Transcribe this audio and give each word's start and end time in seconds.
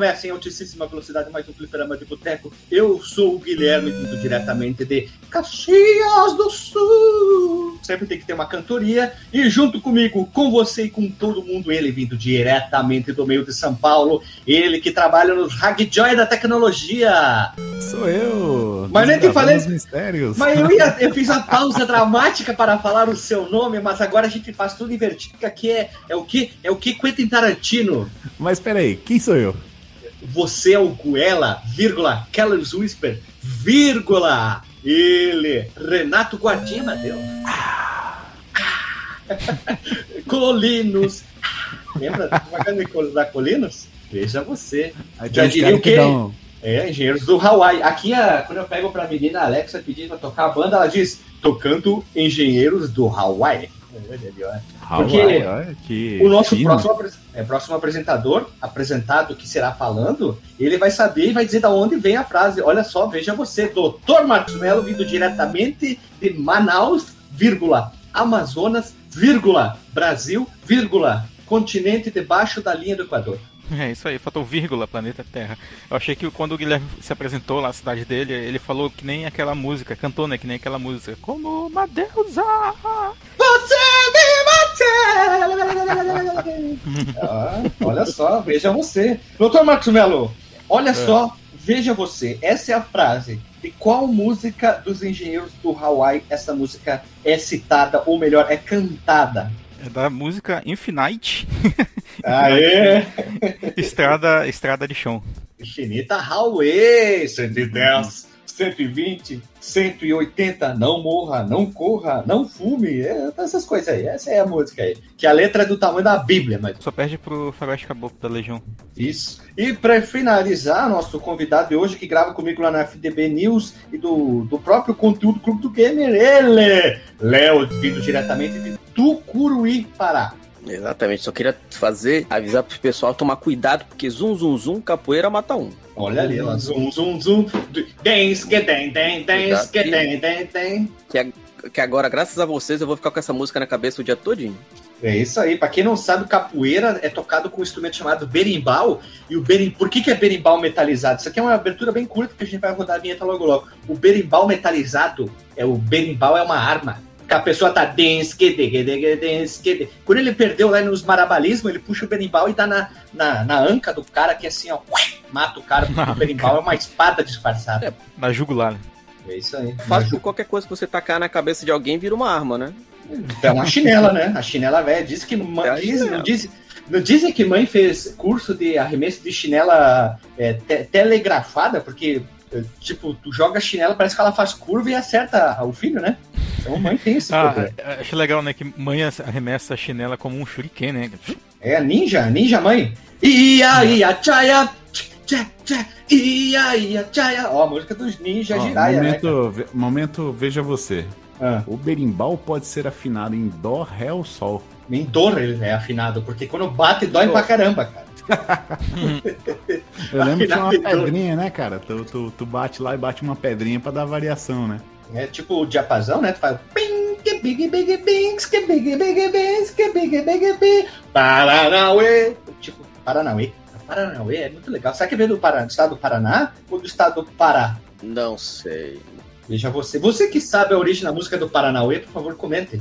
Recomeça 0.00 0.26
em 0.26 0.30
altíssima 0.30 0.86
velocidade 0.86 1.30
mais 1.30 1.46
um 1.46 1.52
fliperama 1.52 1.94
de 1.94 2.06
boteco. 2.06 2.50
Eu 2.70 3.02
sou 3.02 3.34
o 3.34 3.38
Guilherme, 3.38 3.90
vindo 3.90 4.18
diretamente 4.18 4.82
de 4.82 5.10
Caxias 5.28 6.34
do 6.38 6.48
Sul. 6.48 7.78
Sempre 7.82 8.06
tem 8.06 8.18
que 8.18 8.24
ter 8.24 8.32
uma 8.32 8.46
cantoria. 8.46 9.12
E 9.30 9.50
junto 9.50 9.78
comigo, 9.78 10.24
com 10.32 10.50
você 10.50 10.84
e 10.84 10.90
com 10.90 11.10
todo 11.10 11.44
mundo, 11.44 11.70
ele 11.70 11.90
vindo 11.90 12.16
diretamente 12.16 13.12
do 13.12 13.26
meio 13.26 13.44
de 13.44 13.52
São 13.52 13.74
Paulo. 13.74 14.22
Ele 14.46 14.80
que 14.80 14.90
trabalha 14.90 15.34
nos 15.34 15.62
Hagjoy 15.62 16.16
da 16.16 16.24
tecnologia. 16.24 17.52
Sou 17.90 18.08
eu. 18.08 18.88
Mas 18.90 19.06
nem 19.06 19.18
te 19.18 19.30
falei. 19.34 19.58
Mistérios. 19.66 20.38
Mas 20.38 20.58
eu, 20.58 20.72
ia, 20.72 20.96
eu 20.98 21.12
fiz 21.12 21.28
a 21.28 21.40
pausa 21.40 21.84
dramática 21.84 22.54
para 22.54 22.78
falar 22.78 23.06
o 23.10 23.16
seu 23.16 23.50
nome, 23.50 23.78
mas 23.80 24.00
agora 24.00 24.26
a 24.26 24.30
gente 24.30 24.50
faz 24.54 24.72
tudo 24.72 24.94
invertido, 24.94 25.36
que 25.36 25.44
aqui 25.44 25.70
é, 25.70 25.90
é 26.08 26.16
o 26.16 26.24
que? 26.24 26.52
É 26.62 26.70
o 26.70 26.76
que 26.76 26.94
Quentin 26.94 27.28
Tarantino. 27.28 28.10
Mas 28.38 28.58
peraí, 28.58 28.96
quem 28.96 29.20
sou 29.20 29.36
eu? 29.36 29.54
Você 30.22 30.74
é 30.74 30.78
o 30.78 30.88
Guela, 30.90 31.62
vírgula, 31.74 32.26
Keller's 32.32 32.72
Whisper, 32.74 33.18
vírgula, 33.42 34.62
ele, 34.84 35.70
Renato 35.76 36.36
Guardinha, 36.36 36.82
Mateu. 36.82 37.16
Colinos. 40.26 41.22
Lembra 41.96 42.28
da 42.28 43.24
Colinos? 43.24 43.86
Veja 44.10 44.42
você. 44.42 44.92
Aí 45.18 45.30
Já 45.32 45.46
diria 45.46 45.74
o 45.76 45.80
que 45.80 45.90
quê? 45.90 45.96
dão- 45.96 46.34
É, 46.62 46.90
engenheiros 46.90 47.24
do 47.24 47.40
Hawaii. 47.40 47.82
Aqui, 47.82 48.12
a- 48.12 48.42
quando 48.46 48.58
eu 48.58 48.64
pego 48.64 48.90
pra 48.90 49.06
menina 49.08 49.40
Alexa 49.40 49.78
pedindo 49.84 50.08
pra 50.08 50.18
tocar 50.18 50.46
a 50.46 50.48
banda, 50.50 50.76
ela 50.76 50.86
diz, 50.86 51.20
tocando 51.40 52.04
engenheiros 52.14 52.90
do 52.90 53.08
Hawaii. 53.08 53.70
Porque 54.96 55.20
Hawaii, 55.20 55.44
olha 55.44 55.76
que 55.86 56.20
O 56.22 56.28
nosso 56.28 56.56
fino. 56.56 56.70
próximo, 56.70 57.20
é, 57.32 57.42
próximo 57.44 57.76
apresentador, 57.76 58.50
apresentado 58.60 59.36
que 59.36 59.48
será 59.48 59.72
falando, 59.72 60.36
ele 60.58 60.76
vai 60.78 60.90
saber 60.90 61.28
e 61.30 61.32
vai 61.32 61.44
dizer 61.44 61.60
da 61.60 61.70
onde 61.70 61.96
vem 61.96 62.16
a 62.16 62.24
frase. 62.24 62.60
Olha 62.60 62.82
só, 62.82 63.06
veja 63.06 63.32
você, 63.34 63.68
Dr. 63.68 64.26
Marcos 64.26 64.56
Mello, 64.56 64.82
vindo 64.82 65.04
diretamente 65.04 65.98
de 66.20 66.30
Manaus, 66.34 67.06
vírgula, 67.30 67.92
Amazonas, 68.12 68.94
vírgula, 69.08 69.78
Brasil, 69.92 70.46
vírgula, 70.64 71.24
continente 71.46 72.10
debaixo 72.10 72.60
da 72.60 72.74
linha 72.74 72.96
do 72.96 73.04
Equador. 73.04 73.38
É 73.78 73.90
isso 73.92 74.08
aí, 74.08 74.18
faltou 74.18 74.44
vírgula, 74.44 74.86
planeta 74.88 75.24
Terra. 75.30 75.56
Eu 75.88 75.96
achei 75.96 76.16
que 76.16 76.30
quando 76.30 76.52
o 76.52 76.58
Guilherme 76.58 76.86
se 77.00 77.12
apresentou 77.12 77.60
lá 77.60 77.68
na 77.68 77.72
cidade 77.72 78.04
dele, 78.04 78.32
ele 78.32 78.58
falou 78.58 78.90
que 78.90 79.06
nem 79.06 79.26
aquela 79.26 79.54
música, 79.54 79.94
cantou, 79.94 80.26
né? 80.26 80.36
Que 80.36 80.46
nem 80.46 80.56
aquela 80.56 80.78
música. 80.78 81.16
Como 81.22 81.66
uma 81.66 81.86
deusa! 81.86 82.42
Você 83.38 83.76
me 84.12 84.44
mate! 84.44 84.84
Ah, 87.22 87.62
olha 87.84 88.06
só, 88.06 88.40
veja 88.40 88.72
você. 88.72 89.20
Doutor 89.38 89.64
Marcos 89.64 89.88
Melo, 89.88 90.32
olha 90.68 90.94
só, 90.94 91.36
veja 91.52 91.92
você. 91.92 92.38
Essa 92.40 92.72
é 92.72 92.74
a 92.74 92.80
frase. 92.82 93.40
De 93.62 93.70
qual 93.72 94.06
música 94.06 94.72
dos 94.72 95.02
engenheiros 95.02 95.52
do 95.62 95.76
Hawaii 95.76 96.22
essa 96.30 96.54
música 96.54 97.02
é 97.24 97.36
citada, 97.36 98.02
ou 98.06 98.18
melhor, 98.18 98.46
é 98.48 98.56
cantada? 98.56 99.52
É 99.84 99.88
da 99.88 100.10
música 100.10 100.62
Infinite, 100.66 101.48
Aê! 102.24 103.04
Estrada, 103.76 104.46
Estrada 104.46 104.86
de 104.86 104.94
Chão. 104.94 105.22
Infinita 105.58 106.16
Highway, 106.16 107.28
110, 107.28 108.28
120, 108.46 109.42
180, 109.60 110.74
não 110.74 111.02
morra, 111.02 111.42
não 111.44 111.70
corra, 111.70 112.24
não 112.26 112.48
fume, 112.48 113.00
é, 113.00 113.30
essas 113.38 113.64
coisas 113.64 113.88
aí. 113.88 114.06
Essa 114.06 114.30
é 114.30 114.40
a 114.40 114.46
música 114.46 114.82
aí. 114.82 114.96
Que 115.16 115.26
a 115.26 115.32
letra 115.32 115.62
é 115.62 115.66
do 115.66 115.78
tamanho 115.78 116.04
da 116.04 116.18
Bíblia, 116.18 116.58
mas 116.60 116.76
Só 116.80 116.90
perde 116.90 117.18
pro 117.18 117.52
Faroeste 117.52 117.86
Caboclo 117.86 118.18
da 118.20 118.28
Legião. 118.28 118.62
Isso. 118.96 119.42
E 119.56 119.72
para 119.72 120.00
finalizar, 120.02 120.88
nosso 120.88 121.18
convidado 121.20 121.68
de 121.68 121.76
hoje, 121.76 121.96
que 121.96 122.06
grava 122.06 122.32
comigo 122.32 122.62
lá 122.62 122.70
na 122.70 122.80
FDB 122.80 123.28
News 123.28 123.74
e 123.92 123.98
do, 123.98 124.44
do 124.44 124.58
próprio 124.58 124.94
conteúdo 124.94 125.40
Clube 125.40 125.62
do 125.62 125.70
Gamer, 125.70 126.14
ele, 126.14 127.00
Léo, 127.20 127.66
vindo 127.80 128.00
diretamente 128.00 128.58
de 128.58 128.78
Tucuruí, 128.94 129.86
Pará. 129.96 130.34
Exatamente, 130.66 131.22
só 131.22 131.32
queria 131.32 131.56
fazer, 131.70 132.26
avisar 132.28 132.62
pro 132.62 132.78
pessoal 132.78 133.14
tomar 133.14 133.36
cuidado, 133.36 133.86
porque 133.86 134.10
zum, 134.10 134.34
zum, 134.36 134.56
zum, 134.58 134.80
capoeira 134.80 135.30
mata 135.30 135.56
um. 135.56 135.70
Olha 135.96 136.22
ali, 136.22 136.40
lá, 136.40 136.58
zum, 136.58 136.90
zum, 136.92 137.20
zum, 137.20 137.46
dance, 138.02 138.46
que 138.46 138.60
den, 138.60 138.90
den, 138.90 139.24
dance, 139.24 139.70
que 139.70 139.82
den, 139.82 140.20
den, 140.20 140.48
den. 140.52 140.92
Que, 141.72 141.80
agora, 141.80 142.08
graças 142.08 142.38
a 142.38 142.44
vocês, 142.44 142.80
eu 142.80 142.86
vou 142.86 142.96
ficar 142.96 143.10
com 143.10 143.18
essa 143.18 143.32
música 143.32 143.60
na 143.60 143.66
cabeça 143.66 144.00
o 144.00 144.04
dia 144.04 144.16
todinho. 144.16 144.56
É 145.02 145.16
isso 145.16 145.40
aí. 145.40 145.56
Pra 145.56 145.68
quem 145.68 145.82
não 145.82 145.96
sabe, 145.96 146.28
capoeira 146.28 146.98
é 147.02 147.08
tocado 147.08 147.50
com 147.50 147.60
um 147.60 147.62
instrumento 147.62 147.96
chamado 147.96 148.26
berimbau. 148.26 149.00
E 149.28 149.36
o 149.36 149.42
berim... 149.42 149.70
Por 149.70 149.88
que, 149.88 150.02
que 150.02 150.10
é 150.10 150.14
berimbau 150.14 150.60
metalizado? 150.60 151.20
Isso 151.20 151.28
aqui 151.28 151.38
é 151.38 151.42
uma 151.42 151.54
abertura 151.54 151.90
bem 151.90 152.04
curta 152.06 152.34
que 152.36 152.44
a 152.44 152.46
gente 152.46 152.60
vai 152.60 152.72
rodar 152.72 152.96
a 152.96 152.98
vinheta 152.98 153.24
logo 153.24 153.44
logo. 153.44 153.68
O 153.88 153.94
berimbau 153.94 154.46
metalizado, 154.46 155.30
é 155.56 155.64
o 155.64 155.74
berimbau 155.74 156.36
é 156.36 156.42
uma 156.42 156.56
arma. 156.56 157.02
Que 157.30 157.34
a 157.34 157.40
pessoa 157.40 157.70
tá 157.70 157.84
dance, 157.84 158.34
que 158.36 158.50
de, 158.56 158.68
que 158.68 158.82
de, 158.82 158.98
que 158.98 159.14
dance, 159.16 159.62
que 159.62 159.74
de. 159.76 159.88
Quando 160.04 160.18
ele 160.18 160.32
perdeu 160.32 160.68
lá 160.68 160.80
nos 160.80 161.04
marabalismos, 161.04 161.70
ele 161.70 161.78
puxa 161.78 162.04
o 162.04 162.08
berimbau 162.08 162.48
e 162.48 162.52
dá 162.52 162.66
na, 162.66 162.90
na, 163.14 163.44
na 163.44 163.60
anca 163.60 163.92
do 163.94 164.02
cara, 164.02 164.34
que 164.34 164.46
é 164.46 164.48
assim, 164.48 164.68
ó, 164.72 164.80
mata 165.30 165.60
o 165.60 165.62
cara, 165.62 165.86
porque 165.86 166.10
o 166.10 166.14
berimbau 166.18 166.56
é 166.56 166.58
uma 166.58 166.74
espada 166.74 167.22
disfarçada. 167.22 167.94
Na 168.18 168.32
jugular. 168.32 168.72
né? 168.72 168.80
É 169.28 169.36
isso 169.36 169.56
aí. 169.56 169.76
Fácil 169.86 170.10
que 170.10 170.18
qualquer 170.18 170.46
coisa 170.46 170.66
que 170.66 170.74
você 170.74 170.88
tacar 170.88 171.20
na 171.20 171.28
cabeça 171.28 171.64
de 171.64 171.70
alguém 171.70 171.98
vira 172.00 172.16
uma 172.16 172.28
arma, 172.34 172.58
né? 172.58 172.72
É 173.44 173.52
uma 173.52 173.64
chinela, 173.64 174.12
né? 174.12 174.32
A 174.34 174.42
chinela 174.42 174.82
velha. 174.82 175.06
Diz 175.06 175.24
que. 175.24 175.36
É 175.36 175.68
a 175.70 175.74
diz, 175.76 176.00
não, 176.00 176.22
diz, 176.22 176.48
não 176.88 177.00
dizem 177.00 177.32
que 177.32 177.44
mãe 177.44 177.64
fez 177.64 178.12
curso 178.18 178.54
de 178.56 178.76
arremesso 178.76 179.22
de 179.22 179.32
chinela 179.32 180.18
é, 180.36 180.54
te- 180.54 180.82
telegrafada, 180.84 181.80
porque, 181.80 182.22
é, 182.22 182.22
tipo, 182.80 183.14
tu 183.14 183.32
joga 183.32 183.58
a 183.58 183.60
chinela, 183.60 183.94
parece 183.94 184.14
que 184.14 184.20
ela 184.20 184.32
faz 184.32 184.52
curva 184.52 184.90
e 184.90 184.94
acerta 184.94 185.62
o 185.64 185.72
filho, 185.72 186.00
né? 186.00 186.16
Então 186.58 186.76
mãe 186.78 186.96
tem 186.96 187.16
esse 187.16 187.34
Ah, 187.34 187.50
poder. 187.52 187.74
é, 187.78 188.00
acho 188.00 188.16
legal, 188.16 188.42
né? 188.42 188.52
Que 188.52 188.64
mãe 188.76 189.00
arremessa 189.04 189.74
a 189.74 189.76
chinela 189.76 190.16
como 190.16 190.38
um 190.38 190.44
shuriken, 190.46 190.92
né? 190.92 191.10
É 191.60 191.80
ninja, 191.80 192.26
ninja 192.26 192.60
mãe. 192.60 192.92
Ia, 193.22 193.84
ia, 193.84 194.14
tchaia, 194.14 194.68
tchá, 195.26 195.46
tchá, 195.64 195.86
ia, 196.10 196.76
ia, 196.76 197.04
tchaia. 197.04 197.48
Ó, 197.50 197.62
a 197.64 197.66
música 197.66 197.94
dos 197.94 198.18
ninja 198.18 198.56
Ó, 198.56 198.60
giraia, 198.66 199.00
né? 199.00 199.06
momento, 199.20 199.50
ve- 199.50 199.66
momento, 199.72 200.32
veja 200.32 200.62
você. 200.62 201.04
Ah, 201.40 201.62
O 201.66 201.76
berimbau 201.76 202.36
pode 202.36 202.66
ser 202.66 202.86
afinado 202.86 203.34
em 203.34 203.48
dó, 203.48 203.82
ré 203.82 204.12
ou 204.12 204.24
sol. 204.24 204.62
Nem 204.90 205.04
dor 205.04 205.40
ele 205.40 205.64
é 205.64 205.72
afinado, 205.72 206.20
porque 206.22 206.46
quando 206.46 206.68
bate 206.68 207.06
dói 207.06 207.28
pra 207.28 207.42
caramba, 207.44 207.84
cara. 207.84 208.10
Eu 210.12 210.24
lembro 210.24 210.38
que 210.38 210.46
tinha 210.46 210.64
uma 210.64 210.70
pedrinha, 210.70 211.36
né, 211.36 211.48
cara? 211.48 211.78
Tu, 211.78 212.04
tu, 212.04 212.30
tu 212.36 212.44
bate 212.44 212.82
lá 212.82 212.94
e 212.94 212.98
bate 212.98 213.22
uma 213.22 213.36
pedrinha 213.36 213.78
pra 213.78 213.92
dar 213.92 214.04
variação, 214.04 214.66
né? 214.66 214.80
É 215.14 215.26
tipo 215.26 215.62
o 215.62 215.66
diapasão, 215.66 216.20
né? 216.20 216.32
Tu 216.32 216.38
faz 216.38 216.58
ping, 216.74 217.16
que 217.22 217.40
big, 217.40 217.68
big, 217.68 217.96
bings, 217.98 218.46
que 218.46 218.66
big, 218.66 218.96
big, 218.96 219.28
bings, 219.28 219.70
que 219.70 219.92
big, 219.92 220.22
big, 220.22 220.52
bing, 220.54 220.86
Paranauê. 221.12 222.36
Tipo, 222.60 222.84
Paranauê. 223.04 223.52
Paranauê 223.86 224.36
é 224.36 224.50
muito 224.50 224.70
legal. 224.70 224.94
Será 224.94 225.08
que 225.08 225.16
veio 225.16 225.30
do, 225.30 225.38
Paraná, 225.38 225.64
do 225.64 225.70
estado 225.70 225.90
do 225.90 225.96
Paraná 225.96 226.52
ou 226.70 226.80
do 226.80 226.86
estado 226.86 227.22
do 227.22 227.30
Pará? 227.32 227.76
Não 228.02 228.36
sei. 228.38 229.00
Veja 229.48 229.70
você. 229.70 229.98
Você 229.98 230.28
que 230.28 230.40
sabe 230.40 230.74
a 230.74 230.78
origem 230.78 231.04
da 231.04 231.12
música 231.12 231.36
do 231.36 231.48
Paranauê, 231.48 231.98
por 232.00 232.12
favor, 232.12 232.34
comente. 232.36 232.80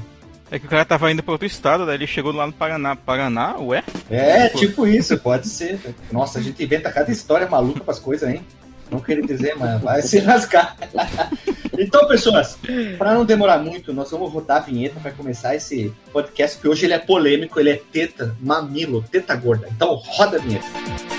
É 0.51 0.57
que 0.57 0.65
o 0.65 0.69
cara 0.69 0.83
tava 0.83 1.11
indo 1.11 1.21
pra 1.21 1.31
outro 1.31 1.45
estado, 1.45 1.85
daí 1.85 1.95
ele 1.95 2.07
chegou 2.07 2.31
lá 2.31 2.47
no 2.47 2.53
Paraná. 2.53 2.95
Paraná, 2.95 3.57
ué? 3.59 3.83
É, 4.09 4.49
tipo 4.49 4.87
isso, 4.87 5.17
pode 5.19 5.47
ser. 5.47 5.79
Nossa, 6.11 6.39
a 6.39 6.41
gente 6.41 6.63
inventa 6.63 6.91
cada 6.91 7.11
história 7.11 7.47
maluca 7.47 7.83
pras 7.83 7.99
coisas, 7.99 8.29
hein? 8.29 8.41
Não 8.89 8.99
queria 8.99 9.23
dizer, 9.23 9.55
mas 9.55 9.79
vai 9.81 10.01
se 10.01 10.17
rasgar. 10.19 10.75
então, 11.77 12.07
pessoas, 12.07 12.57
para 12.97 13.13
não 13.13 13.23
demorar 13.23 13.59
muito, 13.59 13.93
nós 13.93 14.09
vamos 14.09 14.31
rodar 14.33 14.57
a 14.57 14.61
vinheta 14.61 14.99
para 14.99 15.11
começar 15.11 15.55
esse 15.55 15.93
podcast, 16.11 16.59
que 16.59 16.67
hoje 16.67 16.85
ele 16.85 16.93
é 16.93 16.99
polêmico, 16.99 17.59
ele 17.59 17.69
é 17.69 17.81
teta, 17.91 18.35
mamilo, 18.41 19.03
teta 19.03 19.35
gorda. 19.35 19.67
Então, 19.71 19.93
roda 19.93 20.37
a 20.37 20.39
vinheta. 20.39 21.18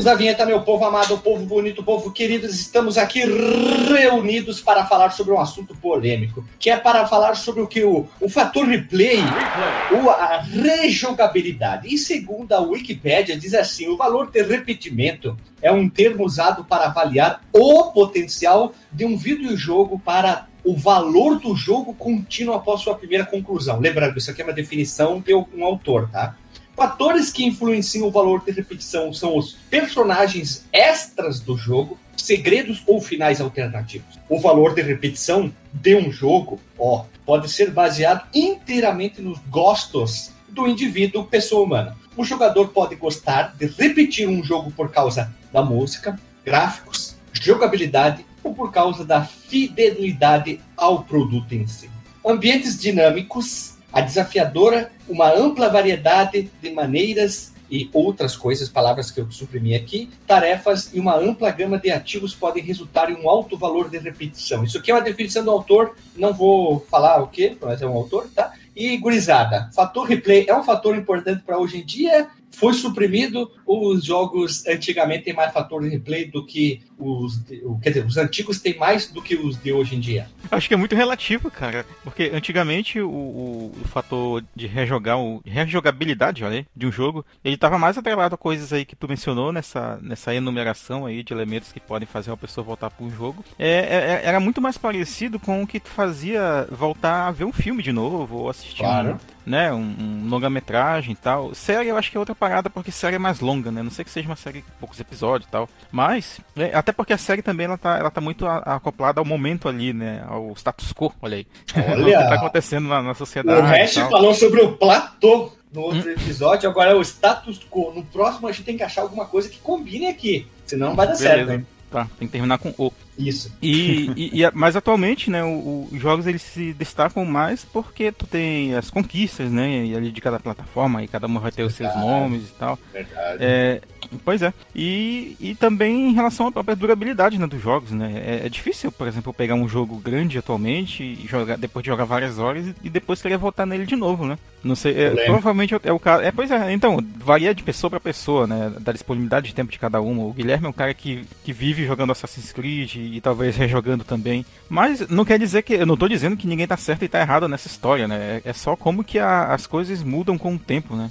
Voltamos 0.00 0.06
à 0.06 0.14
vinheta, 0.14 0.46
meu 0.46 0.62
povo 0.62 0.82
amado, 0.86 1.18
povo 1.18 1.44
bonito, 1.44 1.82
povo 1.82 2.10
querido. 2.10 2.46
Estamos 2.46 2.96
aqui 2.96 3.20
reunidos 3.22 4.58
para 4.58 4.86
falar 4.86 5.10
sobre 5.10 5.34
um 5.34 5.38
assunto 5.38 5.74
polêmico, 5.76 6.42
que 6.58 6.70
é 6.70 6.76
para 6.78 7.06
falar 7.06 7.34
sobre 7.34 7.60
o 7.60 7.66
que 7.66 7.84
o, 7.84 8.08
o 8.18 8.28
fator 8.28 8.66
replay, 8.66 9.18
a 9.18 10.38
rejogabilidade. 10.38 11.92
E 11.92 11.98
segundo 11.98 12.50
a 12.52 12.60
Wikipédia, 12.60 13.36
diz 13.36 13.52
assim: 13.52 13.88
o 13.88 13.96
valor 13.96 14.30
de 14.30 14.42
repetimento 14.42 15.36
é 15.60 15.70
um 15.70 15.86
termo 15.86 16.24
usado 16.24 16.64
para 16.64 16.86
avaliar 16.86 17.42
o 17.52 17.92
potencial 17.92 18.72
de 18.90 19.04
um 19.04 19.18
videojogo 19.18 19.98
para 19.98 20.46
o 20.64 20.74
valor 20.76 21.38
do 21.38 21.54
jogo 21.54 21.92
contínuo 21.92 22.54
após 22.54 22.80
sua 22.80 22.94
primeira 22.94 23.26
conclusão. 23.26 23.78
Lembrando, 23.78 24.16
isso 24.16 24.30
aqui 24.30 24.40
é 24.40 24.44
uma 24.44 24.54
definição 24.54 25.20
de 25.20 25.34
um 25.34 25.62
autor, 25.62 26.08
tá? 26.10 26.36
Fatores 26.80 27.30
que 27.30 27.44
influenciam 27.44 28.08
o 28.08 28.10
valor 28.10 28.42
de 28.42 28.52
repetição 28.52 29.12
são 29.12 29.36
os 29.36 29.52
personagens 29.68 30.64
extras 30.72 31.38
do 31.38 31.54
jogo, 31.54 32.00
segredos 32.16 32.82
ou 32.86 33.02
finais 33.02 33.38
alternativos. 33.38 34.18
O 34.30 34.40
valor 34.40 34.74
de 34.74 34.80
repetição 34.80 35.52
de 35.74 35.94
um 35.94 36.10
jogo, 36.10 36.58
ó, 36.78 37.04
pode 37.26 37.50
ser 37.50 37.70
baseado 37.70 38.26
inteiramente 38.34 39.20
nos 39.20 39.38
gostos 39.50 40.30
do 40.48 40.66
indivíduo, 40.66 41.24
pessoa 41.24 41.64
humana. 41.64 41.98
O 42.16 42.24
jogador 42.24 42.68
pode 42.68 42.96
gostar 42.96 43.54
de 43.58 43.66
repetir 43.66 44.26
um 44.26 44.42
jogo 44.42 44.70
por 44.70 44.90
causa 44.90 45.30
da 45.52 45.62
música, 45.62 46.18
gráficos, 46.42 47.14
jogabilidade 47.30 48.24
ou 48.42 48.54
por 48.54 48.72
causa 48.72 49.04
da 49.04 49.22
fidelidade 49.22 50.58
ao 50.74 51.04
produto 51.04 51.54
em 51.54 51.66
si. 51.66 51.90
Ambientes 52.24 52.80
dinâmicos 52.80 53.74
a 53.92 54.00
desafiadora, 54.00 54.90
uma 55.08 55.32
ampla 55.32 55.68
variedade 55.68 56.50
de 56.62 56.70
maneiras 56.70 57.52
e 57.70 57.88
outras 57.92 58.36
coisas, 58.36 58.68
palavras 58.68 59.10
que 59.10 59.20
eu 59.20 59.30
suprimi 59.30 59.74
aqui, 59.74 60.10
tarefas 60.26 60.90
e 60.92 60.98
uma 60.98 61.16
ampla 61.16 61.50
gama 61.50 61.78
de 61.78 61.90
ativos 61.90 62.34
podem 62.34 62.62
resultar 62.62 63.10
em 63.10 63.14
um 63.14 63.30
alto 63.30 63.56
valor 63.56 63.88
de 63.88 63.98
repetição. 63.98 64.64
Isso 64.64 64.78
aqui 64.78 64.90
é 64.90 64.94
uma 64.94 65.00
definição 65.00 65.44
do 65.44 65.50
autor, 65.50 65.94
não 66.16 66.32
vou 66.32 66.84
falar 66.90 67.22
o 67.22 67.28
que, 67.28 67.56
mas 67.60 67.80
é 67.80 67.86
um 67.86 67.94
autor, 67.94 68.28
tá? 68.34 68.52
E 68.74 68.96
gurizada, 68.96 69.70
fator 69.74 70.06
replay 70.08 70.46
é 70.48 70.56
um 70.56 70.64
fator 70.64 70.96
importante 70.96 71.42
para 71.44 71.58
hoje 71.58 71.78
em 71.78 71.84
dia 71.84 72.28
foi 72.50 72.74
suprimido. 72.74 73.50
Os 73.66 74.04
jogos 74.04 74.66
antigamente 74.66 75.24
têm 75.24 75.34
mais 75.34 75.52
fator 75.52 75.82
de 75.82 75.88
replay 75.88 76.26
do 76.26 76.44
que 76.44 76.82
os. 76.98 77.40
Quer 77.82 77.90
dizer, 77.90 78.06
os 78.06 78.16
antigos 78.16 78.60
têm 78.60 78.76
mais 78.76 79.08
do 79.10 79.22
que 79.22 79.34
os 79.36 79.60
de 79.60 79.72
hoje 79.72 79.96
em 79.96 80.00
dia. 80.00 80.28
Acho 80.50 80.68
que 80.68 80.74
é 80.74 80.76
muito 80.76 80.94
relativo, 80.94 81.50
cara. 81.50 81.86
Porque 82.02 82.30
antigamente 82.34 83.00
o, 83.00 83.08
o, 83.08 83.72
o 83.80 83.88
fator 83.88 84.44
de 84.54 84.66
rejogar, 84.66 85.18
o, 85.18 85.40
rejogabilidade 85.44 86.44
olha, 86.44 86.66
de 86.76 86.86
um 86.86 86.92
jogo, 86.92 87.24
ele 87.44 87.54
estava 87.54 87.78
mais 87.78 87.96
atrelado 87.96 88.34
a 88.34 88.38
coisas 88.38 88.72
aí 88.72 88.84
que 88.84 88.96
tu 88.96 89.08
mencionou 89.08 89.52
nessa, 89.52 89.98
nessa 90.02 90.34
enumeração 90.34 91.06
aí 91.06 91.22
de 91.22 91.32
elementos 91.32 91.72
que 91.72 91.80
podem 91.80 92.06
fazer 92.06 92.30
uma 92.30 92.36
pessoa 92.36 92.64
voltar 92.64 92.90
para 92.90 93.04
um 93.04 93.10
jogo. 93.10 93.44
É, 93.58 93.68
é, 93.68 93.70
é, 93.70 94.20
era 94.24 94.40
muito 94.40 94.60
mais 94.60 94.76
parecido 94.76 95.38
com 95.38 95.62
o 95.62 95.66
que 95.66 95.80
fazia 95.80 96.66
voltar 96.70 97.28
a 97.28 97.30
ver 97.30 97.44
um 97.44 97.52
filme 97.52 97.82
de 97.82 97.92
novo 97.92 98.38
ou 98.38 98.50
assistir 98.50 98.82
claro. 98.82 99.12
um 99.12 99.39
né, 99.50 99.72
um, 99.72 99.96
um 99.98 100.28
longa-metragem 100.28 101.12
e 101.12 101.16
tal. 101.16 101.52
Série 101.54 101.88
eu 101.88 101.96
acho 101.96 102.10
que 102.10 102.16
é 102.16 102.20
outra 102.20 102.34
parada, 102.34 102.70
porque 102.70 102.92
série 102.92 103.16
é 103.16 103.18
mais 103.18 103.40
longa, 103.40 103.70
né? 103.72 103.82
Não 103.82 103.90
sei 103.90 104.04
que 104.04 104.10
seja 104.10 104.28
uma 104.28 104.36
série 104.36 104.62
com 104.62 104.70
poucos 104.78 105.00
episódios 105.00 105.48
e 105.48 105.50
tal. 105.50 105.68
Mas, 105.90 106.40
é, 106.56 106.74
até 106.74 106.92
porque 106.92 107.12
a 107.12 107.18
série 107.18 107.42
também 107.42 107.66
ela 107.66 107.76
tá, 107.76 107.98
ela 107.98 108.10
tá 108.10 108.20
muito 108.20 108.46
acoplada 108.46 109.20
ao 109.20 109.24
momento 109.24 109.68
ali, 109.68 109.92
né? 109.92 110.24
Ao 110.28 110.52
status 110.52 110.92
quo, 110.92 111.12
olha 111.20 111.38
aí. 111.38 111.46
Olha. 111.76 112.20
o 112.20 112.22
que 112.22 112.28
tá 112.28 112.34
acontecendo 112.36 112.88
na, 112.88 113.02
na 113.02 113.14
sociedade. 113.14 113.60
O 113.60 113.64
Hash 113.64 113.94
falou 114.08 114.32
sobre 114.34 114.60
o 114.60 114.76
platô 114.76 115.52
no 115.72 115.80
outro 115.82 116.08
hum. 116.08 116.12
episódio, 116.12 116.70
agora 116.70 116.92
é 116.92 116.94
o 116.94 117.02
status 117.02 117.60
quo. 117.68 117.92
No 117.92 118.04
próximo 118.04 118.46
a 118.46 118.52
gente 118.52 118.64
tem 118.64 118.76
que 118.76 118.82
achar 118.84 119.02
alguma 119.02 119.26
coisa 119.26 119.48
que 119.48 119.58
combine 119.58 120.06
aqui. 120.06 120.46
Senão 120.64 120.90
não 120.90 120.96
vai 120.96 121.08
dar 121.08 121.16
Beleza. 121.16 121.36
certo, 121.36 121.52
hein? 121.52 121.66
Tá, 121.90 122.08
tem 122.18 122.28
que 122.28 122.32
terminar 122.32 122.58
com 122.58 122.72
o. 122.78 122.92
Isso. 123.18 123.52
E, 123.60 124.10
e, 124.16 124.42
e, 124.42 124.50
mas 124.54 124.76
atualmente, 124.76 125.28
né, 125.28 125.42
os 125.42 126.00
jogos 126.00 126.24
eles 126.24 126.40
se 126.40 126.72
destacam 126.72 127.24
mais 127.24 127.64
porque 127.64 128.12
tu 128.12 128.26
tem 128.26 128.76
as 128.76 128.90
conquistas, 128.90 129.50
né, 129.50 129.86
e 129.86 129.96
ali 129.96 130.12
de 130.12 130.20
cada 130.20 130.38
plataforma, 130.38 131.02
e 131.02 131.08
cada 131.08 131.26
uma 131.26 131.40
vai 131.40 131.50
ter 131.50 131.64
os 131.64 131.74
seus 131.74 131.92
nomes 131.96 132.48
e 132.48 132.52
tal. 132.52 132.78
Verdade. 132.92 133.38
É, 133.40 133.80
pois 134.24 134.42
é. 134.42 134.52
E, 134.74 135.36
e 135.40 135.54
também 135.54 136.10
em 136.10 136.12
relação 136.12 136.46
à 136.46 136.52
própria 136.52 136.76
durabilidade, 136.76 137.38
né, 137.38 137.46
dos 137.46 137.62
jogos, 137.62 137.90
né. 137.90 138.22
É, 138.24 138.46
é 138.46 138.48
difícil, 138.48 138.90
por 138.90 139.06
exemplo, 139.06 139.32
pegar 139.32 139.54
um 139.54 139.68
jogo 139.68 139.96
grande 139.96 140.38
atualmente 140.38 141.02
e 141.02 141.26
jogar 141.26 141.56
depois 141.56 141.82
de 141.82 141.90
jogar 141.90 142.04
várias 142.04 142.38
horas 142.38 142.66
e, 142.66 142.74
e 142.84 142.90
depois 142.90 143.22
querer 143.22 143.36
voltar 143.36 143.66
nele 143.66 143.86
de 143.86 143.96
novo, 143.96 144.26
né. 144.26 144.38
Não 144.62 144.74
sei, 144.74 144.94
é, 144.94 145.24
provavelmente 145.24 145.74
é 145.82 145.92
o 145.92 145.98
caso. 145.98 146.22
É, 146.22 146.30
pois 146.30 146.50
é, 146.50 146.72
então, 146.72 146.98
varia 147.16 147.54
de 147.54 147.62
pessoa 147.62 147.90
para 147.90 148.00
pessoa, 148.00 148.46
né, 148.46 148.72
da 148.80 148.92
disponibilidade 148.92 149.48
de 149.48 149.54
tempo 149.54 149.72
de 149.72 149.78
cada 149.78 150.00
uma. 150.00 150.24
O 150.24 150.32
Guilherme 150.32 150.66
é 150.66 150.68
um 150.68 150.72
cara 150.72 150.92
que, 150.92 151.24
que 151.42 151.52
vive 151.52 151.86
jogando 151.86 152.12
Assassin's 152.12 152.52
Creed 152.52 152.96
e 152.96 153.20
talvez 153.20 153.56
rejogando 153.56 154.04
também. 154.04 154.44
Mas 154.68 155.08
não 155.08 155.24
quer 155.24 155.38
dizer 155.38 155.62
que. 155.62 155.74
Eu 155.74 155.86
não 155.86 155.96
tô 155.96 156.08
dizendo 156.08 156.36
que 156.36 156.46
ninguém 156.46 156.66
tá 156.66 156.76
certo 156.76 157.04
e 157.04 157.08
tá 157.08 157.20
errado 157.20 157.48
nessa 157.48 157.68
história, 157.68 158.06
né? 158.06 158.40
É, 158.44 158.50
é 158.50 158.52
só 158.52 158.76
como 158.76 159.02
que 159.02 159.18
a, 159.18 159.52
as 159.54 159.66
coisas 159.66 160.02
mudam 160.02 160.36
com 160.36 160.54
o 160.54 160.58
tempo, 160.58 160.94
né? 160.94 161.10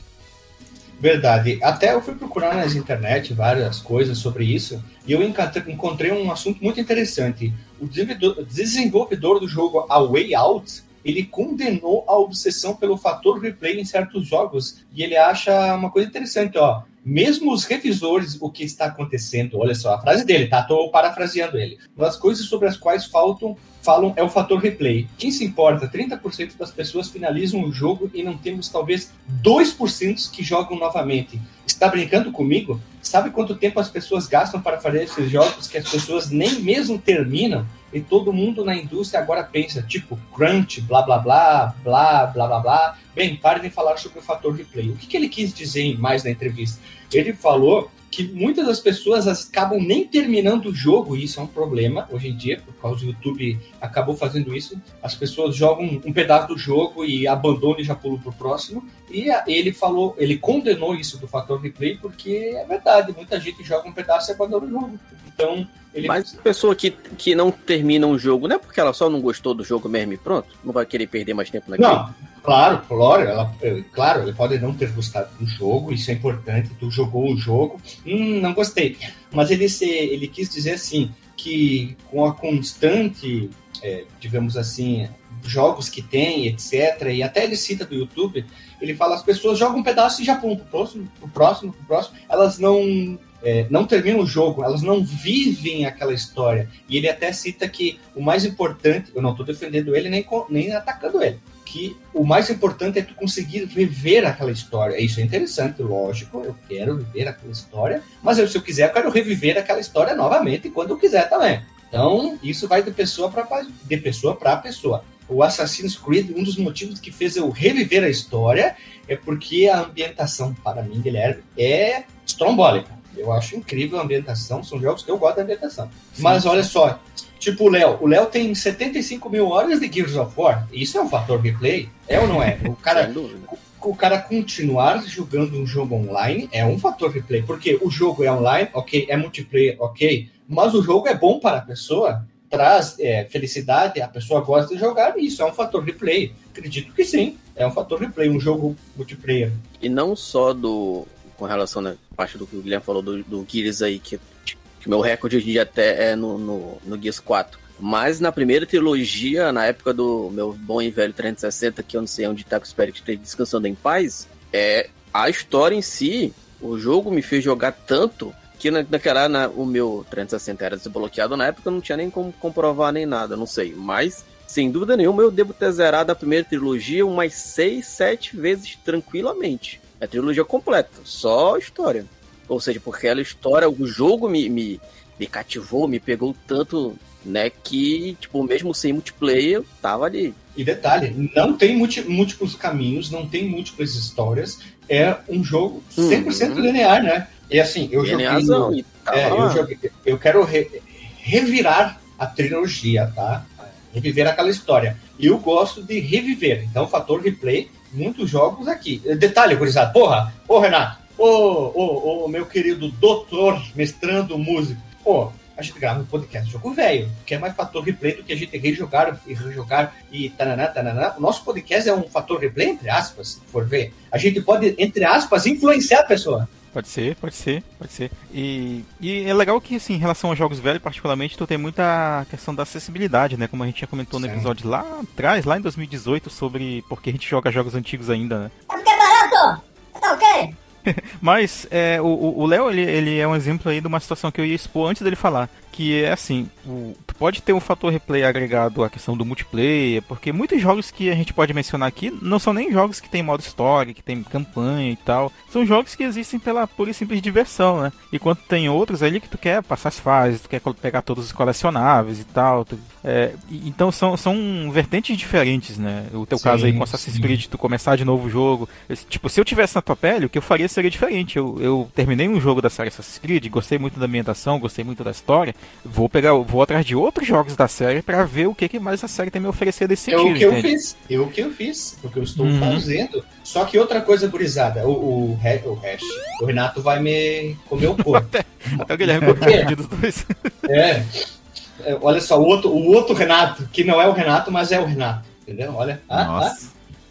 Verdade. 0.99 1.59
Até 1.63 1.93
eu 1.93 2.01
fui 2.01 2.13
procurar 2.15 2.55
nas 2.55 2.75
internet 2.75 3.33
várias 3.33 3.79
coisas 3.79 4.17
sobre 4.17 4.43
isso 4.43 4.83
e 5.07 5.13
eu 5.13 5.23
encontrei 5.23 6.11
um 6.11 6.29
assunto 6.29 6.61
muito 6.61 6.79
interessante. 6.79 7.53
O 7.79 7.87
desenvolvedor 8.45 9.39
do 9.39 9.47
jogo 9.47 9.85
A 9.89 9.99
Way 10.01 10.35
Out 10.35 10.83
ele 11.03 11.23
condenou 11.23 12.03
a 12.07 12.17
obsessão 12.17 12.75
pelo 12.75 12.97
fator 12.97 13.39
replay 13.39 13.79
em 13.79 13.85
certos 13.85 14.27
jogos 14.27 14.83
e 14.93 15.01
ele 15.01 15.15
acha 15.15 15.73
uma 15.73 15.89
coisa 15.89 16.09
interessante, 16.09 16.57
ó 16.57 16.83
mesmo 17.03 17.53
os 17.53 17.63
revisores, 17.63 18.37
o 18.39 18.49
que 18.49 18.63
está 18.63 18.85
acontecendo, 18.85 19.59
olha 19.59 19.75
só, 19.75 19.93
a 19.93 20.01
frase 20.01 20.25
dele, 20.25 20.47
tá? 20.47 20.63
Tô 20.63 20.89
parafraseando 20.89 21.57
ele. 21.57 21.77
Uma 21.95 22.07
das 22.07 22.17
coisas 22.17 22.45
sobre 22.45 22.67
as 22.67 22.77
quais 22.77 23.05
faltam, 23.05 23.57
falam 23.81 24.13
é 24.15 24.23
o 24.23 24.29
fator 24.29 24.59
replay. 24.59 25.07
Quem 25.17 25.31
se 25.31 25.43
importa? 25.43 25.87
30% 25.87 26.57
das 26.57 26.71
pessoas 26.71 27.09
finalizam 27.09 27.63
o 27.63 27.71
jogo 27.71 28.09
e 28.13 28.23
não 28.23 28.37
temos 28.37 28.69
talvez 28.69 29.11
2% 29.43 30.31
que 30.31 30.43
jogam 30.43 30.77
novamente. 30.77 31.39
Está 31.65 31.87
brincando 31.87 32.31
comigo? 32.31 32.79
Sabe 33.01 33.29
quanto 33.29 33.55
tempo 33.55 33.79
as 33.79 33.89
pessoas 33.89 34.27
gastam 34.27 34.61
para 34.61 34.79
fazer 34.79 35.03
esses 35.03 35.31
jogos 35.31 35.67
que 35.67 35.77
as 35.77 35.89
pessoas 35.89 36.29
nem 36.29 36.59
mesmo 36.61 36.99
terminam? 36.99 37.65
E 37.91 38.01
todo 38.01 38.31
mundo 38.31 38.63
na 38.63 38.75
indústria 38.75 39.19
agora 39.19 39.43
pensa, 39.43 39.81
tipo, 39.81 40.19
crunch, 40.33 40.81
blá 40.81 41.01
blá 41.01 41.17
blá, 41.17 41.75
blá 41.83 42.25
blá 42.27 42.47
blá 42.47 42.59
blá. 42.59 42.97
Bem, 43.15 43.35
parem 43.35 43.63
de 43.63 43.69
falar 43.69 43.97
sobre 43.97 44.19
o 44.19 44.21
fator 44.21 44.53
replay. 44.53 44.89
O 44.89 44.95
que, 44.95 45.07
que 45.07 45.17
ele 45.17 45.27
quis 45.27 45.53
dizer 45.53 45.97
mais 45.99 46.23
na 46.23 46.29
entrevista? 46.29 46.79
Ele 47.11 47.33
falou 47.33 47.89
que 48.09 48.23
muitas 48.23 48.65
das 48.65 48.79
pessoas 48.79 49.27
acabam 49.27 49.79
nem 49.79 50.07
terminando 50.07 50.67
o 50.67 50.73
jogo, 50.73 51.15
e 51.15 51.23
isso 51.23 51.39
é 51.39 51.43
um 51.43 51.47
problema 51.47 52.07
hoje 52.11 52.29
em 52.29 52.35
dia, 52.35 52.61
por 52.65 52.73
causa 52.75 52.99
do 52.99 53.07
YouTube 53.07 53.59
acabou 53.79 54.15
fazendo 54.15 54.55
isso. 54.55 54.79
As 55.01 55.15
pessoas 55.15 55.55
jogam 55.55 56.01
um 56.05 56.13
pedaço 56.13 56.47
do 56.47 56.57
jogo 56.57 57.05
e 57.05 57.27
abandonam 57.27 57.79
e 57.79 57.83
já 57.83 57.95
pulam 57.95 58.19
pro 58.19 58.33
próximo. 58.33 58.83
E 59.11 59.29
ele 59.47 59.71
falou, 59.71 60.15
ele 60.17 60.37
condenou 60.37 60.95
isso 60.95 61.17
do 61.17 61.27
fator 61.27 61.59
replay, 61.59 61.97
porque 61.97 62.53
é 62.55 62.65
verdade, 62.65 63.13
muita 63.15 63.39
gente 63.39 63.63
joga 63.63 63.87
um 63.87 63.93
pedaço 63.93 64.31
e 64.31 64.33
abandona 64.33 64.65
o 64.65 64.69
jogo. 64.69 64.99
Então, 65.27 65.67
ele... 65.93 66.07
Mas 66.07 66.37
a 66.37 66.41
pessoa 66.41 66.75
que, 66.75 66.91
que 66.91 67.33
não 67.33 67.51
termina 67.51 68.05
um 68.05 68.17
jogo, 68.17 68.47
não 68.47 68.55
é 68.55 68.59
porque 68.59 68.79
ela 68.79 68.93
só 68.93 69.09
não 69.09 69.21
gostou 69.21 69.53
do 69.53 69.63
jogo 69.63 69.87
mesmo 69.89 70.13
e 70.13 70.17
pronto? 70.17 70.47
Não 70.63 70.73
vai 70.73 70.85
querer 70.85 71.07
perder 71.07 71.33
mais 71.33 71.49
tempo 71.49 71.71
naquilo? 71.71 71.89
Não, 71.89 72.15
claro, 72.43 72.81
claro, 72.87 73.23
ela, 73.23 73.55
claro, 73.91 74.23
ele 74.23 74.33
pode 74.33 74.59
não 74.59 74.73
ter 74.73 74.91
gostado 74.91 75.29
do 75.39 75.45
jogo, 75.45 75.93
isso 75.93 76.09
é 76.11 76.13
importante, 76.13 76.71
tu 76.79 76.89
jogou 76.89 77.31
o 77.31 77.37
jogo, 77.37 77.79
hum, 78.05 78.39
não 78.39 78.53
gostei. 78.53 78.97
Mas 79.31 79.51
ele, 79.51 79.67
se, 79.69 79.85
ele 79.85 80.27
quis 80.27 80.49
dizer 80.49 80.73
assim, 80.73 81.11
que 81.35 81.95
com 82.11 82.25
a 82.25 82.33
constante, 82.33 83.49
é, 83.81 84.03
digamos 84.19 84.57
assim, 84.57 85.07
jogos 85.43 85.89
que 85.89 86.01
tem, 86.01 86.47
etc., 86.47 87.07
e 87.13 87.23
até 87.23 87.43
ele 87.43 87.55
cita 87.55 87.85
do 87.85 87.95
YouTube, 87.95 88.45
ele 88.81 88.95
fala, 88.95 89.15
as 89.15 89.23
pessoas 89.23 89.57
jogam 89.57 89.79
um 89.79 89.83
pedaço 89.83 90.21
e 90.21 90.25
já 90.25 90.35
pulam 90.35 90.57
pro 90.57 90.65
próximo, 90.65 91.07
pro 91.19 91.29
próximo, 91.29 91.73
pro 91.73 91.85
próximo, 91.85 92.17
elas 92.29 92.59
não 92.59 93.17
é, 93.41 93.65
não 93.69 93.85
terminam 93.85 94.19
o 94.19 94.25
jogo, 94.25 94.63
elas 94.63 94.81
não 94.81 95.03
vivem 95.03 95.85
aquela 95.85 96.13
história. 96.13 96.69
E 96.87 96.97
ele 96.97 97.09
até 97.09 97.31
cita 97.31 97.67
que 97.67 97.99
o 98.15 98.21
mais 98.21 98.45
importante, 98.45 99.11
eu 99.15 99.21
não 99.21 99.31
estou 99.31 99.45
defendendo 99.45 99.95
ele 99.95 100.09
nem, 100.09 100.25
nem 100.49 100.73
atacando 100.73 101.23
ele, 101.23 101.39
que 101.71 101.95
o 102.13 102.25
mais 102.25 102.49
importante 102.49 102.97
é 102.97 103.03
tu 103.03 103.13
conseguir 103.13 103.65
viver 103.65 104.25
aquela 104.25 104.51
história. 104.51 104.99
Isso 104.99 105.19
é 105.19 105.23
interessante, 105.23 105.83
lógico, 105.83 106.41
eu 106.43 106.55
quero 106.67 106.97
viver 106.97 107.27
aquela 107.27 107.51
história, 107.51 108.01
mas 108.23 108.39
eu, 108.39 108.47
se 108.47 108.57
eu 108.57 108.61
quiser, 108.61 108.89
eu 108.89 108.93
quero 108.93 109.11
reviver 109.11 109.55
aquela 109.55 109.79
história 109.79 110.15
novamente 110.15 110.69
quando 110.69 110.91
eu 110.91 110.97
quiser 110.97 111.29
também. 111.29 111.61
Então, 111.87 112.39
isso 112.41 112.67
vai 112.67 112.81
de 112.81 112.91
pessoa 112.91 113.29
para 113.29 113.45
de 113.83 113.97
pessoa 113.97 114.35
para 114.35 114.57
pessoa. 114.57 115.03
O 115.27 115.43
Assassin's 115.43 115.95
Creed, 115.95 116.31
um 116.35 116.43
dos 116.43 116.57
motivos 116.57 116.99
que 116.99 117.11
fez 117.11 117.35
eu 117.35 117.49
reviver 117.49 118.03
a 118.03 118.09
história 118.09 118.75
é 119.07 119.15
porque 119.15 119.67
a 119.67 119.81
ambientação, 119.81 120.55
para 120.55 120.81
mim, 120.81 121.01
Guilherme, 121.01 121.43
é 121.55 122.03
estrombólica 122.25 122.98
eu 123.19 123.31
acho 123.31 123.55
incrível 123.55 123.99
a 123.99 124.03
ambientação, 124.03 124.63
são 124.63 124.79
jogos 124.79 125.03
que 125.03 125.11
eu 125.11 125.17
gosto 125.17 125.37
da 125.37 125.43
ambientação. 125.43 125.89
Sim. 126.13 126.23
Mas 126.23 126.45
olha 126.45 126.63
só, 126.63 126.99
tipo 127.37 127.65
o 127.65 127.69
Léo, 127.69 127.97
o 128.01 128.07
Léo 128.07 128.25
tem 128.27 128.53
75 128.53 129.29
mil 129.29 129.49
horas 129.49 129.79
de 129.79 129.91
Gears 129.91 130.15
of 130.15 130.33
War, 130.35 130.67
isso 130.71 130.97
é 130.97 131.01
um 131.01 131.09
fator 131.09 131.39
replay? 131.39 131.89
É 132.07 132.19
ou 132.19 132.27
não 132.27 132.41
é? 132.41 132.59
O 132.65 132.75
cara. 132.81 133.11
o 133.81 133.95
cara 133.95 134.19
continuar 134.19 135.03
jogando 135.05 135.57
um 135.57 135.65
jogo 135.65 135.95
online 135.95 136.49
é 136.51 136.65
um 136.65 136.79
fator 136.79 137.11
replay, 137.11 137.41
porque 137.43 137.77
o 137.81 137.89
jogo 137.89 138.23
é 138.23 138.31
online, 138.31 138.69
ok, 138.73 139.07
é 139.09 139.15
multiplayer, 139.15 139.75
ok, 139.79 140.29
mas 140.47 140.73
o 140.73 140.81
jogo 140.81 141.07
é 141.07 141.13
bom 141.13 141.39
para 141.39 141.57
a 141.57 141.61
pessoa, 141.61 142.25
traz 142.49 142.95
é, 142.99 143.25
felicidade, 143.25 144.01
a 144.01 144.07
pessoa 144.07 144.41
gosta 144.41 144.73
de 144.73 144.79
jogar, 144.79 145.17
e 145.17 145.27
isso 145.27 145.41
é 145.41 145.45
um 145.45 145.53
fator 145.53 145.83
replay. 145.83 146.33
Acredito 146.49 146.91
que 146.93 147.05
sim, 147.05 147.37
é 147.55 147.67
um 147.67 147.71
fator 147.71 147.99
replay, 147.99 148.29
um 148.29 148.39
jogo 148.39 148.75
multiplayer. 148.95 149.51
E 149.81 149.87
não 149.87 150.15
só 150.15 150.53
do. 150.53 151.05
Com 151.39 151.45
relação 151.45 151.81
à 151.81 151.91
né, 151.91 151.97
parte 152.15 152.37
do 152.37 152.45
que 152.45 152.57
o 152.57 152.61
Guilherme 152.61 152.85
falou 152.85 153.01
do, 153.01 153.23
do 153.23 153.45
Gears 153.47 153.81
aí, 153.81 153.97
que, 153.97 154.19
que 154.45 154.89
meu 154.89 154.99
recorde 154.99 155.37
hoje 155.37 155.49
em 155.49 155.53
dia 155.53 155.63
até 155.63 156.11
é 156.11 156.15
no, 156.15 156.37
no, 156.37 156.77
no 156.85 157.01
Gears 157.01 157.21
4. 157.21 157.57
Mas 157.79 158.19
na 158.19 158.29
primeira 158.29 158.65
trilogia, 158.65 159.53
na 159.53 159.65
época 159.65 159.93
do 159.93 160.29
meu 160.31 160.51
bom 160.51 160.81
e 160.81 160.89
velho 160.91 161.13
360, 161.13 161.81
que 161.81 161.95
eu 161.95 162.01
não 162.01 162.07
sei 162.07 162.27
onde 162.27 162.43
tá, 162.43 162.59
que 162.59 162.65
eu 162.65 162.67
espero 162.67 162.91
que 162.91 162.99
esteja 162.99 163.19
descansando 163.19 163.67
em 163.67 163.73
paz, 163.73 164.27
é 164.51 164.89
a 165.13 165.29
história 165.29 165.73
em 165.73 165.81
si, 165.81 166.33
o 166.61 166.77
jogo 166.77 167.09
me 167.09 167.21
fez 167.21 167.41
jogar 167.41 167.71
tanto 167.71 168.35
que 168.59 168.69
na, 168.69 168.85
naquela 168.89 169.29
na, 169.29 169.47
o 169.47 169.65
meu 169.65 170.05
360 170.09 170.65
era 170.65 170.75
desbloqueado 170.75 171.37
na 171.37 171.47
época, 171.47 171.69
eu 171.69 171.71
não 171.71 171.79
tinha 171.79 171.95
nem 171.95 172.09
como 172.09 172.33
comprovar 172.33 172.91
nem 172.91 173.05
nada, 173.05 173.37
não 173.37 173.45
sei. 173.45 173.73
Mas, 173.73 174.25
sem 174.45 174.69
dúvida 174.69 174.97
nenhuma, 174.97 175.23
eu 175.23 175.31
devo 175.31 175.53
ter 175.53 175.71
zerado 175.71 176.11
a 176.11 176.15
primeira 176.15 176.43
trilogia 176.43 177.05
umas 177.05 177.33
6, 177.33 177.85
7 177.85 178.35
vezes 178.35 178.77
tranquilamente. 178.83 179.79
É 179.99 180.07
trilogia 180.07 180.45
completa, 180.45 181.01
só 181.03 181.57
história. 181.57 182.05
Ou 182.47 182.59
seja, 182.59 182.79
porque 182.79 183.07
aquela 183.07 183.21
história, 183.21 183.69
o 183.69 183.85
jogo 183.85 184.27
me, 184.27 184.49
me, 184.49 184.81
me 185.19 185.27
cativou, 185.27 185.87
me 185.87 185.99
pegou 185.99 186.35
tanto 186.47 186.97
né? 187.23 187.49
Que, 187.49 188.17
tipo, 188.19 188.43
mesmo 188.43 188.73
sem 188.73 188.93
multiplayer, 188.93 189.63
tava 189.81 190.05
ali. 190.05 190.33
E 190.55 190.63
detalhe, 190.63 191.31
não 191.35 191.55
tem 191.55 191.75
múltiplos 191.77 192.55
caminhos, 192.55 193.09
não 193.09 193.27
tem 193.27 193.47
múltiplas 193.47 193.95
histórias, 193.95 194.59
é 194.87 195.15
um 195.27 195.43
jogo 195.43 195.83
100% 195.95 196.51
uhum. 196.51 196.59
linear, 196.59 197.03
né? 197.03 197.27
E 197.49 197.59
assim, 197.59 197.89
eu 197.91 198.03
Linearzão, 198.03 198.69
joguei, 198.69 198.85
é, 199.11 199.31
eu 199.31 199.49
joguei. 199.49 199.77
Eu 200.05 200.17
quero 200.19 200.43
re, 200.43 200.69
revirar 201.17 201.99
a 202.17 202.27
trilogia, 202.27 203.11
tá? 203.15 203.45
Reviver 203.93 204.27
aquela 204.27 204.49
história. 204.49 204.97
E 205.17 205.27
eu 205.27 205.37
gosto 205.39 205.81
de 205.81 205.99
reviver. 205.99 206.63
Então, 206.63 206.87
fator 206.87 207.21
replay, 207.21 207.69
muitos 207.91 208.29
jogos 208.29 208.67
aqui. 208.67 208.99
Detalhe, 209.17 209.55
gurizada, 209.55 209.91
porra, 209.91 210.33
ô 210.47 210.59
Renato, 210.59 210.99
ô, 211.17 211.25
ô, 211.25 212.25
ô, 212.25 212.27
meu 212.27 212.45
querido 212.45 212.89
doutor, 212.89 213.61
mestrando 213.75 214.37
músico, 214.37 214.81
pô, 215.03 215.31
a 215.59 215.61
gente 215.61 215.77
grava 215.77 215.99
um 215.99 216.05
podcast 216.05 216.49
jogo 216.49 216.73
velho, 216.73 217.09
que 217.25 217.35
é 217.35 217.37
mais 217.37 217.53
fator 217.53 217.83
replay 217.83 218.15
do 218.15 218.23
que 218.23 218.31
a 218.31 218.35
gente 218.35 218.57
rejogar 218.57 219.19
e 219.27 219.33
rejogar 219.33 219.93
e 220.09 220.29
tananá, 220.29 220.67
tananá. 220.67 221.15
O 221.17 221.21
nosso 221.21 221.43
podcast 221.43 221.89
é 221.89 221.93
um 221.93 222.03
fator 222.03 222.39
replay, 222.39 222.69
entre 222.69 222.89
aspas, 222.89 223.33
se 223.33 223.41
for 223.51 223.65
ver. 223.65 223.93
A 224.09 224.17
gente 224.17 224.41
pode, 224.41 224.73
entre 224.77 225.03
aspas, 225.03 225.45
influenciar 225.45 225.99
a 225.99 226.05
pessoa. 226.05 226.49
Pode 226.73 226.87
ser, 226.87 227.15
pode 227.15 227.35
ser, 227.35 227.63
pode 227.77 227.91
ser. 227.91 228.11
E, 228.31 228.83
e 228.99 229.23
é 229.23 229.33
legal 229.33 229.59
que, 229.59 229.75
assim, 229.75 229.93
em 229.93 229.97
relação 229.97 230.29
aos 230.29 230.37
jogos 230.37 230.59
velhos, 230.59 230.81
particularmente, 230.81 231.37
tu 231.37 231.47
tem 231.47 231.57
muita 231.57 232.25
questão 232.29 232.53
da 232.53 232.63
acessibilidade, 232.63 233.37
né? 233.37 233.47
Como 233.47 233.63
a 233.63 233.65
gente 233.65 233.81
já 233.81 233.87
comentou 233.87 234.19
no 234.19 234.27
episódio 234.27 234.69
lá 234.69 234.85
atrás, 235.01 235.45
lá 235.45 235.57
em 235.57 235.61
2018, 235.61 236.29
sobre 236.29 236.83
por 236.87 237.01
que 237.01 237.09
a 237.09 237.13
gente 237.13 237.27
joga 237.27 237.51
jogos 237.51 237.75
antigos 237.75 238.09
ainda, 238.09 238.39
né? 238.39 238.51
É 238.69 238.73
porque 238.73 238.89
é 238.89 238.97
barato! 238.97 239.61
Tá 239.99 240.13
ok? 240.13 240.55
Mas 241.21 241.67
é, 241.71 241.99
o 242.01 242.45
Léo, 242.45 242.69
ele, 242.69 242.81
ele 242.81 243.19
é 243.19 243.27
um 243.27 243.35
exemplo 243.35 243.71
aí 243.71 243.81
de 243.81 243.87
uma 243.87 243.99
situação 243.99 244.31
que 244.31 244.39
eu 244.39 244.45
ia 244.45 244.55
expor 244.55 244.89
antes 244.89 245.01
dele 245.01 245.15
falar. 245.15 245.49
Que 245.71 246.03
é 246.03 246.11
assim, 246.11 246.49
o, 246.65 246.95
pode 247.19 247.41
ter 247.41 247.53
um 247.53 247.59
fator 247.59 247.91
replay 247.91 248.23
agregado 248.23 248.83
à 248.83 248.89
questão 248.89 249.15
do 249.15 249.25
multiplayer, 249.25 250.01
porque 250.03 250.31
muitos 250.31 250.61
jogos 250.61 250.89
que 250.89 251.09
a 251.09 251.15
gente 251.15 251.33
pode 251.33 251.53
mencionar 251.53 251.87
aqui 251.87 252.11
não 252.21 252.39
são 252.39 252.53
nem 252.53 252.71
jogos 252.71 252.99
que 252.99 253.09
tem 253.09 253.21
modo 253.21 253.41
história, 253.41 253.93
que 253.93 254.01
tem 254.01 254.23
campanha 254.23 254.91
e 254.91 254.95
tal. 254.95 255.31
São 255.49 255.65
jogos 255.65 255.95
que 255.95 256.03
existem 256.03 256.39
pela 256.39 256.65
pura 256.65 256.91
e 256.91 256.93
simples 256.93 257.21
diversão, 257.21 257.81
né? 257.81 257.91
Enquanto 258.11 258.39
tem 258.43 258.69
outros 258.69 259.03
ali 259.03 259.19
que 259.19 259.27
tu 259.27 259.37
quer 259.37 259.61
passar 259.61 259.89
as 259.89 259.99
fases, 259.99 260.41
tu 260.41 260.49
quer 260.49 260.61
pegar 260.81 261.01
todos 261.01 261.25
os 261.25 261.31
colecionáveis 261.31 262.19
e 262.19 262.23
tal. 262.23 262.63
Tu, 262.63 262.79
é, 263.03 263.33
então 263.51 263.91
são, 263.91 264.15
são 264.15 264.71
vertentes 264.71 265.17
diferentes, 265.17 265.77
né? 265.77 266.05
O 266.13 266.25
teu 266.25 266.37
sim, 266.37 266.43
caso 266.43 266.65
aí 266.65 266.73
com 266.73 266.83
Assassin's 266.83 267.17
sim. 267.17 267.21
Creed, 267.21 267.47
tu 267.47 267.57
começar 267.57 267.95
de 267.95 268.05
novo 268.05 268.27
o 268.27 268.29
jogo. 268.29 268.69
tipo, 269.09 269.29
se 269.29 269.39
eu 269.39 269.45
tivesse 269.45 269.75
na 269.75 269.81
tua 269.81 269.95
pele, 269.95 270.25
o 270.25 270.29
que 270.29 270.37
eu 270.37 270.41
faria 270.41 270.67
seria 270.67 270.89
diferente. 270.89 271.37
Eu, 271.37 271.57
eu 271.59 271.91
terminei 271.93 272.29
um 272.29 272.39
jogo 272.39 272.61
da 272.61 272.69
série 272.69 272.89
Assassin's 272.89 273.17
Creed, 273.17 273.47
gostei 273.49 273.77
muito 273.77 273.99
da 273.99 274.05
ambientação, 274.05 274.59
gostei 274.59 274.85
muito 274.85 275.03
da 275.03 275.11
história. 275.11 275.53
Vou 275.83 276.09
pegar, 276.09 276.33
vou 276.33 276.61
atrás 276.61 276.85
de 276.85 276.95
outros 276.95 277.25
jogos 277.25 277.55
da 277.55 277.67
série 277.67 278.01
para 278.01 278.25
ver 278.25 278.47
o 278.47 278.55
que, 278.55 278.67
que 278.67 278.79
mais 278.79 279.01
a 279.03 279.07
série 279.07 279.31
tem 279.31 279.41
me 279.41 279.47
oferecer 279.47 279.87
desse 279.87 280.13
é 280.13 280.17
sentido. 280.17 280.43
É 280.43 280.47
o 280.47 280.51
que 280.51 280.59
entende? 280.59 280.67
eu 280.67 280.71
fiz, 280.71 280.97
é 281.09 281.19
o 281.19 281.27
que 281.27 281.41
eu 281.41 281.51
fiz, 281.51 281.97
o 282.03 282.09
que 282.09 282.17
eu 282.17 282.23
estou 282.23 282.45
uhum. 282.45 282.59
fazendo. 282.59 283.23
Só 283.43 283.63
que 283.63 283.79
outra 283.79 284.01
coisa 284.01 284.27
gurizada, 284.27 284.85
o, 284.85 284.91
o, 284.91 285.31
o, 285.31 285.73
Hash, 285.75 286.03
o 286.41 286.45
Renato 286.45 286.81
vai 286.81 286.99
me 286.99 287.55
comer 287.67 287.87
o 287.87 287.95
corpo. 288.03 288.15
até, 288.15 288.45
até 288.77 288.93
o 288.93 288.97
Guilherme 288.97 289.33
Porque, 289.33 289.75
dos 289.75 289.87
dois. 289.87 290.25
É, 290.69 291.03
é, 291.83 291.97
olha 292.01 292.19
só, 292.19 292.39
o 292.39 292.45
outro, 292.45 292.69
o 292.69 292.93
outro 292.93 293.15
Renato, 293.15 293.67
que 293.71 293.83
não 293.83 294.01
é 294.01 294.07
o 294.07 294.11
Renato, 294.11 294.51
mas 294.51 294.71
é 294.71 294.79
o 294.79 294.85
Renato, 294.85 295.27
entendeu? 295.41 295.73
Olha, 295.75 296.01
ah, 296.09 296.45
ah, 296.45 296.57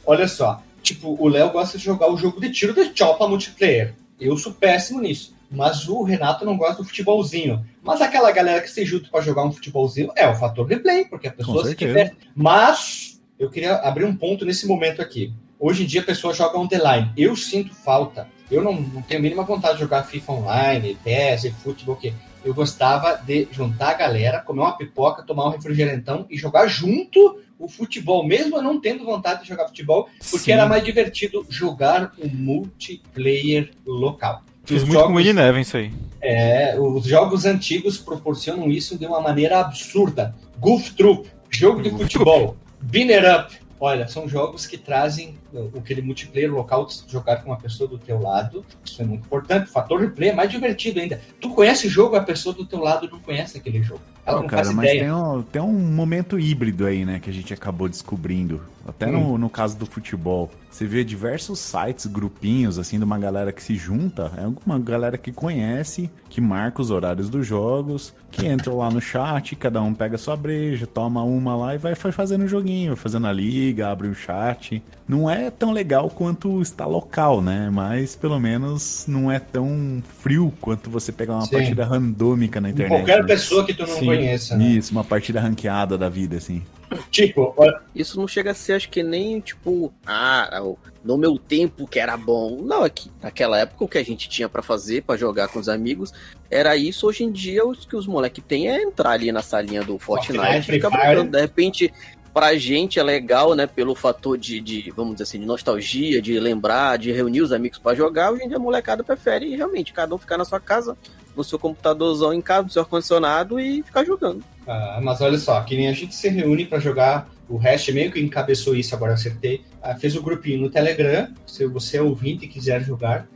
olha 0.06 0.28
só, 0.28 0.62
tipo, 0.82 1.16
o 1.18 1.26
Léo 1.26 1.50
gosta 1.50 1.78
de 1.78 1.84
jogar 1.84 2.12
o 2.12 2.16
jogo 2.16 2.40
de 2.40 2.52
tiro 2.52 2.74
de 2.74 2.96
chopa 2.96 3.26
multiplayer. 3.26 3.94
Eu 4.20 4.36
sou 4.36 4.52
péssimo 4.52 5.00
nisso 5.00 5.37
mas 5.50 5.88
o 5.88 6.02
Renato 6.02 6.44
não 6.44 6.56
gosta 6.56 6.82
do 6.82 6.88
futebolzinho. 6.88 7.64
Mas 7.82 8.00
aquela 8.00 8.30
galera 8.30 8.60
que 8.60 8.70
se 8.70 8.84
junta 8.84 9.08
para 9.10 9.22
jogar 9.22 9.44
um 9.44 9.52
futebolzinho 9.52 10.10
é 10.14 10.28
o 10.28 10.34
fator 10.34 10.66
replay, 10.66 11.04
porque 11.04 11.28
a 11.28 11.32
pessoa 11.32 11.64
se 11.64 11.74
diverte. 11.74 12.16
Mas 12.34 13.20
eu 13.38 13.50
queria 13.50 13.76
abrir 13.76 14.04
um 14.04 14.14
ponto 14.14 14.44
nesse 14.44 14.66
momento 14.66 15.00
aqui. 15.00 15.32
Hoje 15.58 15.84
em 15.84 15.86
dia 15.86 16.00
a 16.00 16.04
pessoa 16.04 16.34
joga 16.34 16.58
on 16.58 16.68
the 16.68 16.78
line. 16.78 17.10
Eu 17.16 17.34
sinto 17.34 17.74
falta. 17.74 18.28
Eu 18.50 18.62
não, 18.62 18.80
não 18.80 19.02
tenho 19.02 19.20
a 19.20 19.22
mínima 19.22 19.42
vontade 19.42 19.74
de 19.74 19.80
jogar 19.80 20.04
FIFA 20.04 20.32
online, 20.32 20.98
PES, 21.02 21.52
futebol, 21.62 21.94
o 21.94 21.98
quê? 21.98 22.12
Eu 22.44 22.54
gostava 22.54 23.16
de 23.16 23.48
juntar 23.50 23.90
a 23.90 23.94
galera, 23.94 24.40
comer 24.40 24.60
uma 24.60 24.76
pipoca, 24.76 25.22
tomar 25.22 25.46
um 25.46 25.50
refrigerantão 25.50 26.26
e 26.30 26.36
jogar 26.36 26.66
junto 26.66 27.40
o 27.58 27.68
futebol, 27.68 28.24
mesmo 28.24 28.56
eu 28.56 28.62
não 28.62 28.80
tendo 28.80 29.04
vontade 29.04 29.42
de 29.42 29.48
jogar 29.48 29.66
futebol, 29.66 30.08
porque 30.30 30.44
Sim. 30.44 30.52
era 30.52 30.66
mais 30.66 30.84
divertido 30.84 31.44
jogar 31.50 32.12
um 32.18 32.28
multiplayer 32.28 33.72
local. 33.84 34.44
Fiz 34.68 34.82
muito 34.82 34.92
jogos, 34.92 35.08
com 35.08 35.14
Willie 35.14 35.32
Neven 35.32 35.62
isso 35.62 35.78
aí. 35.78 35.90
É, 36.20 36.78
os 36.78 37.04
jogos 37.06 37.46
antigos 37.46 37.96
proporcionam 37.96 38.68
isso 38.68 38.98
de 38.98 39.06
uma 39.06 39.18
maneira 39.18 39.60
absurda. 39.60 40.34
Goof 40.58 40.92
Troop, 40.94 41.26
jogo 41.48 41.82
de 41.82 41.90
futebol, 41.90 42.54
Binner 42.78 43.24
Up. 43.34 43.56
Olha, 43.80 44.08
são 44.08 44.28
jogos 44.28 44.66
que 44.66 44.76
trazem 44.76 45.38
aquele 45.76 46.02
multiplayer 46.02 46.52
local 46.52 46.84
de 46.84 47.00
jogar 47.10 47.36
com 47.36 47.50
uma 47.50 47.56
pessoa 47.56 47.88
do 47.88 47.96
teu 47.96 48.20
lado. 48.20 48.62
Isso 48.84 49.00
é 49.00 49.04
muito 49.04 49.24
importante. 49.24 49.68
O 49.68 49.72
fator 49.72 50.00
replay 50.00 50.30
é 50.30 50.34
mais 50.34 50.50
divertido 50.50 51.00
ainda. 51.00 51.20
Tu 51.40 51.48
conhece 51.50 51.86
o 51.86 51.90
jogo, 51.90 52.16
a 52.16 52.22
pessoa 52.22 52.54
do 52.54 52.66
teu 52.66 52.80
lado 52.80 53.08
não 53.10 53.20
conhece 53.20 53.56
aquele 53.56 53.82
jogo. 53.82 54.02
Ela 54.28 54.38
oh, 54.38 54.40
não 54.42 54.48
cara, 54.48 54.72
mas. 54.72 54.90
Tem 54.90 55.10
um, 55.10 55.42
tem 55.42 55.62
um 55.62 55.72
momento 55.72 56.38
híbrido 56.38 56.84
aí, 56.84 57.04
né, 57.04 57.18
que 57.18 57.30
a 57.30 57.32
gente 57.32 57.54
acabou 57.54 57.88
descobrindo. 57.88 58.60
Até 58.86 59.06
hum. 59.06 59.12
no, 59.12 59.38
no 59.38 59.50
caso 59.50 59.76
do 59.76 59.86
futebol. 59.86 60.50
Você 60.70 60.86
vê 60.86 61.02
diversos 61.02 61.58
sites, 61.58 62.06
grupinhos, 62.06 62.78
assim, 62.78 62.98
de 62.98 63.04
uma 63.04 63.18
galera 63.18 63.52
que 63.52 63.62
se 63.62 63.74
junta. 63.74 64.30
É 64.36 64.46
uma 64.66 64.78
galera 64.78 65.18
que 65.18 65.32
conhece, 65.32 66.10
que 66.28 66.40
marca 66.40 66.80
os 66.80 66.90
horários 66.90 67.28
dos 67.28 67.46
jogos, 67.46 68.14
que 68.30 68.46
entra 68.46 68.72
lá 68.72 68.90
no 68.90 69.00
chat, 69.00 69.56
cada 69.56 69.80
um 69.82 69.94
pega 69.94 70.18
sua 70.18 70.36
breja, 70.36 70.86
toma 70.86 71.22
uma 71.22 71.56
lá 71.56 71.74
e 71.74 71.78
vai 71.78 71.94
fazendo 71.94 72.44
o 72.44 72.48
joguinho, 72.48 72.94
fazendo 72.94 73.26
a 73.26 73.32
liga, 73.32 73.90
abre 73.90 74.08
o 74.08 74.14
chat. 74.14 74.82
Não 75.08 75.28
é 75.28 75.50
tão 75.50 75.72
legal 75.72 76.10
quanto 76.10 76.60
está 76.60 76.84
local, 76.84 77.40
né? 77.40 77.70
Mas 77.72 78.14
pelo 78.14 78.38
menos 78.38 79.06
não 79.08 79.32
é 79.32 79.38
tão 79.38 80.02
frio 80.20 80.52
quanto 80.60 80.90
você 80.90 81.10
pegar 81.10 81.34
uma 81.34 81.46
Sim. 81.46 81.50
partida 81.52 81.84
randômica 81.84 82.60
na 82.60 82.70
internet. 82.70 82.98
Qualquer 82.98 83.22
né? 83.22 83.26
pessoa 83.26 83.64
que 83.64 83.72
tu 83.72 83.86
não 83.86 83.96
Sim. 83.96 84.06
Conheça. 84.18 84.56
Né? 84.56 84.64
Isso, 84.64 84.92
uma 84.92 85.04
partida 85.04 85.40
ranqueada 85.40 85.96
da 85.96 86.08
vida, 86.08 86.36
assim. 86.36 86.62
Tipo, 87.10 87.52
olha... 87.56 87.80
isso 87.94 88.18
não 88.18 88.26
chega 88.26 88.52
a 88.52 88.54
ser, 88.54 88.74
acho 88.74 88.88
que 88.88 89.02
nem 89.02 89.40
tipo, 89.40 89.92
ah, 90.06 90.62
no 91.04 91.18
meu 91.18 91.38
tempo 91.38 91.86
que 91.86 91.98
era 91.98 92.16
bom. 92.16 92.62
Não, 92.62 92.84
é 92.84 92.90
que 92.90 93.10
naquela 93.22 93.58
época 93.58 93.84
o 93.84 93.88
que 93.88 93.98
a 93.98 94.04
gente 94.04 94.28
tinha 94.28 94.48
para 94.48 94.62
fazer, 94.62 95.02
para 95.02 95.18
jogar 95.18 95.48
com 95.48 95.58
os 95.58 95.68
amigos, 95.68 96.12
era 96.50 96.76
isso. 96.76 97.06
Hoje 97.06 97.24
em 97.24 97.30
dia, 97.30 97.64
o 97.64 97.72
que 97.72 97.96
os 97.96 98.06
moleques 98.06 98.42
têm 98.46 98.68
é 98.68 98.82
entrar 98.82 99.10
ali 99.10 99.30
na 99.30 99.42
salinha 99.42 99.82
do 99.82 99.98
Fortnite, 99.98 100.42
Fortnite 100.42 100.72
ficar 100.72 100.90
brincando. 100.90 101.30
De 101.30 101.40
repente, 101.40 101.92
pra 102.32 102.56
gente 102.56 102.98
é 102.98 103.02
legal, 103.02 103.54
né? 103.54 103.66
Pelo 103.66 103.94
fator 103.94 104.38
de, 104.38 104.60
de, 104.60 104.92
vamos 104.94 105.14
dizer 105.14 105.24
assim, 105.24 105.40
de 105.40 105.46
nostalgia, 105.46 106.20
de 106.20 106.38
lembrar, 106.38 106.98
de 106.98 107.12
reunir 107.12 107.42
os 107.42 107.52
amigos 107.52 107.78
para 107.78 107.96
jogar. 107.96 108.32
Hoje 108.32 108.44
em 108.44 108.48
dia 108.48 108.56
a 108.56 108.60
molecada 108.60 109.02
prefere 109.02 109.54
realmente 109.56 109.92
cada 109.92 110.14
um 110.14 110.18
ficar 110.18 110.36
na 110.36 110.44
sua 110.44 110.60
casa, 110.60 110.96
no 111.36 111.44
seu 111.44 111.58
computadorzão 111.58 112.32
em 112.32 112.40
casa, 112.40 112.62
no 112.64 112.70
seu 112.70 112.82
ar-condicionado 112.82 113.58
e 113.58 113.82
ficar 113.82 114.04
jogando. 114.04 114.42
Ah, 114.66 115.00
mas 115.02 115.20
olha 115.20 115.38
só, 115.38 115.60
que 115.62 115.76
nem 115.76 115.88
a 115.88 115.92
gente 115.92 116.14
se 116.14 116.28
reúne 116.28 116.66
para 116.66 116.78
jogar, 116.78 117.28
o 117.48 117.56
Hash 117.56 117.88
meio 117.88 118.12
que 118.12 118.20
encabeçou 118.20 118.76
isso, 118.76 118.94
agora 118.94 119.14
acertei. 119.14 119.62
Ah, 119.82 119.94
fez 119.94 120.14
o 120.14 120.20
um 120.20 120.22
grupinho 120.22 120.60
no 120.60 120.70
Telegram, 120.70 121.28
se 121.46 121.66
você 121.66 121.96
é 121.96 122.02
ouvinte 122.02 122.44
e 122.44 122.48
quiser 122.48 122.82
jogar. 122.82 123.26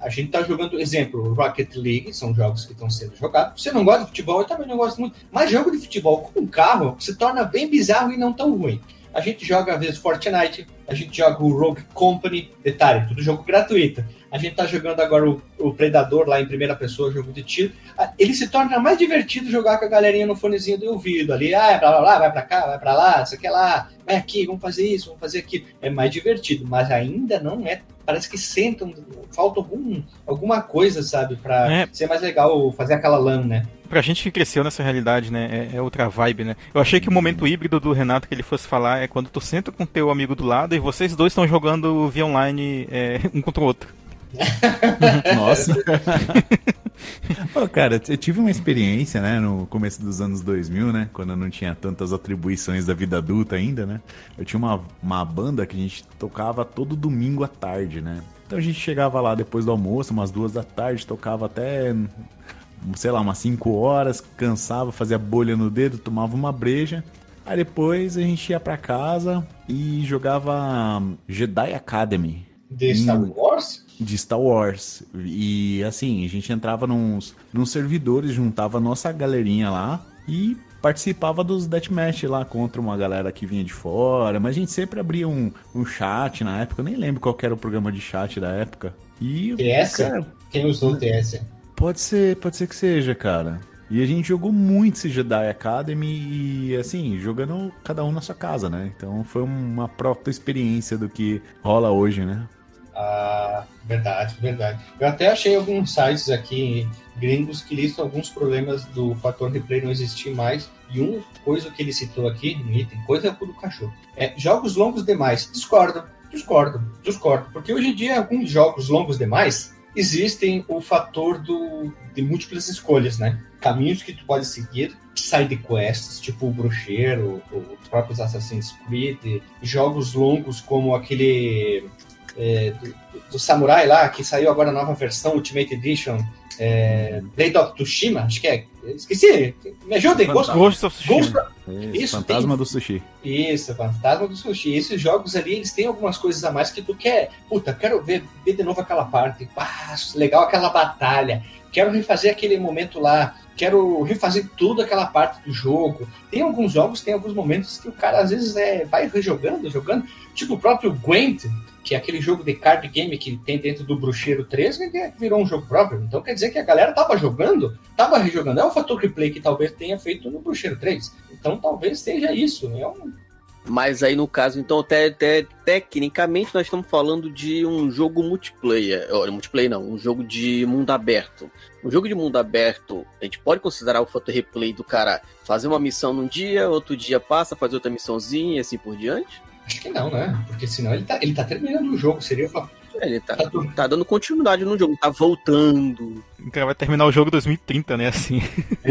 A 0.00 0.08
gente 0.08 0.30
tá 0.30 0.42
jogando, 0.42 0.78
exemplo, 0.78 1.34
Rocket 1.34 1.74
League, 1.76 2.12
são 2.12 2.34
jogos 2.34 2.64
que 2.64 2.72
estão 2.72 2.90
sendo 2.90 3.16
jogados. 3.16 3.62
Você 3.62 3.72
não 3.72 3.84
gosta 3.84 4.00
de 4.00 4.06
futebol, 4.08 4.40
eu 4.40 4.46
também 4.46 4.66
não 4.66 4.76
gosto 4.76 5.00
muito. 5.00 5.16
Mas 5.30 5.50
jogo 5.50 5.70
de 5.70 5.78
futebol 5.78 6.22
com 6.22 6.40
um 6.40 6.46
carro 6.46 6.96
se 6.98 7.16
torna 7.16 7.44
bem 7.44 7.68
bizarro 7.68 8.12
e 8.12 8.16
não 8.16 8.32
tão 8.32 8.56
ruim. 8.56 8.80
A 9.14 9.20
gente 9.20 9.44
joga, 9.44 9.74
às 9.74 9.80
vezes, 9.80 9.98
Fortnite, 9.98 10.66
a 10.86 10.94
gente 10.94 11.16
joga 11.16 11.42
o 11.42 11.58
Rogue 11.58 11.82
Company, 11.94 12.52
detalhe, 12.62 13.06
tudo 13.08 13.22
jogo 13.22 13.42
gratuito. 13.42 14.04
A 14.30 14.36
gente 14.36 14.54
tá 14.54 14.66
jogando 14.66 15.00
agora 15.00 15.28
o, 15.28 15.42
o 15.58 15.72
Predador 15.72 16.28
lá 16.28 16.40
em 16.40 16.46
primeira 16.46 16.76
pessoa, 16.76 17.10
jogo 17.10 17.32
de 17.32 17.42
tiro. 17.42 17.72
Ah, 17.96 18.12
Ele 18.18 18.34
se 18.34 18.48
torna 18.48 18.78
mais 18.78 18.98
divertido 18.98 19.50
jogar 19.50 19.78
com 19.78 19.86
a 19.86 19.88
galerinha 19.88 20.26
no 20.26 20.36
fonezinho 20.36 20.78
do 20.78 20.90
ouvido 20.92 21.32
ali. 21.32 21.54
Ah, 21.54 21.72
é 21.72 21.78
blá 21.78 21.90
blá 21.90 22.00
blá, 22.00 22.18
vai 22.18 22.32
pra 22.32 22.42
cá, 22.42 22.66
vai 22.66 22.78
pra 22.78 22.94
lá, 22.94 23.22
isso 23.22 23.34
aqui 23.34 23.48
lá, 23.48 23.88
vai 24.06 24.16
aqui, 24.16 24.46
vamos 24.46 24.60
fazer 24.60 24.86
isso, 24.86 25.06
vamos 25.06 25.20
fazer 25.20 25.38
aquilo. 25.38 25.64
É 25.80 25.88
mais 25.88 26.10
divertido, 26.10 26.66
mas 26.68 26.90
ainda 26.90 27.40
não 27.40 27.66
é. 27.66 27.80
Parece 28.08 28.26
que 28.26 28.38
sentam, 28.38 28.90
falta 29.30 29.60
algum, 29.60 30.00
alguma 30.26 30.62
coisa, 30.62 31.02
sabe, 31.02 31.36
pra 31.36 31.70
É. 31.70 31.88
ser 31.92 32.06
mais 32.06 32.22
legal 32.22 32.72
fazer 32.72 32.94
aquela 32.94 33.18
LAN, 33.18 33.44
né? 33.44 33.66
Pra 33.86 34.00
gente 34.00 34.22
que 34.22 34.30
cresceu 34.30 34.64
nessa 34.64 34.82
realidade, 34.82 35.30
né? 35.30 35.68
É, 35.74 35.76
é 35.76 35.82
outra 35.82 36.08
vibe, 36.08 36.42
né? 36.44 36.56
Eu 36.72 36.80
achei 36.80 37.00
que 37.00 37.08
o 37.10 37.12
momento 37.12 37.46
híbrido 37.46 37.78
do 37.78 37.92
Renato 37.92 38.26
que 38.26 38.34
ele 38.34 38.42
fosse 38.42 38.66
falar 38.66 39.02
é 39.02 39.06
quando 39.06 39.28
tu 39.28 39.42
senta 39.42 39.70
com 39.70 39.84
teu 39.84 40.08
amigo 40.10 40.34
do 40.34 40.42
lado 40.42 40.74
e 40.74 40.78
vocês 40.78 41.14
dois 41.14 41.32
estão 41.32 41.46
jogando 41.46 42.08
via 42.08 42.24
online 42.24 42.88
é, 42.90 43.20
um 43.34 43.42
contra 43.42 43.62
o 43.62 43.66
outro. 43.66 43.90
Nossa. 45.34 45.74
Pô, 47.52 47.68
cara, 47.68 48.00
eu 48.08 48.16
tive 48.16 48.40
uma 48.40 48.50
experiência, 48.50 49.20
né, 49.20 49.38
no 49.38 49.66
começo 49.66 50.02
dos 50.02 50.20
anos 50.20 50.40
2000, 50.40 50.92
né, 50.92 51.08
quando 51.12 51.30
eu 51.30 51.36
não 51.36 51.48
tinha 51.48 51.74
tantas 51.74 52.12
atribuições 52.12 52.86
da 52.86 52.94
vida 52.94 53.18
adulta 53.18 53.56
ainda, 53.56 53.86
né. 53.86 54.00
Eu 54.36 54.44
tinha 54.44 54.58
uma, 54.58 54.80
uma 55.02 55.24
banda 55.24 55.66
que 55.66 55.76
a 55.76 55.80
gente 55.80 56.04
tocava 56.18 56.64
todo 56.64 56.96
domingo 56.96 57.44
à 57.44 57.48
tarde, 57.48 58.00
né. 58.00 58.20
Então 58.46 58.58
a 58.58 58.62
gente 58.62 58.80
chegava 58.80 59.20
lá 59.20 59.34
depois 59.34 59.64
do 59.64 59.70
almoço, 59.70 60.12
umas 60.12 60.30
duas 60.30 60.52
da 60.52 60.62
tarde, 60.62 61.06
tocava 61.06 61.46
até, 61.46 61.94
sei 62.96 63.10
lá, 63.10 63.20
umas 63.20 63.38
cinco 63.38 63.72
horas, 63.72 64.22
cansava, 64.36 64.90
fazia 64.90 65.18
bolha 65.18 65.56
no 65.56 65.70
dedo, 65.70 65.98
tomava 65.98 66.34
uma 66.34 66.50
breja. 66.50 67.04
Aí 67.44 67.56
depois 67.56 68.16
a 68.16 68.20
gente 68.20 68.50
ia 68.50 68.60
pra 68.60 68.76
casa 68.76 69.46
e 69.68 70.02
jogava 70.04 71.02
Jedi 71.26 71.74
Academy 71.74 72.46
De 72.70 72.94
Star. 72.94 73.20
Wars? 73.20 73.84
De 74.00 74.16
Star 74.18 74.40
Wars. 74.40 75.02
E 75.14 75.82
assim, 75.84 76.24
a 76.24 76.28
gente 76.28 76.52
entrava 76.52 76.86
nos, 76.86 77.34
nos 77.52 77.70
servidores, 77.70 78.32
juntava 78.32 78.78
a 78.78 78.80
nossa 78.80 79.10
galerinha 79.12 79.70
lá 79.70 80.04
e 80.26 80.56
participava 80.80 81.42
dos 81.42 81.66
deathmatch 81.66 82.22
lá 82.24 82.44
contra 82.44 82.80
uma 82.80 82.96
galera 82.96 83.32
que 83.32 83.46
vinha 83.46 83.64
de 83.64 83.72
fora. 83.72 84.38
Mas 84.38 84.56
a 84.56 84.60
gente 84.60 84.70
sempre 84.70 85.00
abria 85.00 85.28
um, 85.28 85.52
um 85.74 85.84
chat 85.84 86.44
na 86.44 86.60
época, 86.60 86.80
eu 86.80 86.84
nem 86.84 86.96
lembro 86.96 87.20
qual 87.20 87.36
era 87.42 87.54
o 87.54 87.56
programa 87.56 87.90
de 87.90 88.00
chat 88.00 88.38
da 88.40 88.50
época. 88.50 88.94
E 89.20 89.54
TS? 89.56 89.96
cara, 89.96 90.26
Quem 90.50 90.66
usou 90.66 90.92
o 90.92 90.96
TS? 90.96 91.40
pode 91.74 92.00
ser, 92.00 92.36
pode 92.36 92.56
ser 92.56 92.66
que 92.68 92.74
seja, 92.76 93.14
cara. 93.14 93.60
E 93.90 94.02
a 94.02 94.06
gente 94.06 94.28
jogou 94.28 94.52
muito 94.52 94.96
esse 94.96 95.08
Jedi 95.08 95.48
Academy 95.48 96.06
e 96.06 96.76
assim, 96.76 97.18
jogando 97.18 97.72
cada 97.82 98.04
um 98.04 98.12
na 98.12 98.20
sua 98.20 98.34
casa, 98.34 98.68
né? 98.68 98.92
Então 98.94 99.24
foi 99.24 99.42
uma 99.42 99.88
própria 99.88 100.30
experiência 100.30 100.98
do 100.98 101.08
que 101.08 101.40
rola 101.62 101.90
hoje, 101.90 102.24
né? 102.24 102.46
Ah, 103.00 103.64
verdade, 103.84 104.34
verdade. 104.40 104.84
Eu 104.98 105.06
até 105.06 105.28
achei 105.28 105.54
alguns 105.54 105.94
sites 105.94 106.28
aqui 106.28 106.88
gringos 107.16 107.62
que 107.62 107.72
listam 107.72 108.04
alguns 108.04 108.28
problemas 108.28 108.84
do 108.86 109.14
fator 109.14 109.52
replay 109.52 109.80
não 109.80 109.92
existir 109.92 110.34
mais. 110.34 110.68
E 110.90 111.00
uma 111.00 111.22
coisa 111.44 111.70
que 111.70 111.80
ele 111.80 111.92
citou 111.92 112.26
aqui, 112.26 112.60
um 112.66 112.72
item, 112.72 113.00
coisa 113.02 113.28
é 113.28 113.30
do 113.30 113.54
cachorro. 113.54 113.94
É 114.16 114.34
jogos 114.36 114.74
longos 114.74 115.06
demais. 115.06 115.48
Discordo, 115.52 116.02
discordo, 116.28 116.80
discordo. 117.04 117.48
Porque 117.52 117.72
hoje 117.72 117.86
em 117.86 117.94
dia, 117.94 118.18
alguns 118.18 118.50
jogos 118.50 118.88
longos 118.88 119.16
demais 119.16 119.72
existem 119.94 120.64
o 120.66 120.80
fator 120.80 121.38
do, 121.38 121.92
de 122.16 122.22
múltiplas 122.22 122.68
escolhas, 122.68 123.16
né? 123.16 123.40
Caminhos 123.60 124.02
que 124.02 124.12
tu 124.12 124.24
pode 124.24 124.44
seguir, 124.44 124.96
side 125.14 125.56
quests, 125.56 126.18
tipo 126.20 126.48
o 126.48 126.50
Bruxeiro, 126.50 127.40
os 127.52 127.88
próprios 127.88 128.18
Assassin's 128.18 128.72
Creed, 128.86 129.40
jogos 129.62 130.14
longos 130.14 130.60
como 130.60 130.96
aquele 130.96 131.88
é, 132.38 132.70
do, 132.70 132.94
do 133.32 133.38
Samurai 133.38 133.86
lá, 133.86 134.08
que 134.08 134.22
saiu 134.24 134.50
agora 134.50 134.70
a 134.70 134.72
nova 134.72 134.94
versão, 134.94 135.34
Ultimate 135.34 135.74
Edition, 135.74 136.18
é, 136.58 137.20
Blade 137.36 137.56
of 137.56 137.74
Tsushima, 137.74 138.22
acho 138.22 138.40
que 138.40 138.46
é. 138.48 138.64
Esqueci, 138.84 139.54
me 139.84 139.96
ajudem, 139.96 140.26
Ghost, 140.28 140.50
Ghost 140.52 140.86
of 140.86 140.96
Tsushima. 140.96 141.50
Ghost, 141.66 141.96
Isso, 141.96 142.16
fantasma 142.16 142.48
tem- 142.50 142.56
do 142.56 142.64
sushi. 142.66 143.02
isso, 143.22 143.74
Fantasma 143.74 144.26
do 144.26 144.34
Sushi. 144.36 144.74
Esses 144.74 144.98
jogos 145.00 145.36
ali, 145.36 145.56
eles 145.56 145.72
têm 145.72 145.86
algumas 145.86 146.16
coisas 146.16 146.42
a 146.44 146.50
mais 146.50 146.70
que 146.70 146.80
tu 146.80 146.94
quer. 146.94 147.30
Puta, 147.48 147.74
quero 147.74 148.02
ver, 148.02 148.24
ver 148.46 148.54
de 148.54 148.62
novo 148.62 148.80
aquela 148.80 149.04
parte. 149.04 149.46
Ah, 149.54 149.94
legal 150.14 150.44
aquela 150.44 150.70
batalha. 150.70 151.44
Quero 151.70 151.90
refazer 151.92 152.30
aquele 152.32 152.58
momento 152.58 152.98
lá. 152.98 153.36
Quero 153.54 154.02
refazer 154.02 154.48
tudo 154.56 154.80
aquela 154.80 155.04
parte 155.06 155.42
do 155.44 155.52
jogo. 155.52 156.08
Tem 156.30 156.40
alguns 156.40 156.72
jogos, 156.72 157.02
tem 157.02 157.12
alguns 157.12 157.34
momentos 157.34 157.76
que 157.78 157.88
o 157.88 157.92
cara 157.92 158.20
às 158.20 158.30
vezes 158.30 158.56
é, 158.56 158.86
vai 158.86 159.06
rejogando, 159.08 159.68
jogando. 159.68 160.06
Tipo 160.34 160.54
o 160.54 160.58
próprio 160.58 160.94
Gwent, 160.94 161.44
que 161.88 161.94
aquele 161.94 162.20
jogo 162.20 162.44
de 162.44 162.52
card 162.52 162.86
game 162.86 163.16
que 163.16 163.38
tem 163.38 163.56
dentro 163.56 163.82
do 163.82 163.96
Bruxeiro 163.96 164.44
3, 164.44 164.76
que 164.76 164.98
é- 164.98 165.10
virou 165.18 165.40
um 165.40 165.46
jogo 165.46 165.66
próprio. 165.66 166.02
Então 166.02 166.20
quer 166.20 166.34
dizer 166.34 166.50
que 166.50 166.58
a 166.58 166.62
galera 166.62 166.92
tava 166.92 167.16
jogando, 167.16 167.78
tava 167.96 168.18
rejogando. 168.18 168.60
É 168.60 168.64
um 168.66 168.70
fator 168.70 168.98
replay 169.00 169.30
que 169.30 169.40
talvez 169.40 169.72
tenha 169.72 169.98
feito 169.98 170.30
no 170.30 170.38
Bruxeiro 170.38 170.78
3. 170.78 171.10
Então 171.32 171.56
talvez 171.56 171.98
seja 172.00 172.30
isso. 172.30 172.66
É 172.76 172.86
um 172.86 173.10
Mas 173.64 174.02
aí, 174.02 174.14
no 174.14 174.28
caso, 174.28 174.60
então, 174.60 174.80
até, 174.80 175.06
até 175.06 175.46
tecnicamente, 175.64 176.54
nós 176.54 176.66
estamos 176.66 176.86
falando 176.86 177.30
de 177.30 177.64
um 177.64 177.90
jogo 177.90 178.22
multiplayer. 178.22 179.08
Olha, 179.10 179.32
multiplayer 179.32 179.70
não, 179.70 179.82
um 179.82 179.98
jogo 179.98 180.22
de 180.22 180.66
mundo 180.66 180.90
aberto. 180.90 181.50
Um 181.82 181.90
jogo 181.90 182.06
de 182.06 182.14
mundo 182.14 182.36
aberto, 182.36 183.06
a 183.20 183.24
gente 183.24 183.38
pode 183.38 183.60
considerar 183.60 184.00
o 184.02 184.06
fator 184.06 184.34
replay 184.34 184.74
do 184.74 184.84
cara 184.84 185.22
fazer 185.42 185.68
uma 185.68 185.78
missão 185.78 186.12
num 186.12 186.26
dia, 186.26 186.68
outro 186.68 186.94
dia 186.96 187.18
passa, 187.18 187.56
fazer 187.56 187.76
outra 187.76 187.90
missãozinha 187.90 188.56
e 188.56 188.58
assim 188.58 188.76
por 188.76 188.96
diante? 188.96 189.47
Acho 189.68 189.80
que 189.82 189.90
não, 189.90 190.10
né? 190.10 190.36
Porque 190.46 190.66
senão 190.66 190.94
ele 190.94 191.04
tá, 191.04 191.18
ele 191.20 191.34
tá 191.34 191.44
terminando 191.44 191.92
o 191.92 191.96
jogo. 191.98 192.22
Seria 192.22 192.48
fa- 192.48 192.68
É, 193.00 193.06
Ele 193.06 193.20
tá, 193.20 193.36
fator. 193.36 193.72
tá 193.74 193.86
dando 193.86 194.04
continuidade 194.04 194.64
no 194.64 194.78
jogo, 194.78 194.96
tá 195.00 195.10
voltando. 195.10 196.24
O 196.40 196.50
cara 196.50 196.66
vai 196.66 196.74
terminar 196.74 197.04
o 197.04 197.12
jogo 197.12 197.28
em 197.28 197.32
2030, 197.32 197.96
né? 197.96 198.08
Assim. 198.08 198.42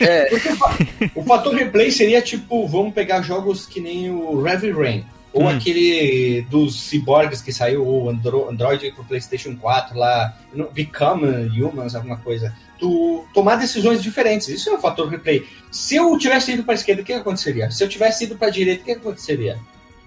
É, 0.00 0.24
Porque 0.26 0.48
o 0.48 0.56
fa- 0.56 0.78
o 1.16 1.22
fator 1.24 1.54
replay 1.54 1.90
seria 1.90 2.20
tipo, 2.20 2.66
vamos 2.68 2.92
pegar 2.94 3.22
jogos 3.22 3.66
que 3.66 3.80
nem 3.80 4.10
o 4.10 4.46
Heavy 4.46 4.70
Rain. 4.70 5.04
Ou 5.32 5.44
Hum. 5.44 5.48
aquele 5.48 6.42
dos 6.50 6.88
cyborgs 6.88 7.40
que 7.40 7.52
saiu, 7.52 7.86
o 7.86 8.08
Andro 8.10 8.48
Android 8.48 8.90
pro 8.92 9.04
PlayStation 9.04 9.54
4 9.56 9.96
lá, 9.96 10.36
Become 10.72 11.48
Humans, 11.60 11.94
alguma 11.94 12.16
coisa. 12.16 12.54
Tu 12.78 13.24
tomar 13.32 13.56
decisões 13.56 14.02
diferentes. 14.02 14.48
Isso 14.48 14.68
é 14.70 14.74
um 14.74 14.80
fator 14.80 15.08
replay. 15.08 15.46
Se 15.70 15.94
eu 15.96 16.16
tivesse 16.18 16.52
ido 16.52 16.64
pra 16.64 16.74
esquerda, 16.74 17.02
o 17.02 17.04
que 17.04 17.12
aconteceria? 17.12 17.70
Se 17.70 17.84
eu 17.84 17.88
tivesse 17.88 18.24
ido 18.24 18.36
pra 18.36 18.50
direita, 18.50 18.82
o 18.82 18.84
que 18.86 18.92
aconteceria? 18.92 19.58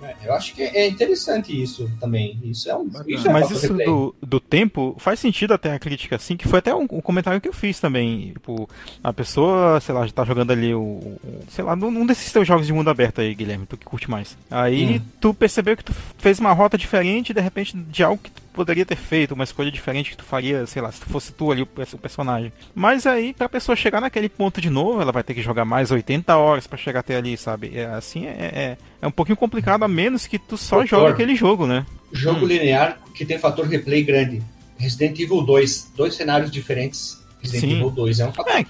É, 0.04 0.28
Eu 0.28 0.34
acho 0.34 0.54
que 0.54 0.62
é 0.62 0.88
interessante 0.88 1.60
isso 1.60 1.90
também. 2.00 2.38
Isso 2.44 2.70
é 2.70 2.76
um, 2.76 2.88
isso 3.08 3.28
é 3.28 3.32
Mas 3.32 3.50
isso 3.50 3.74
do, 3.74 4.16
do 4.22 4.40
tempo 4.40 4.96
faz 5.00 5.20
sentido 5.20 5.54
até 5.54 5.72
a 5.74 5.80
crítica, 5.80 6.16
assim, 6.18 6.38
que 6.38 6.48
foi 6.48 6.60
até 6.60 6.74
um, 6.76 6.84
um 6.84 7.02
comentário 7.02 7.40
que 7.42 7.48
eu 7.48 7.54
fiz 7.54 7.80
também. 7.80 8.34
Tipo, 8.34 8.70
a 9.04 9.12
pessoa, 9.14 9.80
sei 9.80 9.96
lá, 9.96 10.06
já 10.06 10.14
tá 10.14 10.26
jogando 10.26 10.52
ali 10.52 10.74
o. 10.76 10.80
o- 10.82 11.20
sei 11.50 11.64
lá, 11.64 11.76
num 11.76 11.90
num 11.92 12.06
desses 12.06 12.32
teus 12.32 12.48
jogos 12.48 12.68
de 12.68 12.74
mundo 12.74 12.90
aberto 12.90 13.22
aí, 13.22 13.34
Guilherme, 13.34 13.66
tu 13.66 13.78
que 13.78 13.86
curte 13.86 14.10
mais. 14.10 14.38
Aí 14.52 14.98
Hum. 14.98 15.02
tu 15.22 15.34
percebeu 15.34 15.76
que 15.78 15.84
tu 15.84 15.94
fez 16.18 16.40
uma 16.40 16.52
rota 16.54 16.78
diferente, 16.78 17.34
de 17.34 17.42
repente, 17.42 17.76
de 17.76 18.04
algo 18.04 18.22
que 18.22 18.30
tu 18.32 18.42
poderia 18.54 18.86
ter 18.86 18.96
feito, 18.96 19.34
uma 19.34 19.44
escolha 19.44 19.72
diferente 19.72 20.12
que 20.12 20.18
tu 20.18 20.24
faria, 20.24 20.66
sei 20.66 20.82
lá, 20.82 20.92
se 20.92 21.02
fosse 21.02 21.32
tu 21.34 21.52
ali 21.52 21.62
o, 21.62 21.66
pers- 21.66 21.94
o 21.94 21.98
personagem. 21.98 22.54
Mas 22.74 23.06
aí, 23.08 23.34
pra 23.34 23.50
pessoa 23.50 23.76
chegar 23.76 24.00
naquele 24.00 24.30
ponto 24.30 24.62
de 24.62 24.70
novo, 24.70 25.02
ela 25.02 25.12
vai 25.12 25.24
ter 25.24 25.34
que 25.34 25.42
jogar 25.42 25.66
mais 25.66 25.92
80 25.92 26.38
horas 26.38 26.68
pra 26.68 26.78
chegar 26.78 27.00
até 27.02 27.16
ali, 27.16 27.36
sabe? 27.36 27.72
É, 27.78 27.86
assim 27.86 28.26
é, 28.28 28.32
é, 28.32 28.78
é 29.02 29.08
um 29.08 29.12
pouquinho 29.12 29.36
complicado, 29.38 29.84
a 29.84 29.88
menos 29.88 30.28
que 30.28 30.38
tu 30.40 30.56
só 30.58 30.78
Doutor. 30.78 30.88
jogue 31.00 31.12
aquele 31.14 31.36
jogo, 31.36 31.66
né? 31.68 31.86
Jogo 32.12 32.46
Hum. 32.46 32.48
linear 32.48 33.00
que 33.16 33.26
tem 33.26 33.38
fator 33.40 33.66
replay 33.68 34.04
grande. 34.04 34.42
Resident 34.78 35.20
Evil 35.20 35.42
2, 35.42 35.92
dois 35.96 36.14
cenários 36.16 36.52
diferentes. 36.52 37.22
Resident 37.42 37.62
Sim. 37.72 37.76
Evil 37.78 37.90
2 37.92 38.20
é 38.20 38.26
um 38.28 38.32
fator. 38.34 38.54
É, 38.54 38.66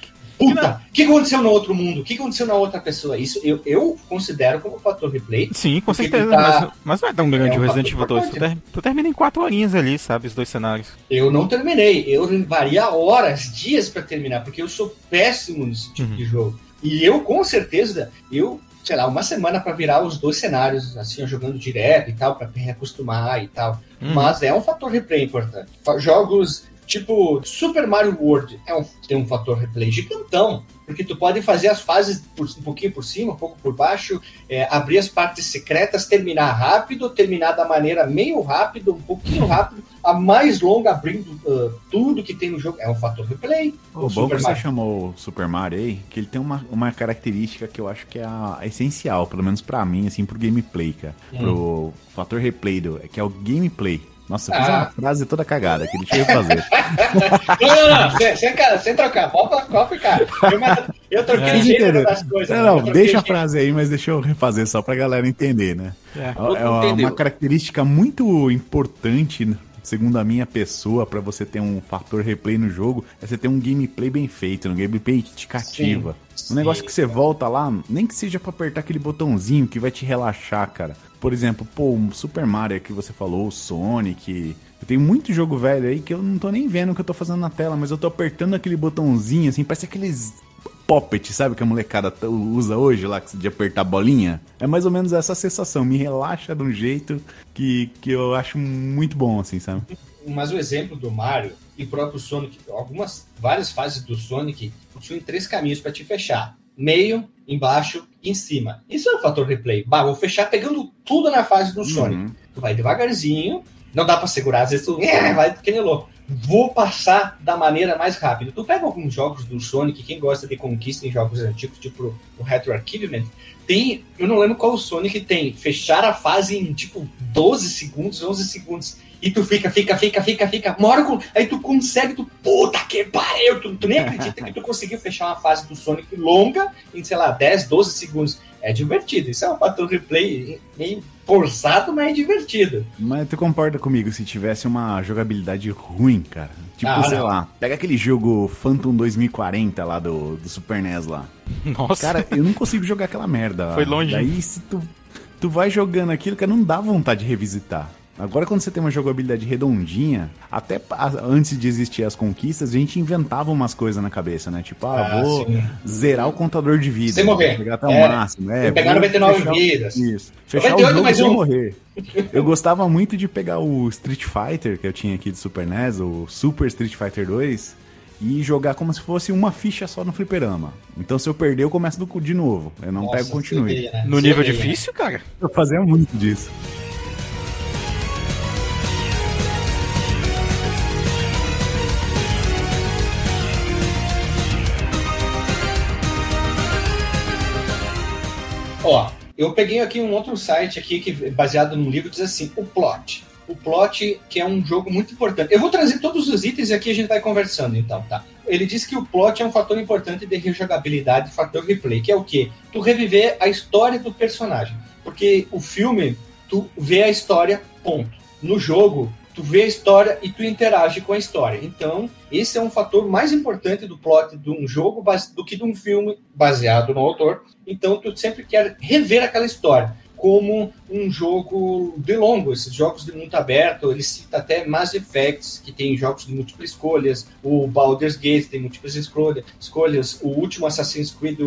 Puta, 0.50 0.82
o 0.90 0.92
que 0.94 1.04
aconteceu 1.04 1.42
no 1.42 1.50
outro 1.50 1.74
mundo? 1.76 2.02
O 2.02 2.04
que 2.04 2.16
aconteceu 2.16 2.46
na 2.46 2.54
outra 2.54 2.80
pessoa? 2.80 3.18
Isso 3.18 3.40
eu, 3.44 3.62
eu 3.66 3.98
considero 4.10 4.60
como 4.62 4.80
fator 4.80 5.10
replay. 5.12 5.50
Sim, 5.54 5.82
com 5.82 5.94
certeza, 5.94 6.30
tá- 6.30 6.38
mas, 6.38 6.72
mas 6.84 7.02
não 7.02 7.10
é 7.10 7.14
tão 7.14 7.30
grande 7.30 7.56
É 7.56 7.60
um 7.60 7.62
o 7.64 7.66
Resident 7.66 7.92
Evil 7.92 8.06
2. 8.08 8.30
Tu, 8.30 8.40
ter, 8.40 8.58
tu 8.72 8.82
termina 8.82 9.08
em 9.10 9.14
4 9.14 9.42
horinhas 9.42 9.74
ali, 9.76 9.98
sabe, 9.98 10.28
os 10.28 10.36
dois 10.36 10.50
cenários. 10.50 10.88
Eu 11.10 11.32
não 11.32 11.48
terminei. 11.48 12.04
Eu 12.08 12.26
levaria 12.26 12.90
horas, 12.90 13.52
dias 13.54 13.90
pra 13.90 14.02
terminar, 14.02 14.44
porque 14.44 14.62
eu 14.62 14.68
sou 14.70 14.96
péssimo 15.10 15.66
nesse 15.66 15.94
tipo 15.94 16.10
Uhum. 16.10 16.16
de 16.18 16.26
jogo. 16.26 16.60
E 16.82 17.04
eu, 17.04 17.22
com 17.22 17.44
certeza, 17.44 18.12
eu, 18.32 18.60
sei 18.84 18.96
lá, 18.98 19.08
uma 19.08 19.24
semana 19.24 19.60
pra 19.62 19.72
virar 19.72 20.04
os 20.06 20.18
dois 20.18 20.36
cenários, 20.38 20.98
assim, 20.98 21.26
jogando 21.26 21.58
direto 21.58 22.10
e 22.10 22.14
tal, 22.14 22.36
pra 22.36 22.48
me 22.48 22.60
reacostumar 22.62 23.42
e 23.44 23.48
tal. 23.48 23.80
Hum. 24.02 24.14
Mas 24.14 24.42
é 24.44 24.54
um 24.54 24.62
fator 24.62 24.92
replay 24.92 25.24
importante. 25.24 25.68
Jogos 26.00 26.66
Tipo, 26.94 27.42
Super 27.44 27.88
Mario 27.88 28.16
World 28.22 28.62
é 28.68 28.76
um, 28.76 28.86
tem 29.08 29.18
um 29.18 29.26
fator 29.26 29.58
replay 29.58 29.90
gigantão, 29.90 30.64
porque 30.86 31.04
tu 31.04 31.16
pode 31.16 31.42
fazer 31.42 31.70
as 31.70 31.82
fases 31.82 32.20
por, 32.36 32.48
um 32.48 32.62
pouquinho 32.62 32.92
por 32.92 33.04
cima, 33.04 33.34
um 33.34 33.36
pouco 33.36 33.58
por 33.58 33.74
baixo, 33.74 34.22
é, 34.48 34.68
abrir 34.70 35.00
as 35.00 35.10
partes 35.10 35.48
secretas, 35.48 36.06
terminar 36.06 36.52
rápido, 36.52 37.10
terminar 37.10 37.54
da 37.54 37.68
maneira 37.68 38.06
meio 38.06 38.40
rápido, 38.42 38.94
um 38.94 39.02
pouquinho 39.02 39.48
rápido, 39.48 39.84
a 40.04 40.14
mais 40.14 40.62
longa 40.62 40.92
abrindo 40.92 41.32
uh, 41.48 41.74
tudo 41.90 42.22
que 42.22 42.36
tem 42.36 42.52
no 42.52 42.60
jogo. 42.60 42.78
É 42.80 42.88
um 42.88 42.94
fator 42.94 43.26
replay. 43.26 43.74
O 43.96 44.08
bom 44.08 44.30
que 44.30 44.38
você 44.38 44.56
chamou 44.56 45.16
Super 45.18 45.48
Mario 45.48 45.80
aí, 45.80 46.00
que 46.12 46.20
ele 46.20 46.28
tem 46.28 46.40
uma, 46.40 46.64
uma 46.70 46.92
característica 46.92 47.68
que 47.68 47.82
eu 47.82 47.88
acho 47.88 48.06
que 48.06 48.20
é 48.20 48.24
a, 48.24 48.58
a 48.60 48.68
essencial, 48.68 49.26
pelo 49.26 49.42
menos 49.42 49.62
para 49.62 49.84
mim, 49.84 50.06
assim, 50.06 50.26
pro 50.26 50.38
gameplay, 50.38 50.94
cara. 50.94 51.16
Hum. 51.34 51.38
Pro 51.40 51.94
fator 52.10 52.40
replay, 52.40 52.80
do, 52.80 53.00
que 53.12 53.20
é 53.20 53.24
o 53.24 53.30
gameplay. 53.30 54.12
Nossa, 54.28 54.52
eu 54.52 54.58
fiz 54.58 54.70
ah. 54.70 54.72
uma 54.72 54.86
frase 54.92 55.26
toda 55.26 55.44
cagada 55.44 55.84
aqui, 55.84 55.98
deixa 55.98 56.18
eu 56.18 56.26
fazer. 56.26 56.64
não, 57.62 57.76
não, 57.76 58.10
não, 58.10 58.18
sem, 58.18 58.36
sem, 58.38 58.56
sem 58.80 58.96
trocar, 58.96 59.30
pode, 59.30 59.66
pode 59.68 59.90
ficar. 59.90 60.22
Eu, 60.22 61.20
eu 61.20 61.26
troquei 61.26 61.60
é, 61.60 61.62
gênero 61.62 62.04
das 62.04 62.24
coisas. 62.24 62.58
Não, 62.58 62.78
não 62.78 62.92
deixa 62.92 63.20
a 63.20 63.22
frase 63.22 63.60
aí, 63.60 63.72
mas 63.72 63.90
deixa 63.90 64.12
eu 64.12 64.22
refazer 64.22 64.66
só 64.66 64.82
pra 64.82 64.96
galera 64.96 65.28
entender, 65.28 65.76
né? 65.76 65.94
É, 66.16 66.34
é 66.38 66.68
uma 66.68 67.12
característica 67.12 67.84
muito 67.84 68.50
importante 68.50 69.46
segundo 69.84 70.17
a 70.17 70.24
minha 70.24 70.46
pessoa, 70.46 71.06
para 71.06 71.19
você 71.19 71.46
ter 71.46 71.60
um 71.60 71.82
fator 71.82 72.22
replay 72.22 72.58
no 72.58 72.69
jogo, 72.69 73.06
é 73.22 73.28
você 73.28 73.38
ter 73.38 73.48
um 73.48 73.60
gameplay 73.60 74.10
bem 74.10 74.28
feito, 74.28 74.69
um 74.69 74.76
gameplay 74.76 75.22
que 75.22 75.36
te 75.36 75.48
cativa. 75.48 76.15
Sim, 76.36 76.54
um 76.54 76.56
negócio 76.56 76.82
sim. 76.82 76.88
que 76.88 76.93
você 76.93 77.06
volta 77.06 77.48
lá, 77.48 77.72
nem 77.89 78.08
que 78.08 78.15
seja 78.15 78.39
para 78.39 78.50
apertar 78.50 78.80
aquele 78.80 79.00
botãozinho 79.00 79.67
que 79.67 79.80
vai 79.80 79.91
te 79.91 80.06
relaxar, 80.06 80.72
cara. 80.72 80.96
Por 81.19 81.32
exemplo, 81.32 81.67
pô, 81.76 81.98
Super 82.12 82.46
Mario 82.46 82.82
que 82.82 82.91
você 82.91 83.13
falou, 83.13 83.48
o 83.48 83.52
Sonic. 83.52 84.56
Eu 84.82 84.88
tenho 84.88 85.00
muito 85.00 85.32
jogo 85.32 85.58
velho 85.58 85.88
aí 85.88 86.02
que 86.02 86.13
eu 86.13 86.22
não 86.22 86.38
tô 86.38 86.50
nem 86.52 86.67
vendo 86.67 86.91
o 86.91 86.96
que 86.96 87.02
eu 87.02 87.06
tô 87.06 87.13
fazendo 87.13 87.39
na 87.39 87.50
tela, 87.50 87.78
mas 87.78 87.91
eu 87.91 87.98
tô 87.98 88.08
apertando 88.08 88.56
aquele 88.56 88.76
botãozinho, 88.76 89.50
assim, 89.50 89.63
parece 89.63 89.86
aqueles 89.86 90.34
poppet, 90.94 91.34
sabe? 91.34 91.56
Que 91.56 91.64
a 91.64 91.66
molecada 91.66 92.14
usa 92.28 92.78
hoje 92.78 93.08
lá, 93.08 93.20
de 93.34 93.48
apertar 93.48 93.82
a 93.82 93.84
bolinha. 93.84 94.40
É 94.60 94.68
mais 94.68 94.86
ou 94.86 94.92
menos 94.92 95.12
essa 95.12 95.34
sensação. 95.34 95.84
Me 95.84 95.98
relaxa 95.98 96.54
de 96.54 96.62
um 96.62 96.72
jeito 96.72 97.20
que, 97.52 97.88
que 98.00 98.12
eu 98.12 98.36
acho 98.36 98.60
muito 98.60 99.18
bom, 99.18 99.40
assim, 99.40 99.60
sabe? 99.60 99.82
Mas 100.28 100.52
o 100.52 100.58
exemplo 100.58 100.96
do 100.96 101.10
Mario 101.10 101.54
e 101.76 101.86
próprio 101.86 102.20
Sonic, 102.20 102.60
algumas, 102.70 103.28
várias 103.40 103.72
fases 103.72 104.04
do 104.04 104.16
Sonic 104.16 104.72
possuem 104.94 105.20
três 105.20 105.48
caminhos 105.48 105.80
para 105.80 105.92
te 105.92 106.04
fechar 106.04 106.56
meio, 106.78 107.28
embaixo 107.48 108.08
e 108.22 108.30
em 108.30 108.34
cima. 108.34 108.84
Isso 108.90 109.10
é 109.10 109.16
um 109.16 109.20
fator 109.20 109.46
replay. 109.46 109.84
Bah, 109.86 110.04
vou 110.04 110.16
fechar 110.16 110.50
pegando 110.50 110.92
tudo 111.04 111.30
na 111.30 111.44
fase 111.44 111.74
do 111.74 111.82
uhum. 111.82 111.86
Sonic. 111.86 112.34
Tu 112.54 112.62
vai 112.62 112.76
devagarzinho, 112.76 113.64
não 113.94 114.06
dá 114.06 114.18
para 114.18 114.28
segurar, 114.28 114.64
às 114.64 114.72
vezes 114.72 114.86
tu 114.86 115.00
é, 115.02 115.34
vai 115.34 115.56
que 115.56 115.72
nem 115.72 115.82
louco. 115.82 116.10
Vou 116.28 116.70
passar 116.70 117.38
da 117.42 117.58
maneira 117.58 117.98
mais 117.98 118.18
rápida. 118.18 118.52
Tu 118.52 118.64
pega 118.64 118.86
alguns 118.86 119.14
jogos 119.14 119.46
do 119.46 119.60
Sonic, 119.60 120.04
quem 120.04 120.20
gosta 120.20 120.48
de 120.48 120.56
conquista 120.56 121.06
em 121.08 121.12
jogos 121.12 121.40
antigos, 121.42 121.78
tipo 121.80 122.16
o 122.38 122.44
Retro 122.44 122.74
Archivement, 122.74 123.26
tem, 123.68 124.04
eu 124.18 124.28
não 124.28 124.38
lembro 124.38 124.56
qual 124.56 124.74
o 124.74 124.78
Sonic 124.78 125.22
tem, 125.22 125.54
fechar 125.54 126.04
a 126.04 126.14
fase 126.14 126.58
em 126.58 126.74
tipo 126.74 127.08
12 127.34 127.70
segundos, 127.70 128.24
11 128.24 128.44
segundos 128.46 128.98
e 129.24 129.32
tu 129.32 129.42
fica, 129.46 129.72
fica, 129.72 129.98
fica, 129.98 130.22
fica, 130.22 130.48
fica, 130.50 130.76
mora 130.78 131.06
com. 131.06 131.18
Aí 131.34 131.48
tu 131.48 131.58
consegue, 131.62 132.14
tu, 132.14 132.30
puta 132.44 132.78
que 132.80 133.06
pariu, 133.06 133.62
tu, 133.62 133.74
tu 133.78 133.88
nem 133.88 134.00
acredita 134.00 134.44
que 134.44 134.52
tu 134.52 134.62
conseguiu 134.62 135.00
fechar 135.00 135.28
uma 135.28 135.38
fase 135.38 135.66
do 135.66 135.78
Sonic 135.78 136.14
longa 136.18 136.70
em, 136.94 137.02
sei 137.06 137.16
lá, 137.16 137.32
10, 137.32 137.70
12 137.70 137.94
segundos. 137.94 138.42
É 138.63 138.71
divertido, 138.71 139.30
isso 139.30 139.43
é 139.43 139.52
um 139.52 139.58
fator 139.58 139.89
replay 139.89 140.58
meio 140.78 141.04
forçado, 141.26 141.91
mas 141.91 142.12
é 142.12 142.13
divertido. 142.13 142.86
Mas 142.97 143.28
tu 143.28 143.36
concorda 143.36 143.78
comigo 143.78 144.10
se 144.10 144.23
tivesse 144.23 144.65
uma 144.67 145.04
jogabilidade 145.04 145.69
ruim, 145.69 146.21
cara? 146.21 146.52
Tipo, 146.78 146.89
ah, 146.89 147.04
sei 147.04 147.17
não. 147.17 147.26
lá, 147.26 147.47
pega 147.60 147.76
aquele 147.76 147.97
jogo 147.97 148.47
Phantom 148.47 148.95
2040 148.95 149.84
lá 149.84 149.99
do, 149.99 150.38
do 150.38 150.47
Super 150.47 150.82
NES 150.82 151.06
lá. 151.08 151.26
Nossa. 151.65 152.02
Cara, 152.02 152.28
eu 152.32 152.43
não 152.43 152.54
consigo 152.54 152.86
jogar 152.86 153.06
aquela 153.06 153.28
merda. 153.28 153.73
Foi 153.73 153.84
longe. 153.84 154.13
Daí 154.13 154.41
se 154.41 154.62
tu, 154.62 154.82
tu 155.41 155.49
vai 155.49 155.69
jogando 155.69 156.12
aquilo, 156.12 156.38
cara, 156.38 156.49
não 156.49 156.63
dá 156.63 156.80
vontade 156.80 157.21
de 157.21 157.30
revisitar. 157.30 157.89
Agora, 158.24 158.46
quando 158.46 158.62
você 158.62 158.72
tem 158.72 158.80
uma 158.80 158.90
jogabilidade 158.90 159.46
redondinha, 159.46 160.32
até 160.50 160.80
antes 161.22 161.60
de 161.60 161.68
existir 161.68 162.06
as 162.06 162.16
conquistas, 162.16 162.70
a 162.70 162.72
gente 162.72 162.98
inventava 162.98 163.52
umas 163.52 163.74
coisas 163.74 164.02
na 164.02 164.10
cabeça, 164.10 164.50
né? 164.50 164.64
Tipo, 164.64 164.88
ah, 164.88 165.06
ah 165.06 165.22
vou 165.22 165.46
sim. 165.46 165.62
zerar 165.86 166.30
o 166.30 166.32
contador 166.32 166.80
de 166.80 166.90
vida. 166.90 167.12
Sem 167.12 167.26
morrer. 167.26 167.58
Pegar 167.58 167.74
até 167.74 167.86
é, 167.86 168.06
o 168.06 168.10
máximo. 168.10 168.50
É, 168.50 168.72
pegar 168.72 168.96
99 168.96 169.40
fechar, 169.40 169.52
vidas. 169.52 169.96
Isso. 169.98 170.32
Fechar 170.48 170.70
98, 170.70 170.94
o 170.94 170.98
jogo 170.98 171.16
sem 171.16 171.26
um. 171.26 171.34
morrer. 171.34 171.76
Eu 172.32 172.46
gostava 172.46 172.88
muito 172.88 173.18
de 173.18 173.28
pegar 173.28 173.60
o 173.60 173.90
Street 173.90 174.24
Fighter 174.24 174.80
que 174.80 174.88
eu 174.88 174.94
tinha 174.94 175.16
aqui 175.16 175.30
de 175.30 175.38
Super 175.38 175.68
NES, 175.68 176.00
o 176.00 176.26
Super 176.30 176.68
Street 176.68 176.96
Fighter 176.96 177.28
2, 177.28 177.76
e 178.22 178.42
jogar 178.42 178.74
como 178.74 178.94
se 178.94 179.02
fosse 179.02 179.34
uma 179.34 179.52
ficha 179.52 179.86
só 179.86 180.02
no 180.06 180.14
fliperama. 180.14 180.74
Então 180.98 181.20
se 181.20 181.28
eu 181.28 181.34
perder, 181.34 181.64
eu 181.64 181.70
começo 181.70 182.00
do, 182.00 182.22
de 182.22 182.34
novo. 182.34 182.72
Eu 182.82 182.94
não 182.94 183.02
Nossa, 183.02 183.18
pego 183.18 183.32
continue. 183.32 183.92
Né? 183.92 184.06
No 184.08 184.22
nível 184.22 184.44
difícil, 184.46 184.94
cara? 184.94 185.22
Eu 185.42 185.50
fazia 185.50 185.82
muito 185.82 186.16
disso. 186.16 186.50
Ó, 198.84 199.10
eu 199.38 199.54
peguei 199.54 199.80
aqui 199.80 200.02
um 200.02 200.12
outro 200.12 200.36
site 200.36 200.78
aqui 200.78 201.00
que 201.00 201.12
baseado 201.32 201.76
num 201.78 201.89
livro 201.89 202.10
diz 202.10 202.19
assim, 202.19 202.52
o 202.56 202.65
plot. 202.65 203.24
O 203.48 203.56
plot, 203.56 204.19
que 204.30 204.39
é 204.39 204.46
um 204.46 204.65
jogo 204.65 204.91
muito 204.91 205.13
importante. 205.13 205.54
Eu 205.54 205.60
vou 205.60 205.69
trazer 205.69 206.00
todos 206.00 206.28
os 206.28 206.43
itens 206.43 206.69
e 206.69 206.74
aqui 206.74 206.91
a 206.91 206.96
gente 206.96 207.08
vai 207.08 207.22
conversando, 207.22 207.78
então, 207.78 208.02
tá? 208.04 208.24
Ele 208.46 208.65
diz 208.65 208.86
que 208.86 208.96
o 208.96 209.06
plot 209.06 209.41
é 209.41 209.46
um 209.46 209.52
fator 209.52 209.78
importante 209.80 210.26
de 210.26 210.36
rejogabilidade, 210.38 211.32
fator 211.32 211.63
replay, 211.63 212.02
que 212.02 212.12
é 212.12 212.15
o 212.15 212.24
quê? 212.24 212.52
Tu 212.72 212.80
reviver 212.82 213.38
a 213.39 213.48
história 213.48 214.00
do 214.00 214.13
personagem. 214.13 214.76
Porque 215.04 215.48
o 215.52 215.60
filme, 215.60 216.17
tu 216.50 216.69
vê 216.78 217.04
a 217.04 217.10
história, 217.10 217.62
ponto. 217.84 218.12
No 218.41 218.60
jogo, 218.60 219.12
tu 219.34 219.43
vê 219.43 219.63
a 219.63 219.67
história 219.67 220.19
e 220.22 220.30
tu 220.30 220.43
interage 220.43 221.02
com 221.02 221.13
a 221.13 221.17
história. 221.17 221.60
Então, 221.62 222.10
esse 222.32 222.58
é 222.58 222.62
um 222.62 222.69
fator 222.69 223.08
mais 223.08 223.32
importante 223.32 223.88
do 223.88 223.98
plot 223.98 224.38
de 224.38 224.50
um 224.50 224.67
jogo 224.67 225.04
do 225.36 225.46
que 225.46 225.56
de 225.56 225.63
um 225.63 225.76
filme 225.76 226.17
baseado 226.36 226.93
no 226.93 227.00
autor. 227.00 227.43
Então, 227.65 227.98
tu 227.98 228.15
sempre 228.17 228.43
quer 228.46 228.78
rever 228.80 229.24
aquela 229.24 229.46
história 229.46 229.96
como 230.24 230.72
um 230.89 231.12
jogo 231.12 231.96
de 231.98 232.15
longo. 232.15 232.54
Esses 232.54 232.74
jogos 232.74 233.04
de 233.04 233.12
mundo 233.12 233.36
aberto, 233.36 233.91
ele 233.91 234.02
cita 234.02 234.38
até 234.38 234.65
Mass 234.65 234.93
Effect, 234.93 235.62
que 235.62 235.74
tem 235.74 235.98
jogos 235.98 236.26
de 236.26 236.34
múltiplas 236.34 236.69
escolhas, 236.69 237.28
o 237.43 237.67
Baldur's 237.67 238.15
Gate 238.15 238.48
tem 238.48 238.62
múltiplas 238.62 238.96
escolhas, 238.96 240.22
o 240.22 240.30
último 240.30 240.65
Assassin's 240.65 241.12
Creed 241.12 241.39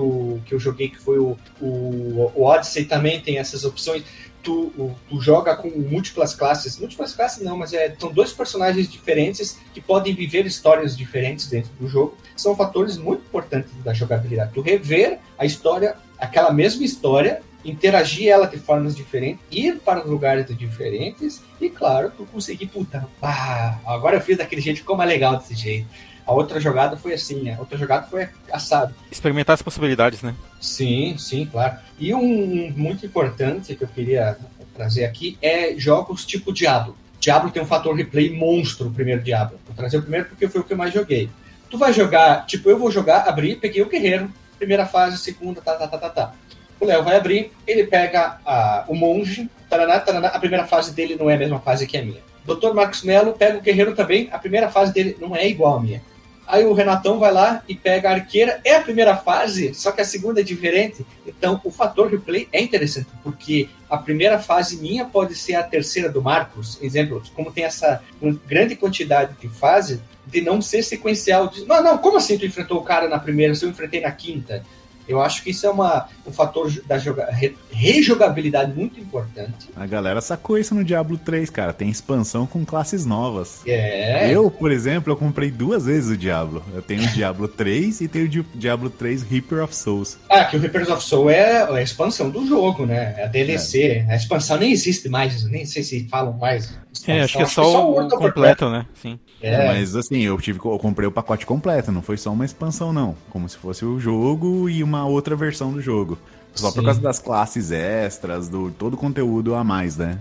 que 0.45 0.53
eu 0.53 0.59
joguei, 0.59 0.91
que 0.91 0.99
foi 0.99 1.19
o, 1.19 1.39
o, 1.59 2.31
o 2.35 2.43
Odyssey, 2.43 2.85
também 2.85 3.19
tem 3.19 3.39
essas 3.39 3.65
opções 3.65 4.05
tu, 4.47 4.95
tu 5.09 5.21
joga 5.21 5.57
com 5.57 5.69
múltiplas 5.69 6.33
classes. 6.33 6.79
Múltiplas 6.79 7.13
classes 7.13 7.43
não, 7.43 7.57
mas 7.57 7.73
é, 7.73 7.93
são 7.99 8.13
dois 8.13 8.33
personagens 8.33 8.89
diferentes 8.89 9.59
que 9.75 9.81
podem 9.81 10.15
viver 10.15 10.47
histórias 10.47 10.97
diferentes 10.97 11.49
dentro 11.49 11.73
do 11.81 11.89
jogo. 11.89 12.17
São 12.37 12.55
fatores 12.55 12.97
muito 12.97 13.23
importantes 13.23 13.73
da 13.83 13.93
jogabilidade. 13.93 14.53
Tu 14.55 14.61
rever 14.61 15.19
a 15.37 15.45
história, 15.45 15.97
aquela 16.17 16.53
mesma 16.53 16.85
história, 16.85 17.43
interagir 17.65 18.29
ela 18.29 18.47
de 18.47 18.59
formas 18.59 18.95
diferentes, 18.95 19.45
ir 19.51 19.81
para 19.81 20.05
lugares 20.05 20.47
diferentes 20.57 21.43
e, 21.61 21.69
claro, 21.69 22.13
tu 22.17 22.25
conseguir, 22.27 22.69
puta, 22.69 23.09
ah, 23.21 23.79
agora 23.85 24.17
eu 24.17 24.21
fiz 24.21 24.39
daquele 24.39 24.61
jeito, 24.61 24.79
ficou 24.79 24.97
mais 24.97 25.11
legal 25.11 25.37
desse 25.37 25.57
jeito. 25.57 25.89
A 26.27 26.33
outra 26.33 26.59
jogada 26.59 26.97
foi 26.97 27.15
assim, 27.15 27.43
né? 27.43 27.55
A 27.55 27.61
outra 27.61 27.79
jogada 27.79 28.07
foi 28.09 28.29
assado. 28.51 28.93
Experimentar 29.11 29.55
as 29.55 29.63
possibilidades, 29.63 30.23
né? 30.23 30.35
Sim, 30.61 31.17
sim, 31.19 31.47
claro. 31.47 31.77
E 31.99 32.13
um, 32.13 32.73
muito 32.77 33.07
importante 33.07 33.75
que 33.77 33.85
eu 33.85 33.89
queria 33.89 34.37
trazer 34.75 35.05
aqui 35.05 35.39
é 35.41 35.75
jogos 35.77 36.27
tipo 36.27 36.53
Diablo. 36.53 36.97
Diablo 37.21 37.51
tem 37.51 37.63
um 37.63 37.67
fator 37.67 37.95
replay 37.95 38.31
monstro, 38.37 38.89
o 38.89 38.93
primeiro 38.93 39.23
Diablo. 39.23 39.59
Vou 39.67 39.75
trazer 39.75 39.99
o 39.99 40.03
primeiro 40.03 40.27
porque 40.27 40.49
foi 40.49 40.61
o 40.61 40.65
que 40.65 40.73
eu 40.73 40.77
mais 40.77 40.93
joguei. 40.93 41.31
Tu 41.71 41.79
vai 41.79 41.93
jogar, 41.93 42.45
tipo, 42.47 42.69
eu 42.69 42.79
vou 42.79 42.91
jogar, 42.91 43.29
abrir, 43.29 43.57
peguei 43.57 43.83
o 43.83 43.89
guerreiro, 43.89 44.33
primeira 44.59 44.87
fase, 44.87 45.19
segunda, 45.19 45.61
tá, 45.61 45.75
tá, 45.75 45.89
tá, 45.89 45.99
tá, 45.99 46.11
tá. 46.11 46.33
O 46.79 46.85
Léo 46.85 47.03
vai 47.03 47.17
abrir, 47.17 47.53
ele 47.67 47.85
pega 47.85 48.39
a, 48.45 48.85
o 48.87 48.95
monge, 48.95 49.51
taraná, 49.69 49.99
taraná, 49.99 50.29
a 50.29 50.39
primeira 50.39 50.67
fase 50.67 50.95
dele 50.95 51.17
não 51.17 51.31
é 51.31 51.35
a 51.35 51.39
mesma 51.39 51.59
fase 51.59 51.87
que 51.87 51.97
a 51.97 52.05
minha. 52.05 52.21
Dr. 52.45 52.73
Marcos 52.75 53.03
Mello 53.03 53.33
pega 53.33 53.59
o 53.59 53.61
guerreiro 53.61 53.95
também, 53.95 54.29
a 54.31 54.39
primeira 54.39 54.71
fase 54.71 54.93
dele 54.93 55.17
não 55.21 55.35
é 55.35 55.49
igual 55.49 55.79
à 55.79 55.81
minha. 55.81 56.03
Aí 56.47 56.65
o 56.65 56.73
Renatão 56.73 57.19
vai 57.19 57.33
lá 57.33 57.63
e 57.69 57.75
pega 57.75 58.09
a 58.09 58.13
arqueira. 58.13 58.61
É 58.65 58.77
a 58.77 58.81
primeira 58.81 59.17
fase, 59.17 59.75
só 59.75 59.91
que 59.91 60.01
a 60.01 60.05
segunda 60.05 60.41
é 60.41 60.45
diferente. 60.45 61.05
Então 61.27 61.61
o 61.65 61.71
fator 61.71 62.09
replay 62.09 62.49
é 62.53 62.61
interessante, 62.61 63.09
porque 63.23 63.69
a 63.91 63.99
primeira 63.99 64.39
fase 64.39 64.77
minha 64.77 65.05
pode 65.05 65.35
ser 65.35 65.55
a 65.55 65.63
terceira 65.63 66.09
do 66.09 66.23
Marcos. 66.23 66.79
Exemplo, 66.81 67.23
como 67.35 67.51
tem 67.51 67.65
essa 67.65 68.03
grande 68.47 68.77
quantidade 68.77 69.37
de 69.41 69.49
fase, 69.49 70.01
de 70.27 70.41
não 70.41 70.61
ser 70.61 70.83
sequencial. 70.83 71.49
De, 71.49 71.65
não, 71.65 71.83
não, 71.83 71.99
como 71.99 72.17
assim 72.17 72.39
tu 72.39 72.47
enfrentou 72.47 72.79
o 72.79 72.85
cara 72.85 73.09
na 73.09 73.19
primeira 73.19 73.55
se 73.55 73.65
eu 73.65 73.71
enfrentei 73.71 74.01
na 74.01 74.11
quinta? 74.11 74.65
Eu 75.09 75.21
acho 75.21 75.43
que 75.43 75.51
isso 75.51 75.67
é 75.67 75.71
uma, 75.71 76.09
um 76.27 76.33
fator 76.33 76.71
da 76.87 76.99
joga, 76.99 77.31
re, 77.31 77.57
rejogabilidade 77.71 78.73
muito 78.73 78.99
importante. 78.99 79.69
A 79.77 79.87
galera 79.87 80.21
sacou 80.21 80.59
isso 80.59 80.75
no 80.75 80.85
Diablo 80.85 81.17
3, 81.17 81.49
cara. 81.51 81.73
Tem 81.73 81.89
expansão 81.89 82.47
com 82.47 82.65
classes 82.65 83.07
novas. 83.07 83.63
É. 83.67 84.31
Eu, 84.33 84.51
por 84.51 84.73
exemplo, 84.73 85.13
eu 85.13 85.17
comprei 85.17 85.51
duas 85.51 85.87
vezes 85.87 86.11
o 86.11 86.17
Diablo. 86.17 86.63
Eu 86.75 86.83
tenho 86.83 87.03
o 87.03 87.09
Diablo 87.09 87.49
3 87.49 88.01
e 88.01 88.09
tenho 88.09 88.27
o 88.27 88.59
Diablo 88.59 88.91
3 88.91 89.23
Reaper 89.23 89.63
of 89.63 89.75
Souls. 89.75 90.19
Ah, 90.29 90.45
que 90.45 90.57
o 90.57 90.61
Reaper 90.61 90.91
of 90.93 91.03
Souls 91.03 91.33
é 91.33 91.63
a 91.63 91.83
expansão 91.83 92.31
do 92.31 92.47
jogo, 92.47 92.87
né? 92.87 93.15
É 93.19 93.25
a 93.25 93.29
DLC. 93.29 94.05
É. 94.09 94.13
A 94.13 94.17
expansão 94.17 94.57
nem 94.57 94.73
existe 94.73 95.09
mais, 95.09 95.45
nem 95.45 95.65
sei 95.65 95.83
se 95.83 96.09
falam 96.09 96.33
mais. 96.33 96.75
É, 97.07 97.23
acho 97.23 97.37
que 97.37 97.43
é 97.43 97.47
só, 97.47 97.63
só 97.63 97.91
o, 97.91 98.01
o 98.01 98.09
completo, 98.09 98.71
né? 98.71 98.87
Sim. 98.95 99.19
É. 99.41 99.69
Mas 99.69 99.95
assim, 99.95 100.23
eu 100.23 100.39
tive 100.41 100.59
eu 100.59 100.79
comprei 100.79 101.07
o 101.07 101.13
pacote 101.13 101.45
completo, 101.45 101.93
não 101.93 102.03
foi 102.03 102.17
só 102.17 102.33
uma 102.33 102.45
expansão, 102.45 102.93
não. 102.93 103.15
Como 103.31 103.49
se 103.49 103.57
fosse 103.57 103.85
o 103.85 104.01
jogo 104.01 104.69
e 104.69 104.83
uma 104.83 104.96
outra 105.05 105.37
versão 105.37 105.73
do 105.73 105.81
jogo. 105.81 106.17
Só 106.55 106.71
Sim. 106.71 106.77
por 106.77 106.85
causa 106.85 107.01
das 107.01 107.19
classes 107.19 107.71
extras, 107.71 108.49
do 108.49 108.71
todo 108.71 108.95
o 108.95 108.97
conteúdo 108.97 109.55
a 109.55 109.63
mais, 109.63 109.97
né? 109.97 110.19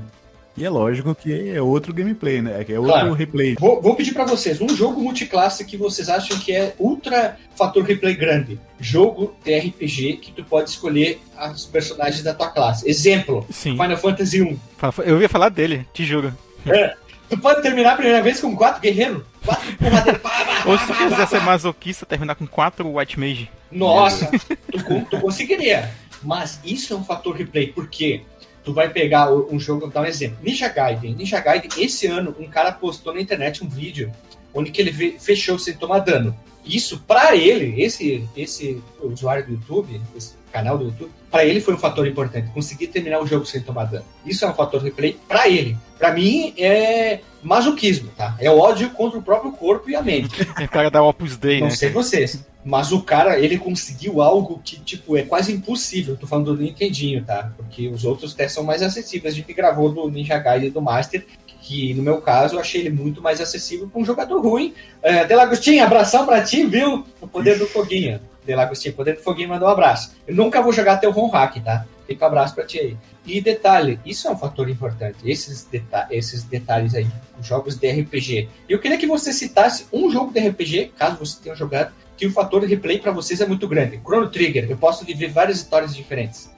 E 0.58 0.64
é 0.64 0.70
lógico 0.70 1.14
que 1.14 1.50
é 1.50 1.62
outro 1.62 1.94
gameplay, 1.94 2.42
né? 2.42 2.66
É 2.68 2.80
outro 2.80 2.94
claro. 2.94 3.14
replay. 3.14 3.56
Vou, 3.60 3.82
vou 3.82 3.94
pedir 3.94 4.14
para 4.14 4.24
vocês 4.24 4.62
um 4.62 4.70
jogo 4.70 5.02
multiclasse 5.02 5.66
que 5.66 5.76
vocês 5.76 6.08
acham 6.08 6.40
que 6.40 6.54
é 6.54 6.74
ultra 6.80 7.38
fator 7.56 7.84
replay 7.84 8.16
grande. 8.16 8.58
Jogo 8.80 9.36
de 9.44 9.58
RPG 9.58 10.18
que 10.22 10.32
tu 10.32 10.46
pode 10.46 10.70
escolher 10.70 11.20
os 11.54 11.66
personagens 11.66 12.24
da 12.24 12.34
tua 12.34 12.48
classe. 12.50 12.90
Exemplo: 12.90 13.46
Sim. 13.50 13.72
Final 13.72 13.98
Fantasy 13.98 14.42
1. 14.42 14.58
Eu 15.06 15.22
ia 15.22 15.28
falar 15.28 15.50
dele, 15.50 15.86
te 15.94 16.06
juro. 16.06 16.34
É. 16.66 16.96
Tu 17.30 17.38
pode 17.38 17.62
terminar 17.62 17.94
a 17.94 17.96
primeira 17.96 18.22
vez 18.22 18.40
com 18.40 18.56
quatro 18.56 18.82
guerreiros. 18.82 19.24
Quatro 19.46 20.20
porradeiros. 20.20 20.66
Ou 20.66 20.78
se 20.78 20.88
tu 20.88 20.94
quiser 20.94 21.28
ser 21.28 21.42
masoquista, 21.42 22.06
terminar 22.06 22.36
com 22.36 22.48
quatro 22.48 22.98
White 22.98 23.20
Mage. 23.20 23.50
Nossa, 23.72 24.30
tu, 24.72 25.06
tu 25.10 25.20
conseguiria. 25.20 25.92
Mas 26.24 26.60
isso 26.64 26.94
é 26.94 26.98
um 26.98 27.04
fator 27.04 27.36
replay, 27.36 27.68
porque 27.68 28.24
tu 28.64 28.74
vai 28.74 28.90
pegar 28.90 29.32
um 29.32 29.60
jogo, 29.60 29.82
vou 29.82 29.90
dar 29.90 30.02
um 30.02 30.06
exemplo. 30.06 30.38
Ninja 30.42 30.68
Gaiden. 30.68 31.14
Ninja 31.16 31.40
Gaiden, 31.40 31.70
esse 31.78 32.08
ano, 32.08 32.36
um 32.40 32.48
cara 32.48 32.72
postou 32.72 33.14
na 33.14 33.22
internet 33.22 33.64
um 33.64 33.70
vídeo 33.70 34.12
onde 34.54 34.72
que 34.72 34.82
ele 34.82 35.20
fechou 35.20 35.60
sem 35.60 35.76
tomar 35.76 36.00
dano. 36.00 36.36
Isso, 36.66 37.00
para 37.06 37.36
ele, 37.36 37.80
esse, 37.80 38.28
esse 38.36 38.82
usuário 39.00 39.46
do 39.46 39.52
YouTube, 39.52 40.02
esse 40.16 40.34
canal 40.52 40.78
do 40.78 40.86
YouTube, 40.86 41.12
para 41.36 41.44
ele 41.44 41.60
foi 41.60 41.74
um 41.74 41.78
fator 41.78 42.08
importante. 42.08 42.50
Conseguir 42.54 42.88
terminar 42.88 43.20
o 43.20 43.28
jogo 43.28 43.46
sem 43.46 43.60
tomar 43.60 43.84
dano. 43.84 44.06
Isso 44.26 44.46
é 44.46 44.48
um 44.48 44.54
fator 44.54 44.82
replay 44.82 45.18
para 45.28 45.50
ele. 45.50 45.78
Para 46.00 46.14
mim 46.14 46.54
é 46.58 47.20
masoquismo, 47.44 48.10
tá? 48.16 48.38
É 48.40 48.50
ódio 48.50 48.90
contra 48.92 49.20
o 49.20 49.22
próprio 49.22 49.52
corpo 49.52 49.90
e 49.90 49.98
a 49.98 50.02
mente. 50.02 50.48
É 50.58 50.66
cara 50.66 50.90
da 50.90 51.04
Opus 51.04 51.36
Dei, 51.36 51.60
Não 51.60 51.68
né? 51.68 51.76
sei 51.76 51.90
vocês. 51.90 52.46
Mas 52.64 52.94
o 52.94 53.02
cara, 53.02 53.38
ele 53.38 53.58
conseguiu 53.58 54.22
algo 54.22 54.62
que, 54.64 54.80
tipo, 54.80 55.18
é 55.18 55.24
quase 55.24 55.52
impossível. 55.52 56.16
Tô 56.16 56.26
falando 56.26 56.56
do 56.56 56.64
Nintendinho, 56.64 57.22
tá? 57.26 57.52
Porque 57.58 57.90
os 57.90 58.06
outros 58.06 58.34
testes 58.34 58.56
são 58.56 58.64
mais 58.64 58.82
acessíveis. 58.82 59.34
A 59.34 59.36
gente 59.36 59.52
gravou 59.52 59.92
do 59.92 60.10
Ninja 60.10 60.38
Gaiden 60.38 60.70
do 60.70 60.82
Master, 60.82 61.26
que 61.60 61.94
no 61.96 62.02
meu 62.02 62.22
caso 62.22 62.56
eu 62.56 62.62
achei 62.62 62.80
ele 62.80 62.92
muito 62.92 63.22
mais 63.22 63.42
acessível 63.42 63.90
para 63.90 64.02
um 64.02 64.06
jogador 64.06 64.40
ruim. 64.40 64.74
Uh, 65.04 65.28
Delagostinho, 65.28 65.84
abração 65.84 66.26
para 66.26 66.42
ti, 66.42 66.66
viu? 66.66 67.06
O 67.20 67.28
poder 67.28 67.60
do 67.60 67.68
foguinho. 67.68 68.22
Delagostinho, 68.46 68.96
poder 68.96 69.16
do 69.16 69.22
foguinho 69.22 69.50
mandou 69.50 69.68
um 69.68 69.72
abraço. 69.72 70.16
Eu 70.28 70.36
nunca 70.36 70.62
vou 70.62 70.72
jogar 70.72 70.98
teu 70.98 71.12
Ron 71.12 71.30
Hack, 71.30 71.64
tá? 71.64 71.86
Fica 72.08 72.26
um 72.26 72.28
abraço 72.28 72.54
para 72.54 72.66
ti 72.66 72.80
aí. 72.80 72.98
E 73.26 73.42
detalhe, 73.42 74.00
isso 74.06 74.28
é 74.28 74.32
um 74.32 74.38
fator 74.38 74.70
importante, 74.70 75.18
esses, 75.26 75.64
deta 75.64 76.08
esses 76.12 76.44
detalhes 76.44 76.94
aí, 76.94 77.08
jogos 77.42 77.76
de 77.76 77.92
RPG. 77.92 78.48
Eu 78.70 78.80
queria 78.80 78.98
que 78.98 79.08
você 79.08 79.34
citasse 79.34 79.88
um 79.92 80.12
jogo 80.12 80.32
de 80.32 80.40
RPG, 80.40 80.94
caso 80.98 81.18
você 81.18 81.42
tenha 81.42 81.56
jogado, 81.56 81.92
que 82.16 82.28
o 82.28 82.32
fator 82.32 82.62
de 82.62 82.68
replay 82.68 83.00
para 83.00 83.12
vocês 83.12 83.42
é 83.42 83.48
muito 83.48 83.68
grande. 83.68 84.00
Chrono 84.06 84.30
Trigger, 84.30 84.70
eu 84.70 84.78
posso 84.78 85.04
viver 85.04 85.30
várias 85.30 85.58
histórias 85.58 85.96
diferentes 85.96 86.55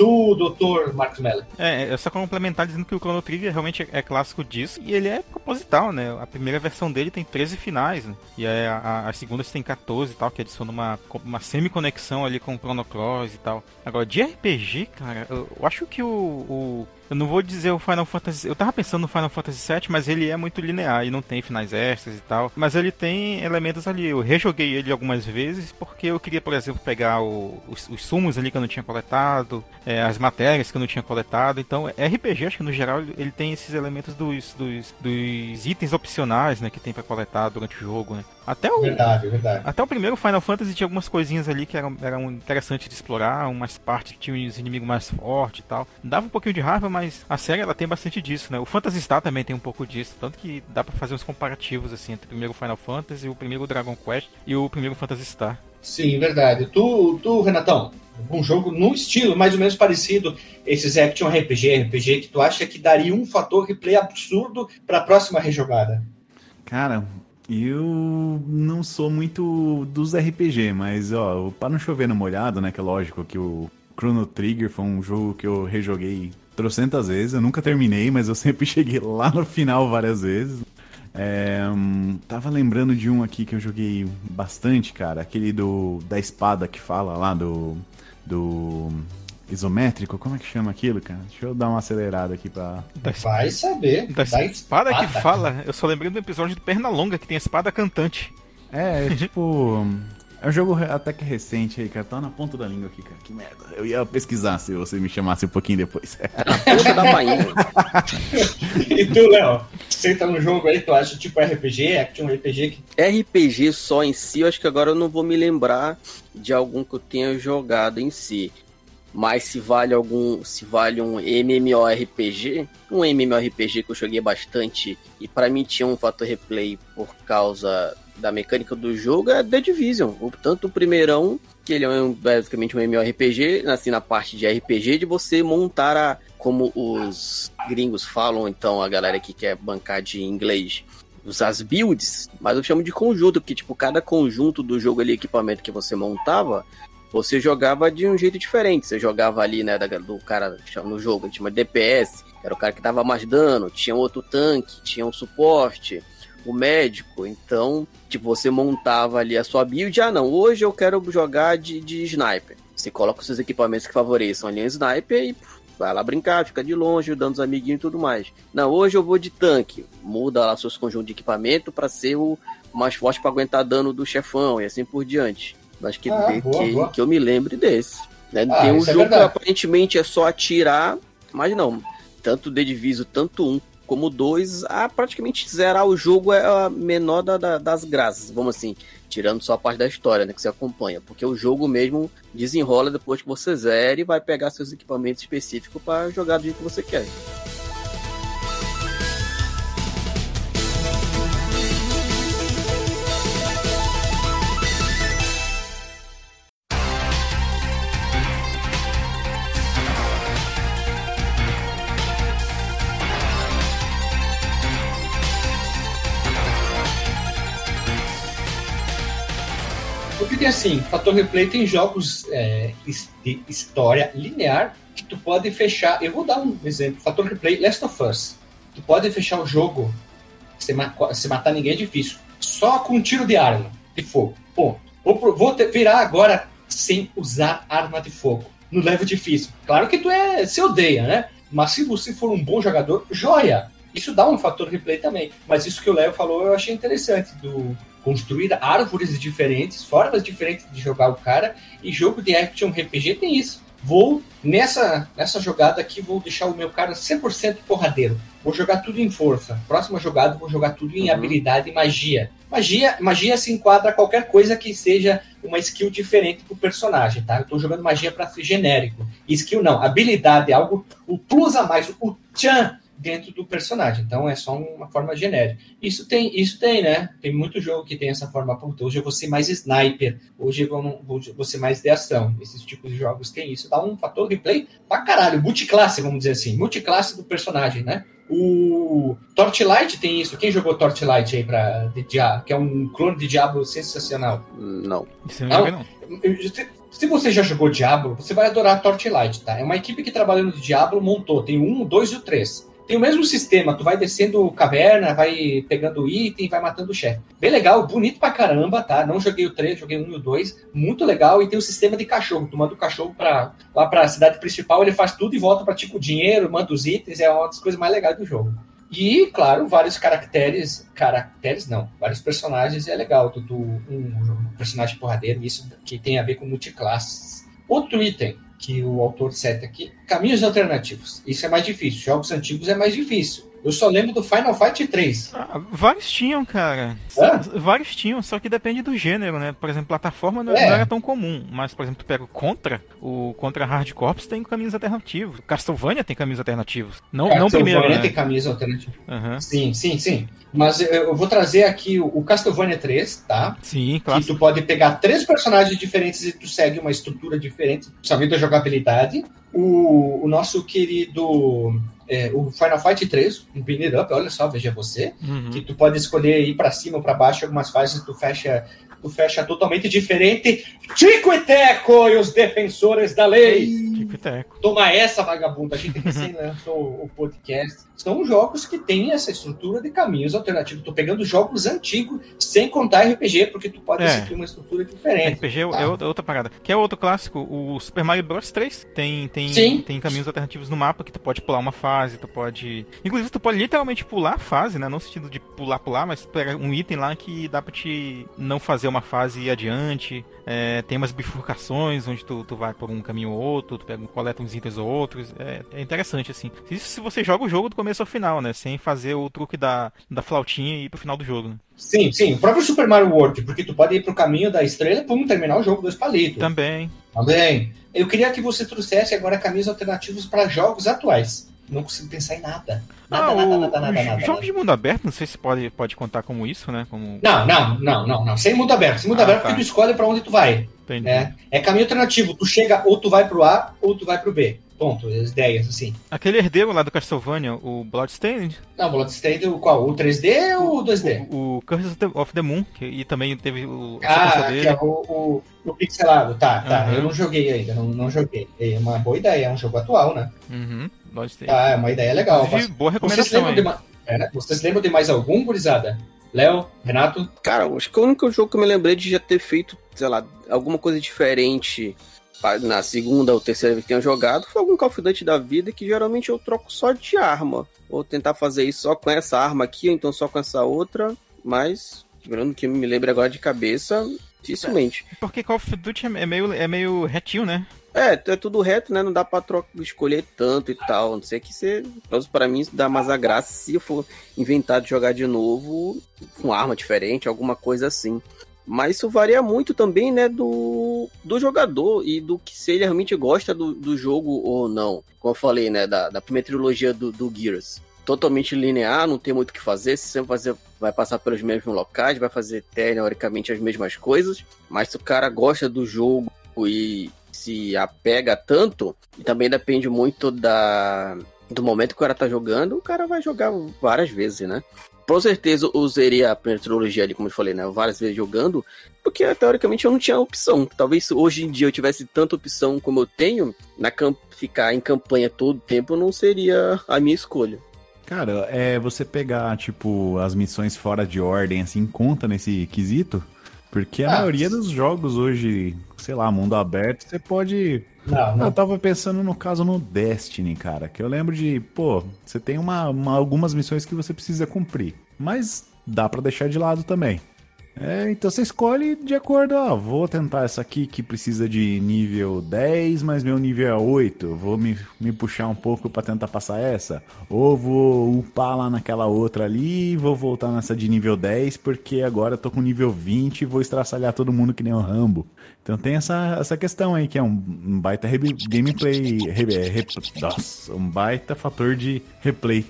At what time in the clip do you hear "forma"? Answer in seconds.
274.88-275.16, 278.28-278.56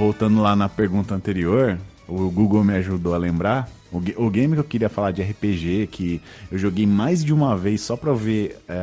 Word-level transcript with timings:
voltando 0.00 0.40
lá 0.40 0.56
na 0.56 0.66
pergunta 0.66 1.14
anterior, 1.14 1.78
o 2.08 2.30
Google 2.30 2.64
me 2.64 2.74
ajudou 2.76 3.14
a 3.14 3.18
lembrar. 3.18 3.68
O, 3.92 4.30
game 4.30 4.54
que 4.54 4.60
eu 4.60 4.64
queria 4.64 4.88
falar 4.88 5.10
de 5.10 5.20
RPG, 5.20 5.88
que 5.88 6.22
eu 6.50 6.56
joguei 6.56 6.86
mais 6.86 7.22
de 7.22 7.34
uma 7.34 7.54
vez 7.54 7.82
só 7.82 7.98
pra 7.98 8.14
ver 8.14 8.58
é, 8.66 8.78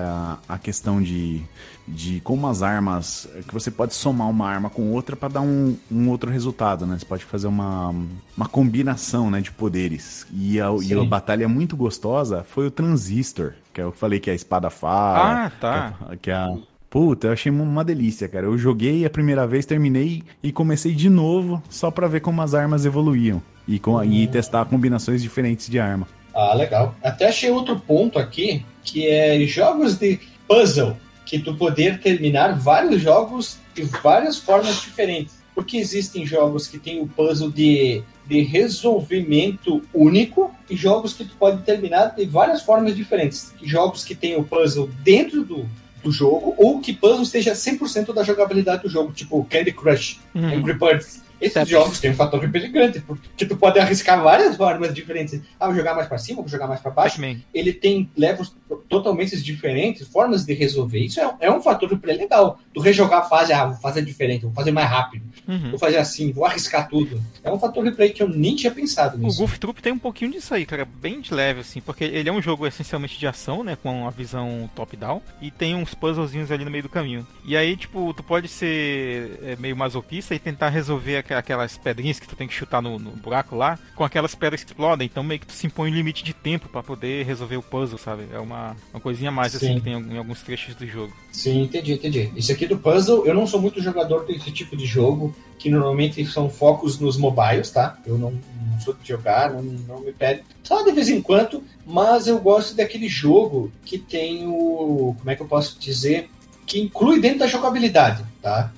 a 0.47 0.59
questão 0.59 1.01
de, 1.01 1.41
de 1.88 2.20
como 2.20 2.45
as 2.45 2.61
armas. 2.61 3.28
que 3.47 3.53
você 3.53 3.72
pode 3.72 3.95
somar 3.95 4.30
uma 4.30 4.47
arma 4.47 4.70
com 4.70 4.91
outra 4.91 5.15
para 5.15 5.30
dar 5.30 5.41
um, 5.41 5.76
um, 5.89 6.07
outro 6.09 6.30
resultado, 6.30 6.86
né? 6.86 6.99
Você 6.99 7.05
pode 7.05 7.26
fazer 7.26 7.47
uma, 7.47 7.95
uma 8.36 8.47
combinação 8.47 9.32
né, 9.32 9.41
de 9.41 9.51
poderes. 9.51 10.28
E 10.32 10.61
a, 10.61 10.68
e 10.84 10.93
a 10.93 11.03
batalha 11.03 11.47
muito 11.47 11.76
gostosa 11.76 12.43
foi 12.43 12.68
o 12.68 12.72
Transistor, 12.72 13.53
que 13.74 13.82
eu 13.82 13.91
falei 13.91 14.20
que 14.20 14.30
é 14.30 14.34
a 14.34 14.36
espada 14.36 14.70
fala. 14.70 15.45
Ah, 15.45 15.49
tá. 15.49 15.93
Que, 16.11 16.18
que 16.18 16.32
é 16.32 16.36
a 16.36 16.53
Puta, 16.98 17.28
eu 17.28 17.34
achei 17.34 17.52
uma 17.52 17.86
delícia, 17.86 18.28
cara. 18.28 18.48
Eu 18.48 18.58
joguei 18.58 19.06
a 19.06 19.10
primeira 19.12 19.45
vez, 19.45 19.68
terminei 19.68 20.24
e 20.41 20.52
comecei 20.52 20.95
de 20.95 21.12
novo 21.12 21.62
só 21.70 21.91
para 21.91 22.08
ver 22.08 22.22
como 22.22 22.41
as 22.41 22.56
armas 22.56 22.88
evoluíam 22.88 23.39
e, 23.68 23.78
com, 23.78 24.04
e 24.04 24.26
uhum. 24.26 24.32
testar 24.32 24.66
combinações 24.66 25.22
diferentes 25.22 25.70
de 25.70 25.78
arma. 25.78 26.08
Ah, 26.34 26.56
legal. 26.56 26.95
Até 27.04 27.28
achei 27.28 27.52
outro 27.52 27.80
ponto 27.80 28.18
aqui, 28.18 28.66
que 28.84 29.08
é 29.08 29.39
jogos 29.45 29.95
de 29.95 30.20
puzzle, 30.48 30.98
que 31.24 31.38
tu 31.38 31.54
poder 31.54 32.00
terminar 32.00 32.58
vários 32.58 33.00
jogos 33.00 33.60
de 33.76 33.84
várias 33.84 34.39
formas 34.39 34.82
diferentes. 34.82 35.36
Porque 35.54 35.78
existem 35.78 36.26
jogos 36.26 36.68
que 36.68 36.80
tem 36.80 37.00
o 37.00 37.06
puzzle 37.08 37.52
de, 37.52 38.02
de 38.26 38.41
resolvimento 38.41 39.84
único 39.93 40.52
e 40.68 40.76
jogos 40.76 41.14
que 41.14 41.26
tu 41.26 41.36
pode 41.36 41.62
terminar 41.62 42.16
de 42.16 42.26
várias 42.26 42.64
formas 42.64 42.95
diferentes. 42.95 43.54
Jogos 43.62 44.04
que 44.04 44.16
tem 44.16 44.36
o 44.36 44.43
puzzle 44.43 44.89
dentro 45.04 45.43
do, 45.43 45.70
do 46.04 46.12
jogo, 46.12 46.54
ou 46.58 46.80
que 46.80 46.93
puzzle 46.93 47.24
esteja 47.24 47.54
100% 47.54 48.14
da 48.14 48.24
jogabilidade 48.24 48.84
do 48.84 48.89
jogo, 48.89 49.12
tipo 49.12 49.43
Candy 49.45 49.72
Crush, 49.72 50.20
uhum. 50.34 50.58
Angry 50.58 50.74
Birds. 50.74 51.26
Esses 51.39 51.53
certo. 51.53 51.69
jogos 51.69 51.99
têm 51.99 52.11
um 52.11 52.15
fator 52.15 52.39
repelente, 52.39 52.99
porque 53.01 53.45
tu 53.45 53.55
pode 53.55 53.79
arriscar 53.79 54.21
várias 54.21 54.55
formas 54.55 54.93
diferentes. 54.93 55.39
Ah, 55.59 55.67
vou 55.67 55.75
jogar 55.75 55.95
mais 55.95 56.07
para 56.07 56.17
cima, 56.17 56.41
vou 56.41 56.49
jogar 56.49 56.67
mais 56.67 56.81
para 56.81 56.91
baixo. 56.91 57.21
Ele 57.53 57.73
tem 57.73 58.09
levels 58.17 58.55
totalmente 58.89 59.41
diferentes, 59.41 60.07
formas 60.07 60.45
de 60.45 60.53
resolver. 60.53 60.99
Isso 60.99 61.19
é, 61.19 61.35
é 61.41 61.51
um 61.51 61.61
fator 61.61 61.88
legal. 62.03 62.59
Tu 62.73 62.79
rejogar 62.79 63.19
a 63.19 63.23
fase, 63.23 63.53
ah, 63.53 63.65
vou 63.65 63.77
fazer 63.77 64.03
diferente, 64.03 64.43
vou 64.43 64.53
fazer 64.53 64.71
mais 64.71 64.89
rápido, 64.89 65.25
uhum. 65.47 65.71
vou 65.71 65.79
fazer 65.79 65.97
assim, 65.97 66.31
vou 66.31 66.45
arriscar 66.45 66.88
tudo. 66.88 67.21
É 67.43 67.51
um 67.51 67.59
fator 67.59 67.83
replay 67.83 68.09
que 68.09 68.21
eu 68.21 68.29
nem 68.29 68.55
tinha 68.55 68.71
pensado 68.71 69.17
nisso. 69.17 69.38
O 69.38 69.39
Goof 69.41 69.59
Troop 69.59 69.81
tem 69.81 69.93
um 69.93 69.99
pouquinho 69.99 70.31
disso 70.31 70.53
aí, 70.53 70.65
cara, 70.65 70.85
bem 70.85 71.21
de 71.21 71.33
leve, 71.33 71.61
assim, 71.61 71.81
porque 71.81 72.03
ele 72.03 72.29
é 72.29 72.31
um 72.31 72.41
jogo 72.41 72.65
essencialmente 72.65 73.17
de 73.17 73.27
ação, 73.27 73.63
né, 73.63 73.77
com 73.81 74.07
a 74.07 74.09
visão 74.09 74.69
top-down, 74.75 75.21
e 75.41 75.51
tem 75.51 75.75
uns 75.75 75.93
puzzlezinhos 75.93 76.51
ali 76.51 76.65
no 76.65 76.71
meio 76.71 76.83
do 76.83 76.89
caminho. 76.89 77.25
E 77.45 77.55
aí, 77.55 77.75
tipo, 77.75 78.13
tu 78.13 78.23
pode 78.23 78.47
ser 78.47 79.39
é, 79.43 79.55
meio 79.57 79.75
masoquista 79.75 80.35
e 80.35 80.39
tentar 80.39 80.69
resolver 80.69 81.17
aquelas 81.34 81.78
pedrinhas 81.78 82.19
que 82.19 82.28
tu 82.28 82.36
tem 82.36 82.47
que 82.47 82.53
chutar 82.53 82.82
no, 82.82 82.99
no, 82.99 83.11
buraco 83.11 83.55
lá, 83.55 83.78
com 83.95 84.03
aquelas 84.03 84.36
pedras 84.36 84.63
que 84.63 84.71
explodem. 84.71 85.05
Então 85.05 85.23
meio 85.23 85.39
que 85.39 85.47
tu 85.47 85.53
se 85.53 85.67
impõe 85.67 85.91
um 85.91 85.93
limite 85.93 86.23
de 86.23 86.34
tempo 86.34 86.69
para 86.69 86.84
poder 86.84 87.25
resolver 87.25 87.57
o 87.57 87.63
puzzle, 87.63 87.97
sabe? 87.97 88.28
É 88.32 88.39
uma, 88.39 88.75
uma 88.93 88.99
coisinha 88.99 89.32
mais 89.32 89.55
assim 89.55 89.75
que 89.75 89.82
tem 89.82 89.93
em 89.93 90.17
alguns 90.17 90.41
trechos 90.41 90.75
do 90.75 90.88
jogo. 90.88 91.13
Sim, 91.32 91.63
entendi, 91.63 91.93
entendi. 91.93 92.32
Isso 92.36 92.51
aqui 92.51 92.65
do 92.65 92.78
puzzle, 92.78 93.25
eu 93.25 93.34
não 93.34 93.47
sou 93.47 93.61
muito 93.61 93.82
jogador 93.82 94.25
desse 94.25 94.51
tipo 94.51 94.75
de 94.75 94.86
jogo, 94.86 95.36
que 95.57 95.69
normalmente 95.69 96.25
são 96.25 96.49
focos 96.49 96.99
nos 96.99 97.17
mobiles, 97.17 97.71
tá? 97.71 97.97
Eu 98.05 98.17
não, 98.17 98.32
não 98.32 98.80
sou 98.80 98.93
de 98.93 99.07
jogar, 99.07 99.51
não, 99.51 99.61
não 99.61 99.99
me 100.01 100.11
pede. 100.11 100.43
Só 100.63 100.84
de 100.84 100.91
vez 100.91 101.09
em 101.09 101.21
quando, 101.21 101.63
mas 101.86 102.28
eu 102.28 102.39
gosto 102.39 102.75
daquele 102.75 103.07
jogo 103.07 103.71
que 103.84 103.97
tem 103.97 104.45
o. 104.47 105.15
Como 105.17 105.30
é 105.30 105.36
que 105.36 105.41
eu 105.41 105.47
posso 105.47 105.80
dizer? 105.80 106.30
Que 106.65 106.80
inclui 106.80 107.19
dentro 107.19 107.39
da 107.39 107.47
jogabilidade, 107.47 108.23
tá? 108.41 108.71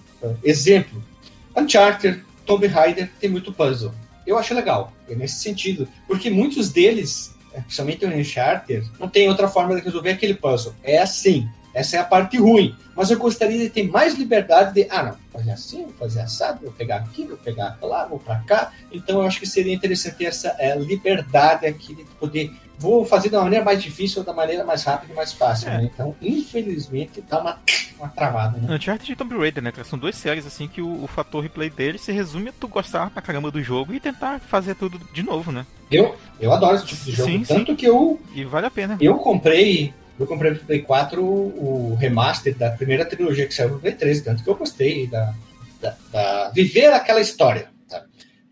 Exemplo: 0.43 1.03
Uncharted, 1.55 2.23
Tomb 2.49 2.65
Raider 2.65 3.11
tem 3.19 3.29
muito 3.29 3.53
puzzle. 3.53 3.93
Eu 4.25 4.35
acho 4.35 4.55
legal, 4.55 4.91
é 5.07 5.13
nesse 5.13 5.35
sentido. 5.35 5.87
Porque 6.07 6.31
muitos 6.31 6.71
deles, 6.71 7.35
é, 7.53 7.61
principalmente 7.61 8.03
o 8.03 8.09
Uncharted, 8.09 8.89
não 8.99 9.07
tem 9.07 9.29
outra 9.29 9.47
forma 9.47 9.75
de 9.75 9.81
resolver 9.81 10.09
aquele 10.09 10.33
puzzle. 10.33 10.73
É 10.83 10.97
assim. 10.97 11.47
Essa 11.75 11.97
é 11.97 11.99
a 11.99 12.03
parte 12.03 12.37
ruim. 12.37 12.75
Mas 12.95 13.11
eu 13.11 13.19
gostaria 13.19 13.59
de 13.59 13.69
ter 13.69 13.83
mais 13.83 14.15
liberdade 14.15 14.73
de, 14.73 14.87
ah, 14.89 15.03
não, 15.03 15.15
fazer 15.31 15.51
assim, 15.51 15.87
fazer 15.99 16.21
assado, 16.21 16.61
vou 16.63 16.71
pegar 16.71 16.95
aqui, 16.97 17.25
vou 17.25 17.37
pegar 17.37 17.77
lá, 17.83 18.05
vou 18.05 18.17
para 18.17 18.39
cá. 18.39 18.73
Então 18.91 19.19
eu 19.19 19.27
acho 19.27 19.39
que 19.39 19.45
seria 19.45 19.71
interessante 19.71 20.15
ter 20.15 20.25
essa 20.25 20.55
é, 20.57 20.75
liberdade 20.75 21.67
aqui 21.67 21.93
de 21.93 22.03
poder 22.19 22.51
vou 22.79 23.05
fazer 23.05 23.29
da 23.29 23.41
maneira 23.41 23.63
mais 23.63 23.83
difícil 23.83 24.19
ou 24.19 24.25
da 24.25 24.33
maneira 24.33 24.63
mais 24.63 24.83
rápida 24.83 25.11
e 25.11 25.15
mais 25.15 25.33
fácil, 25.33 25.69
é. 25.69 25.77
né? 25.77 25.89
Então, 25.93 26.15
infelizmente, 26.21 27.21
tá 27.21 27.39
uma, 27.39 27.59
uma 27.99 28.07
travada, 28.07 28.57
né? 28.57 28.73
Uncharted 28.73 29.11
e 29.11 29.15
Tomb 29.15 29.37
Raider, 29.37 29.61
né? 29.61 29.71
São 29.83 29.99
duas 29.99 30.15
séries, 30.15 30.47
assim, 30.47 30.67
que 30.67 30.81
o, 30.81 31.03
o, 31.03 31.07
fator 31.07 31.43
replay 31.43 31.69
dele 31.69 31.97
se 31.97 32.11
resume 32.11 32.49
a 32.49 32.53
tu 32.53 32.67
gostar 32.67 33.09
pra 33.09 33.21
caramba 33.21 33.51
do 33.51 33.61
jogo 33.61 33.93
e 33.93 33.99
tentar 33.99 34.39
fazer 34.39 34.75
tudo 34.75 34.99
de 35.13 35.21
novo, 35.21 35.51
né? 35.51 35.65
Eu, 35.91 36.15
eu 36.39 36.53
adoro 36.53 36.75
esse 36.75 36.85
tipo 36.85 37.03
de 37.03 37.11
jogo. 37.11 37.29
Sim, 37.29 37.43
tanto 37.43 37.71
sim. 37.71 37.75
que 37.75 37.85
eu... 37.85 38.19
E 38.33 38.43
vale 38.45 38.67
a 38.67 38.71
pena. 38.71 38.97
Eu 39.01 39.15
comprei... 39.15 39.93
Eu 40.17 40.27
comprei 40.27 40.53
pro 40.53 40.65
Play 40.65 40.81
4 40.81 41.23
o, 41.23 41.93
o 41.93 41.95
remaster 41.95 42.53
da 42.53 42.71
primeira 42.71 43.05
trilogia 43.05 43.47
que 43.47 43.53
saiu 43.53 43.69
no 43.69 43.79
Play 43.79 43.93
3, 43.93 44.21
tanto 44.21 44.43
que 44.43 44.49
eu 44.49 44.55
gostei 44.55 45.07
da, 45.07 45.33
da, 45.81 45.95
da 46.11 46.49
viver 46.49 46.87
aquela 46.87 47.21
história 47.21 47.69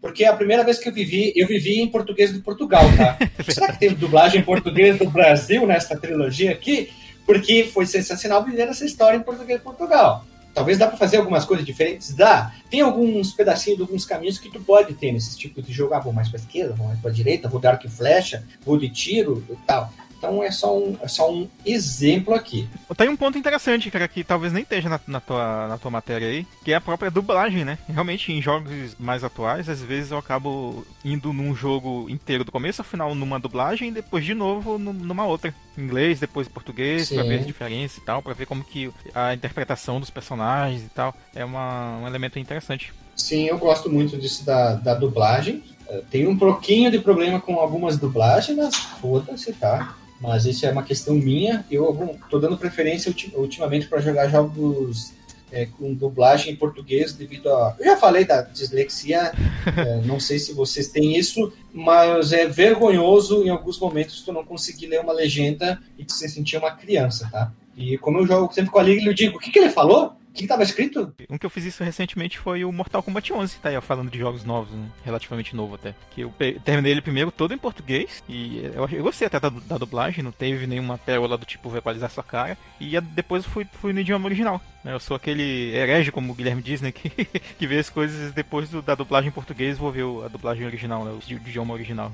porque 0.02 0.24
é 0.24 0.28
a 0.28 0.36
primeira 0.36 0.64
vez 0.64 0.78
que 0.78 0.90
eu 0.90 0.94
vivi, 0.94 1.34
eu 1.36 1.48
vivi 1.48 1.82
em 1.82 1.88
português 1.88 2.34
de 2.34 2.40
Portugal, 2.40 2.84
tá? 2.96 3.18
Será 3.52 3.72
que 3.72 3.80
tem 3.80 3.94
dublagem 3.94 4.42
em 4.42 4.44
português 4.44 4.98
do 4.98 5.10
Brasil 5.10 5.66
nessa 5.66 5.98
trilogia 5.98 6.52
aqui? 6.52 6.90
Porque 7.26 7.70
foi 7.74 7.86
sensacional 7.86 8.44
viver 8.44 8.68
essa 8.68 8.86
história 8.86 9.18
em 9.18 9.22
português 9.22 9.60
de 9.60 9.64
Portugal. 9.64 10.26
Talvez 10.54 10.78
dá 10.78 10.88
para 10.88 10.98
fazer 10.98 11.18
algumas 11.18 11.46
coisas 11.46 11.64
diferentes, 11.66 12.16
dá. 12.16 12.52
Tem 12.70 12.82
alguns 12.82 13.32
pedacinhos, 13.32 13.80
alguns 13.80 14.06
caminhos 14.06 14.40
que 14.40 14.50
tu 14.50 14.60
pode 14.60 14.94
ter 14.96 15.12
nesse 15.12 15.38
tipo 15.38 15.62
de 15.62 15.72
jogo. 15.72 15.94
Ah, 15.94 16.00
vou 16.00 16.12
mais 16.12 16.30
para 16.30 16.40
esquerda, 16.40 16.74
vou 16.74 16.88
mais 16.88 17.00
para 17.00 17.12
direita, 17.12 17.48
vou 17.48 17.60
dar 17.60 17.74
arco 17.74 17.86
e 17.86 17.90
flecha, 17.90 18.44
vou 18.66 18.78
de 18.78 18.90
tiro 18.90 19.44
e 19.50 19.56
tal. 19.68 19.94
Então 20.18 20.44
é 20.44 20.52
só 20.52 20.78
um, 20.78 20.98
é 21.02 21.08
só 21.08 21.32
um 21.32 21.48
exemplo 21.66 22.34
aqui. 22.34 22.68
Tem 22.96 23.10
um 23.10 23.16
ponto 23.16 23.38
interessante, 23.38 23.92
cara, 23.92 24.08
que 24.08 24.24
talvez 24.24 24.52
nem 24.52 24.64
esteja 24.64 24.90
na, 24.90 25.00
na, 25.08 25.20
tua, 25.20 25.68
na 25.68 25.78
tua 25.78 25.92
matéria 25.92 26.28
aí, 26.28 26.46
que 26.64 26.74
é 26.74 26.76
a 26.76 26.82
própria 26.82 27.12
dublagem, 27.12 27.64
né? 27.64 27.78
Realmente, 27.88 28.32
em 28.32 28.42
jogos 28.42 28.96
mais 29.00 29.24
atuais, 29.24 29.70
às 29.70 29.82
vezes 29.82 30.12
eu 30.12 30.18
acabo 30.18 30.86
indo 31.06 31.32
num 31.32 31.56
jogo 31.56 32.08
inteiro, 32.10 32.44
do 32.44 32.52
começo 32.52 32.82
ao 32.82 32.86
final, 32.86 33.14
numa 33.14 33.40
dublagem, 33.40 33.90
e 33.90 33.94
depois 33.94 34.26
de 34.26 34.34
novo 34.34 34.78
numa 34.78 35.26
outra. 35.26 35.54
Inglês, 35.82 36.20
depois 36.20 36.48
português, 36.48 37.10
pra 37.10 37.24
ver 37.24 37.40
a 37.42 37.44
diferença 37.44 38.00
e 38.00 38.04
tal, 38.04 38.22
pra 38.22 38.34
ver 38.34 38.46
como 38.46 38.64
que 38.64 38.92
a 39.14 39.34
interpretação 39.34 40.00
dos 40.00 40.10
personagens 40.10 40.82
e 40.84 40.90
tal 40.90 41.14
é 41.36 41.46
uma, 41.46 42.00
um 42.00 42.08
elemento 42.08 42.40
interessante. 42.40 42.94
Sim, 43.16 43.46
eu 43.46 43.58
gosto 43.58 43.90
muito 43.90 44.18
disso 44.18 44.46
da, 44.46 44.74
da 44.76 44.94
dublagem. 44.94 45.64
Tem 46.10 46.28
um 46.28 46.38
pouquinho 46.38 46.92
de 46.92 47.00
problema 47.00 47.40
com 47.40 47.56
algumas 47.56 47.98
dublagens, 47.98 48.58
mas 48.58 48.76
foda-se, 48.76 49.54
tá? 49.54 49.96
Mas 50.20 50.46
isso 50.46 50.66
é 50.66 50.72
uma 50.72 50.84
questão 50.84 51.16
minha. 51.16 51.66
Eu 51.72 52.18
estou 52.24 52.40
dando 52.40 52.58
preferência 52.58 53.14
ultimamente 53.36 53.88
para 53.88 54.02
jogar 54.02 54.28
jogos 54.30 55.14
é, 55.52 55.66
com 55.66 55.94
dublagem 55.94 56.54
em 56.54 56.56
português 56.56 57.14
devido 57.14 57.50
a. 57.50 57.76
Eu 57.80 57.86
já 57.86 57.98
falei 57.98 58.26
da 58.26 58.42
dislexia, 58.42 59.32
é, 59.78 60.02
não 60.06 60.20
sei 60.20 60.40
se 60.40 60.54
vocês 60.54 60.90
têm 60.90 61.18
isso, 61.18 61.54
mas 61.74 62.34
é 62.34 62.46
vergonhoso 62.48 63.44
em 63.44 63.50
alguns 63.50 63.80
momentos 63.80 64.22
tu 64.22 64.34
não 64.34 64.44
conseguir 64.44 64.88
ler 64.88 65.02
uma 65.02 65.14
legenda 65.14 65.82
e 65.98 66.06
se 66.12 66.28
sentir 66.30 66.58
uma 66.58 66.72
criança, 66.72 67.30
tá? 67.32 67.52
E 67.76 67.98
como 67.98 68.18
eu 68.18 68.28
jogo 68.28 68.54
sempre 68.54 68.72
com 68.72 68.80
a 68.80 68.84
Liga, 68.84 69.06
eu 69.06 69.14
digo: 69.14 69.38
o 69.38 69.40
que, 69.40 69.52
que 69.52 69.60
ele 69.60 69.70
falou? 69.70 70.17
Que 70.38 70.46
estava 70.46 70.64
escrito? 70.64 71.14
Um 71.30 71.38
que 71.38 71.46
eu 71.46 71.50
fiz 71.50 71.66
isso 71.66 71.84
recentemente 71.84 72.38
foi 72.38 72.64
o 72.64 72.72
Mortal 72.72 73.04
Kombat 73.04 73.32
11, 73.34 73.58
tá 73.58 73.70
aí, 73.70 73.82
falando 73.82 74.10
de 74.10 74.18
jogos 74.20 74.44
novos, 74.44 74.72
né? 74.72 74.90
relativamente 75.04 75.56
novo 75.56 75.76
até. 75.76 75.94
Que 76.12 76.22
eu 76.22 76.34
terminei 76.64 76.92
ele 76.92 77.02
primeiro 77.02 77.32
todo 77.32 77.54
em 77.54 77.58
português, 77.58 78.24
e 78.28 78.60
eu, 78.74 78.88
eu 78.92 79.04
gostei 79.04 79.28
até 79.28 79.40
da, 79.40 79.50
da, 79.50 79.78
dublagem, 79.78 80.24
não 80.24 80.32
teve 80.32 80.68
nenhuma 80.68 80.98
pérola 80.98 81.38
do 81.38 81.46
tipo 81.46 81.70
verbalizar 81.70 82.10
sua 82.10 82.24
cara, 82.24 82.58
e 82.80 83.00
depois 83.02 83.44
eu 83.44 83.50
fui, 83.50 83.68
fui 83.80 83.94
no 83.94 84.00
idioma 84.00 84.26
original. 84.26 84.62
Né? 84.84 84.94
Eu 84.94 85.00
sou 85.00 85.16
aquele 85.16 85.76
herege, 85.76 86.12
como 86.12 86.32
o 86.32 86.36
Guilherme 86.36 86.62
diz, 86.62 86.82
né? 86.82 86.92
Que, 86.98 87.10
que 87.10 87.68
vê 87.68 87.78
as 87.78 87.90
coisas 87.90 88.32
depois 88.32 88.70
do, 88.70 88.82
da 88.82 88.96
dublagem 88.96 89.30
em 89.30 89.32
português, 89.34 89.78
vou 89.78 89.92
ver 89.92 90.04
a 90.26 90.28
dublagem 90.28 90.66
original, 90.66 91.06
né? 91.06 91.12
o 91.12 91.32
idioma 91.32 91.74
original. 91.74 92.12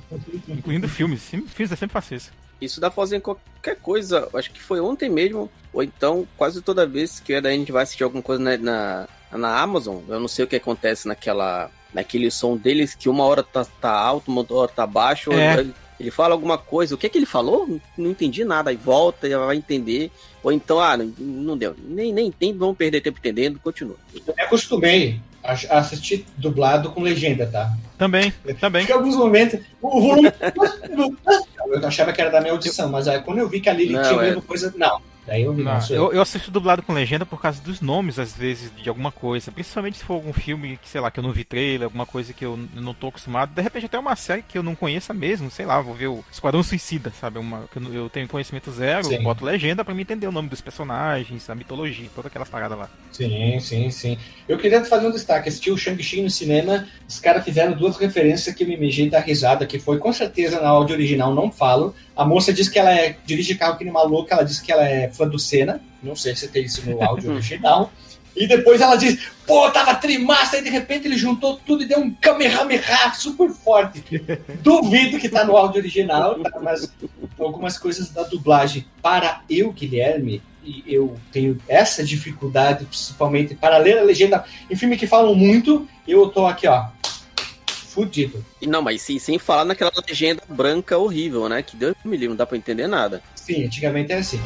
Incluindo 0.48 0.88
filmes, 0.90 1.24
filmes 1.30 1.72
eu 1.72 1.78
sempre 1.78 1.94
faço 1.94 2.14
isso. 2.16 2.32
Isso 2.64 2.80
dá 2.80 2.90
pra 2.90 2.96
fazer 2.96 3.18
em 3.18 3.20
qualquer 3.20 3.76
coisa. 3.82 4.28
Acho 4.34 4.52
que 4.52 4.62
foi 4.62 4.80
ontem 4.80 5.10
mesmo, 5.10 5.50
ou 5.74 5.84
então 5.84 6.28
quase 6.38 6.62
toda 6.62 6.88
vez 6.88 7.20
que 7.20 7.34
a 7.34 7.42
gente 7.42 7.72
vai 7.72 7.84
assistir 7.84 8.04
alguma 8.04 8.24
coisa 8.24 8.42
na, 8.42 8.58
na, 8.58 9.08
na, 9.32 9.60
Amazon. 9.60 10.02
Eu 10.08 10.20
não 10.20 10.28
sei 10.28 10.46
o 10.46 10.48
que 10.48 10.56
acontece 10.56 11.08
naquela, 11.08 11.70
naquele 11.94 12.30
som 12.32 12.58
deles, 12.58 12.96
que 12.96 13.10
uma 13.10 13.24
hora 13.24 13.44
tá, 13.44 13.66
tá 13.66 13.92
alto, 13.92 14.32
uma 14.32 14.46
hora 14.50 14.72
tá 14.72 14.88
baixo. 14.88 15.32
É. 15.34 15.66
Ele 16.00 16.12
fala 16.12 16.34
alguma 16.34 16.58
coisa, 16.58 16.96
o 16.96 16.98
que 16.98 17.06
é 17.06 17.10
que 17.10 17.18
ele 17.18 17.26
falou? 17.26 17.80
Não 17.98 18.12
entendi 18.12 18.44
nada, 18.44 18.72
aí 18.72 18.76
volta, 18.76 19.28
e 19.28 19.38
vai 19.38 19.56
entender. 19.56 20.12
Ou 20.42 20.52
então, 20.52 20.80
ah, 20.80 20.98
não, 20.98 21.06
não 21.18 21.58
deu. 21.58 21.76
Nem, 21.80 22.12
nem 22.12 22.32
tem, 22.32 22.58
vamos 22.58 22.76
perder 22.76 23.02
tempo 23.02 23.20
entendendo, 23.20 23.60
continua. 23.60 23.96
Eu 24.14 24.34
me 24.36 24.42
acostumei 24.42 25.22
assistir 25.44 26.26
dublado 26.38 26.92
com 26.92 27.02
legenda, 27.02 27.46
tá? 27.46 27.74
Também, 27.98 28.34
também. 28.60 28.84
Porque 28.84 28.94
em 28.94 28.96
alguns 28.96 29.16
momentos 29.16 29.60
o 29.82 30.02
volume. 30.02 30.32
eu 31.68 31.88
achava 31.88 32.14
que 32.14 32.22
era 32.22 32.30
da 32.30 32.42
minha 32.42 32.54
audição, 32.54 32.90
mas 32.90 33.08
aí 33.08 33.22
quando 33.22 33.40
eu 33.40 33.50
vi 33.50 33.60
que 33.60 33.70
ali 33.70 33.84
ele 33.84 34.02
tinha 34.02 34.22
é... 34.22 34.42
coisa. 34.42 34.74
Não, 34.76 35.02
Daí 35.26 35.44
eu, 35.44 35.54
não, 35.54 35.80
eu, 35.90 36.14
eu 36.14 36.22
assisto 36.22 36.52
dublado 36.52 36.84
com 36.84 36.92
legenda 36.92 37.26
por 37.26 37.42
causa 37.42 37.62
dos 37.62 37.80
nomes, 37.80 38.20
às 38.20 38.36
vezes, 38.36 38.72
de 38.76 38.90
alguma 38.90 39.12
coisa. 39.12 39.52
Principalmente 39.52 39.98
se 39.98 40.04
for 40.04 40.16
algum 40.16 40.34
filme 40.34 40.78
que, 40.78 40.90
sei 40.90 41.00
lá, 41.00 41.10
que 41.10 41.20
eu 41.20 41.24
não 41.24 41.32
vi 41.32 41.44
trailer, 41.44 41.86
alguma 41.86 42.06
coisa 42.06 42.34
que 42.34 42.44
eu 42.44 42.60
não 42.74 42.94
tô 42.94 43.08
acostumado. 43.08 43.54
De 43.54 43.62
repente 43.62 43.86
até 43.86 43.98
uma 43.98 44.16
série 44.16 44.42
que 44.42 44.58
eu 44.58 44.64
não 44.64 44.76
conheça 44.76 45.14
mesmo, 45.14 45.50
sei 45.50 45.66
lá, 45.66 45.80
vou 45.80 45.94
ver 45.94 46.08
o 46.08 46.24
Esquadrão 46.32 46.62
Suicida, 46.62 47.12
sabe? 47.20 47.40
Uma, 47.40 47.66
que 47.72 47.80
eu 47.80 48.10
tenho 48.10 48.28
conhecimento 48.28 48.72
zero, 48.72 49.06
sim. 49.06 49.24
boto 49.24 49.46
legenda 49.46 49.86
para 49.86 49.94
me 49.94 50.02
entender 50.02 50.28
o 50.28 50.32
nome 50.32 50.50
dos 50.50 50.62
personagens, 50.62 51.50
a 51.50 51.56
mitologia, 51.56 52.10
toda 52.14 52.28
aquela 52.28 52.46
parada 52.46 52.76
lá. 52.76 52.90
Sim, 53.12 53.60
sim, 53.60 53.90
sim. 53.90 54.18
Eu 54.48 54.58
queria 54.58 54.84
fazer 54.84 55.08
um 55.08 55.12
destaque. 55.12 55.48
Assisti 55.48 55.72
o 55.72 55.78
Shang-Chi 55.78 56.22
no 56.22 56.30
cinema, 56.30 56.88
os 57.08 57.20
caras 57.20 57.44
fizeram 57.44 57.74
duas 57.74 57.96
referências 57.96 58.54
que 58.54 58.66
me 58.66 58.76
mijei 58.76 59.10
da 59.10 59.20
risada, 59.20 59.66
que 59.66 59.80
foi 59.80 60.00
com 60.00 60.12
certeza 60.12 60.60
na 60.60 60.68
áudio 60.68 60.96
original, 60.96 61.34
não 61.34 61.52
falo. 61.52 61.96
A 62.16 62.26
moça 62.26 62.54
diz 62.54 62.70
que 62.70 62.78
ela 62.78 62.94
é, 62.94 63.16
dirige 63.26 63.56
carro 63.56 63.78
que 63.78 63.84
nem 63.84 63.94
maluca, 63.94 64.36
ela 64.36 64.44
diz 64.44 64.60
que 64.60 64.72
ela 64.72 64.88
é 64.88 65.10
fã 65.14 65.28
do 65.28 65.40
Senna. 65.40 65.82
Não 66.02 66.16
sei 66.16 66.36
se 66.36 66.48
tem 66.48 66.66
isso 66.66 66.88
no 66.90 67.02
áudio 67.04 67.32
original. 67.34 67.92
E 68.36 68.48
depois 68.48 68.82
ela 68.82 68.96
diz, 68.96 69.28
pô, 69.46 69.70
tava 69.70 69.94
trimassa, 69.96 70.58
e 70.58 70.64
de 70.64 70.70
repente 70.70 71.08
ele 71.08 71.18
juntou 71.18 71.60
tudo 71.64 71.84
e 71.84 71.86
deu 71.86 72.00
um 72.00 72.12
Kamehameha 72.16 73.14
super 73.14 73.50
forte. 73.52 74.04
Duvido 74.62 75.20
que 75.20 75.30
tá 75.30 75.44
no 75.44 75.56
áudio 75.56 75.80
original, 75.80 76.40
tá? 76.40 76.60
mas 76.60 76.92
algumas 77.40 77.78
coisas 77.78 78.10
da 78.10 78.24
dublagem. 78.24 78.86
Para 79.02 79.42
eu, 79.48 79.72
Guilherme, 79.72 80.42
e 80.64 80.84
eu 80.88 81.16
tenho 81.32 81.60
essa 81.68 82.04
dificuldade, 82.04 82.86
principalmente 82.86 83.54
para 83.54 83.78
ler 83.78 84.00
a 84.00 84.04
legenda 84.04 84.44
em 84.70 84.76
filme 84.76 84.98
que 84.98 85.06
falam 85.06 85.36
muito, 85.36 85.88
eu 86.08 86.28
tô 86.30 86.48
aqui, 86.48 86.68
ó, 86.68 86.88
fudido. 87.94 88.44
Não, 88.66 88.82
mas 88.82 89.02
sim, 89.02 89.20
sem 89.20 89.38
falar 89.38 89.66
naquela 89.66 89.92
legenda 90.08 90.42
branca 90.48 90.98
horrível, 90.98 91.48
né? 91.48 91.62
Que 91.62 91.76
Deus 91.76 91.96
me 92.04 92.18
livre, 92.18 92.30
não 92.30 92.36
dá 92.36 92.46
pra 92.46 92.58
entender 92.58 92.88
nada. 92.88 93.22
Sim, 93.36 93.66
antigamente 93.66 94.12
era 94.12 94.22
assim. 94.22 94.40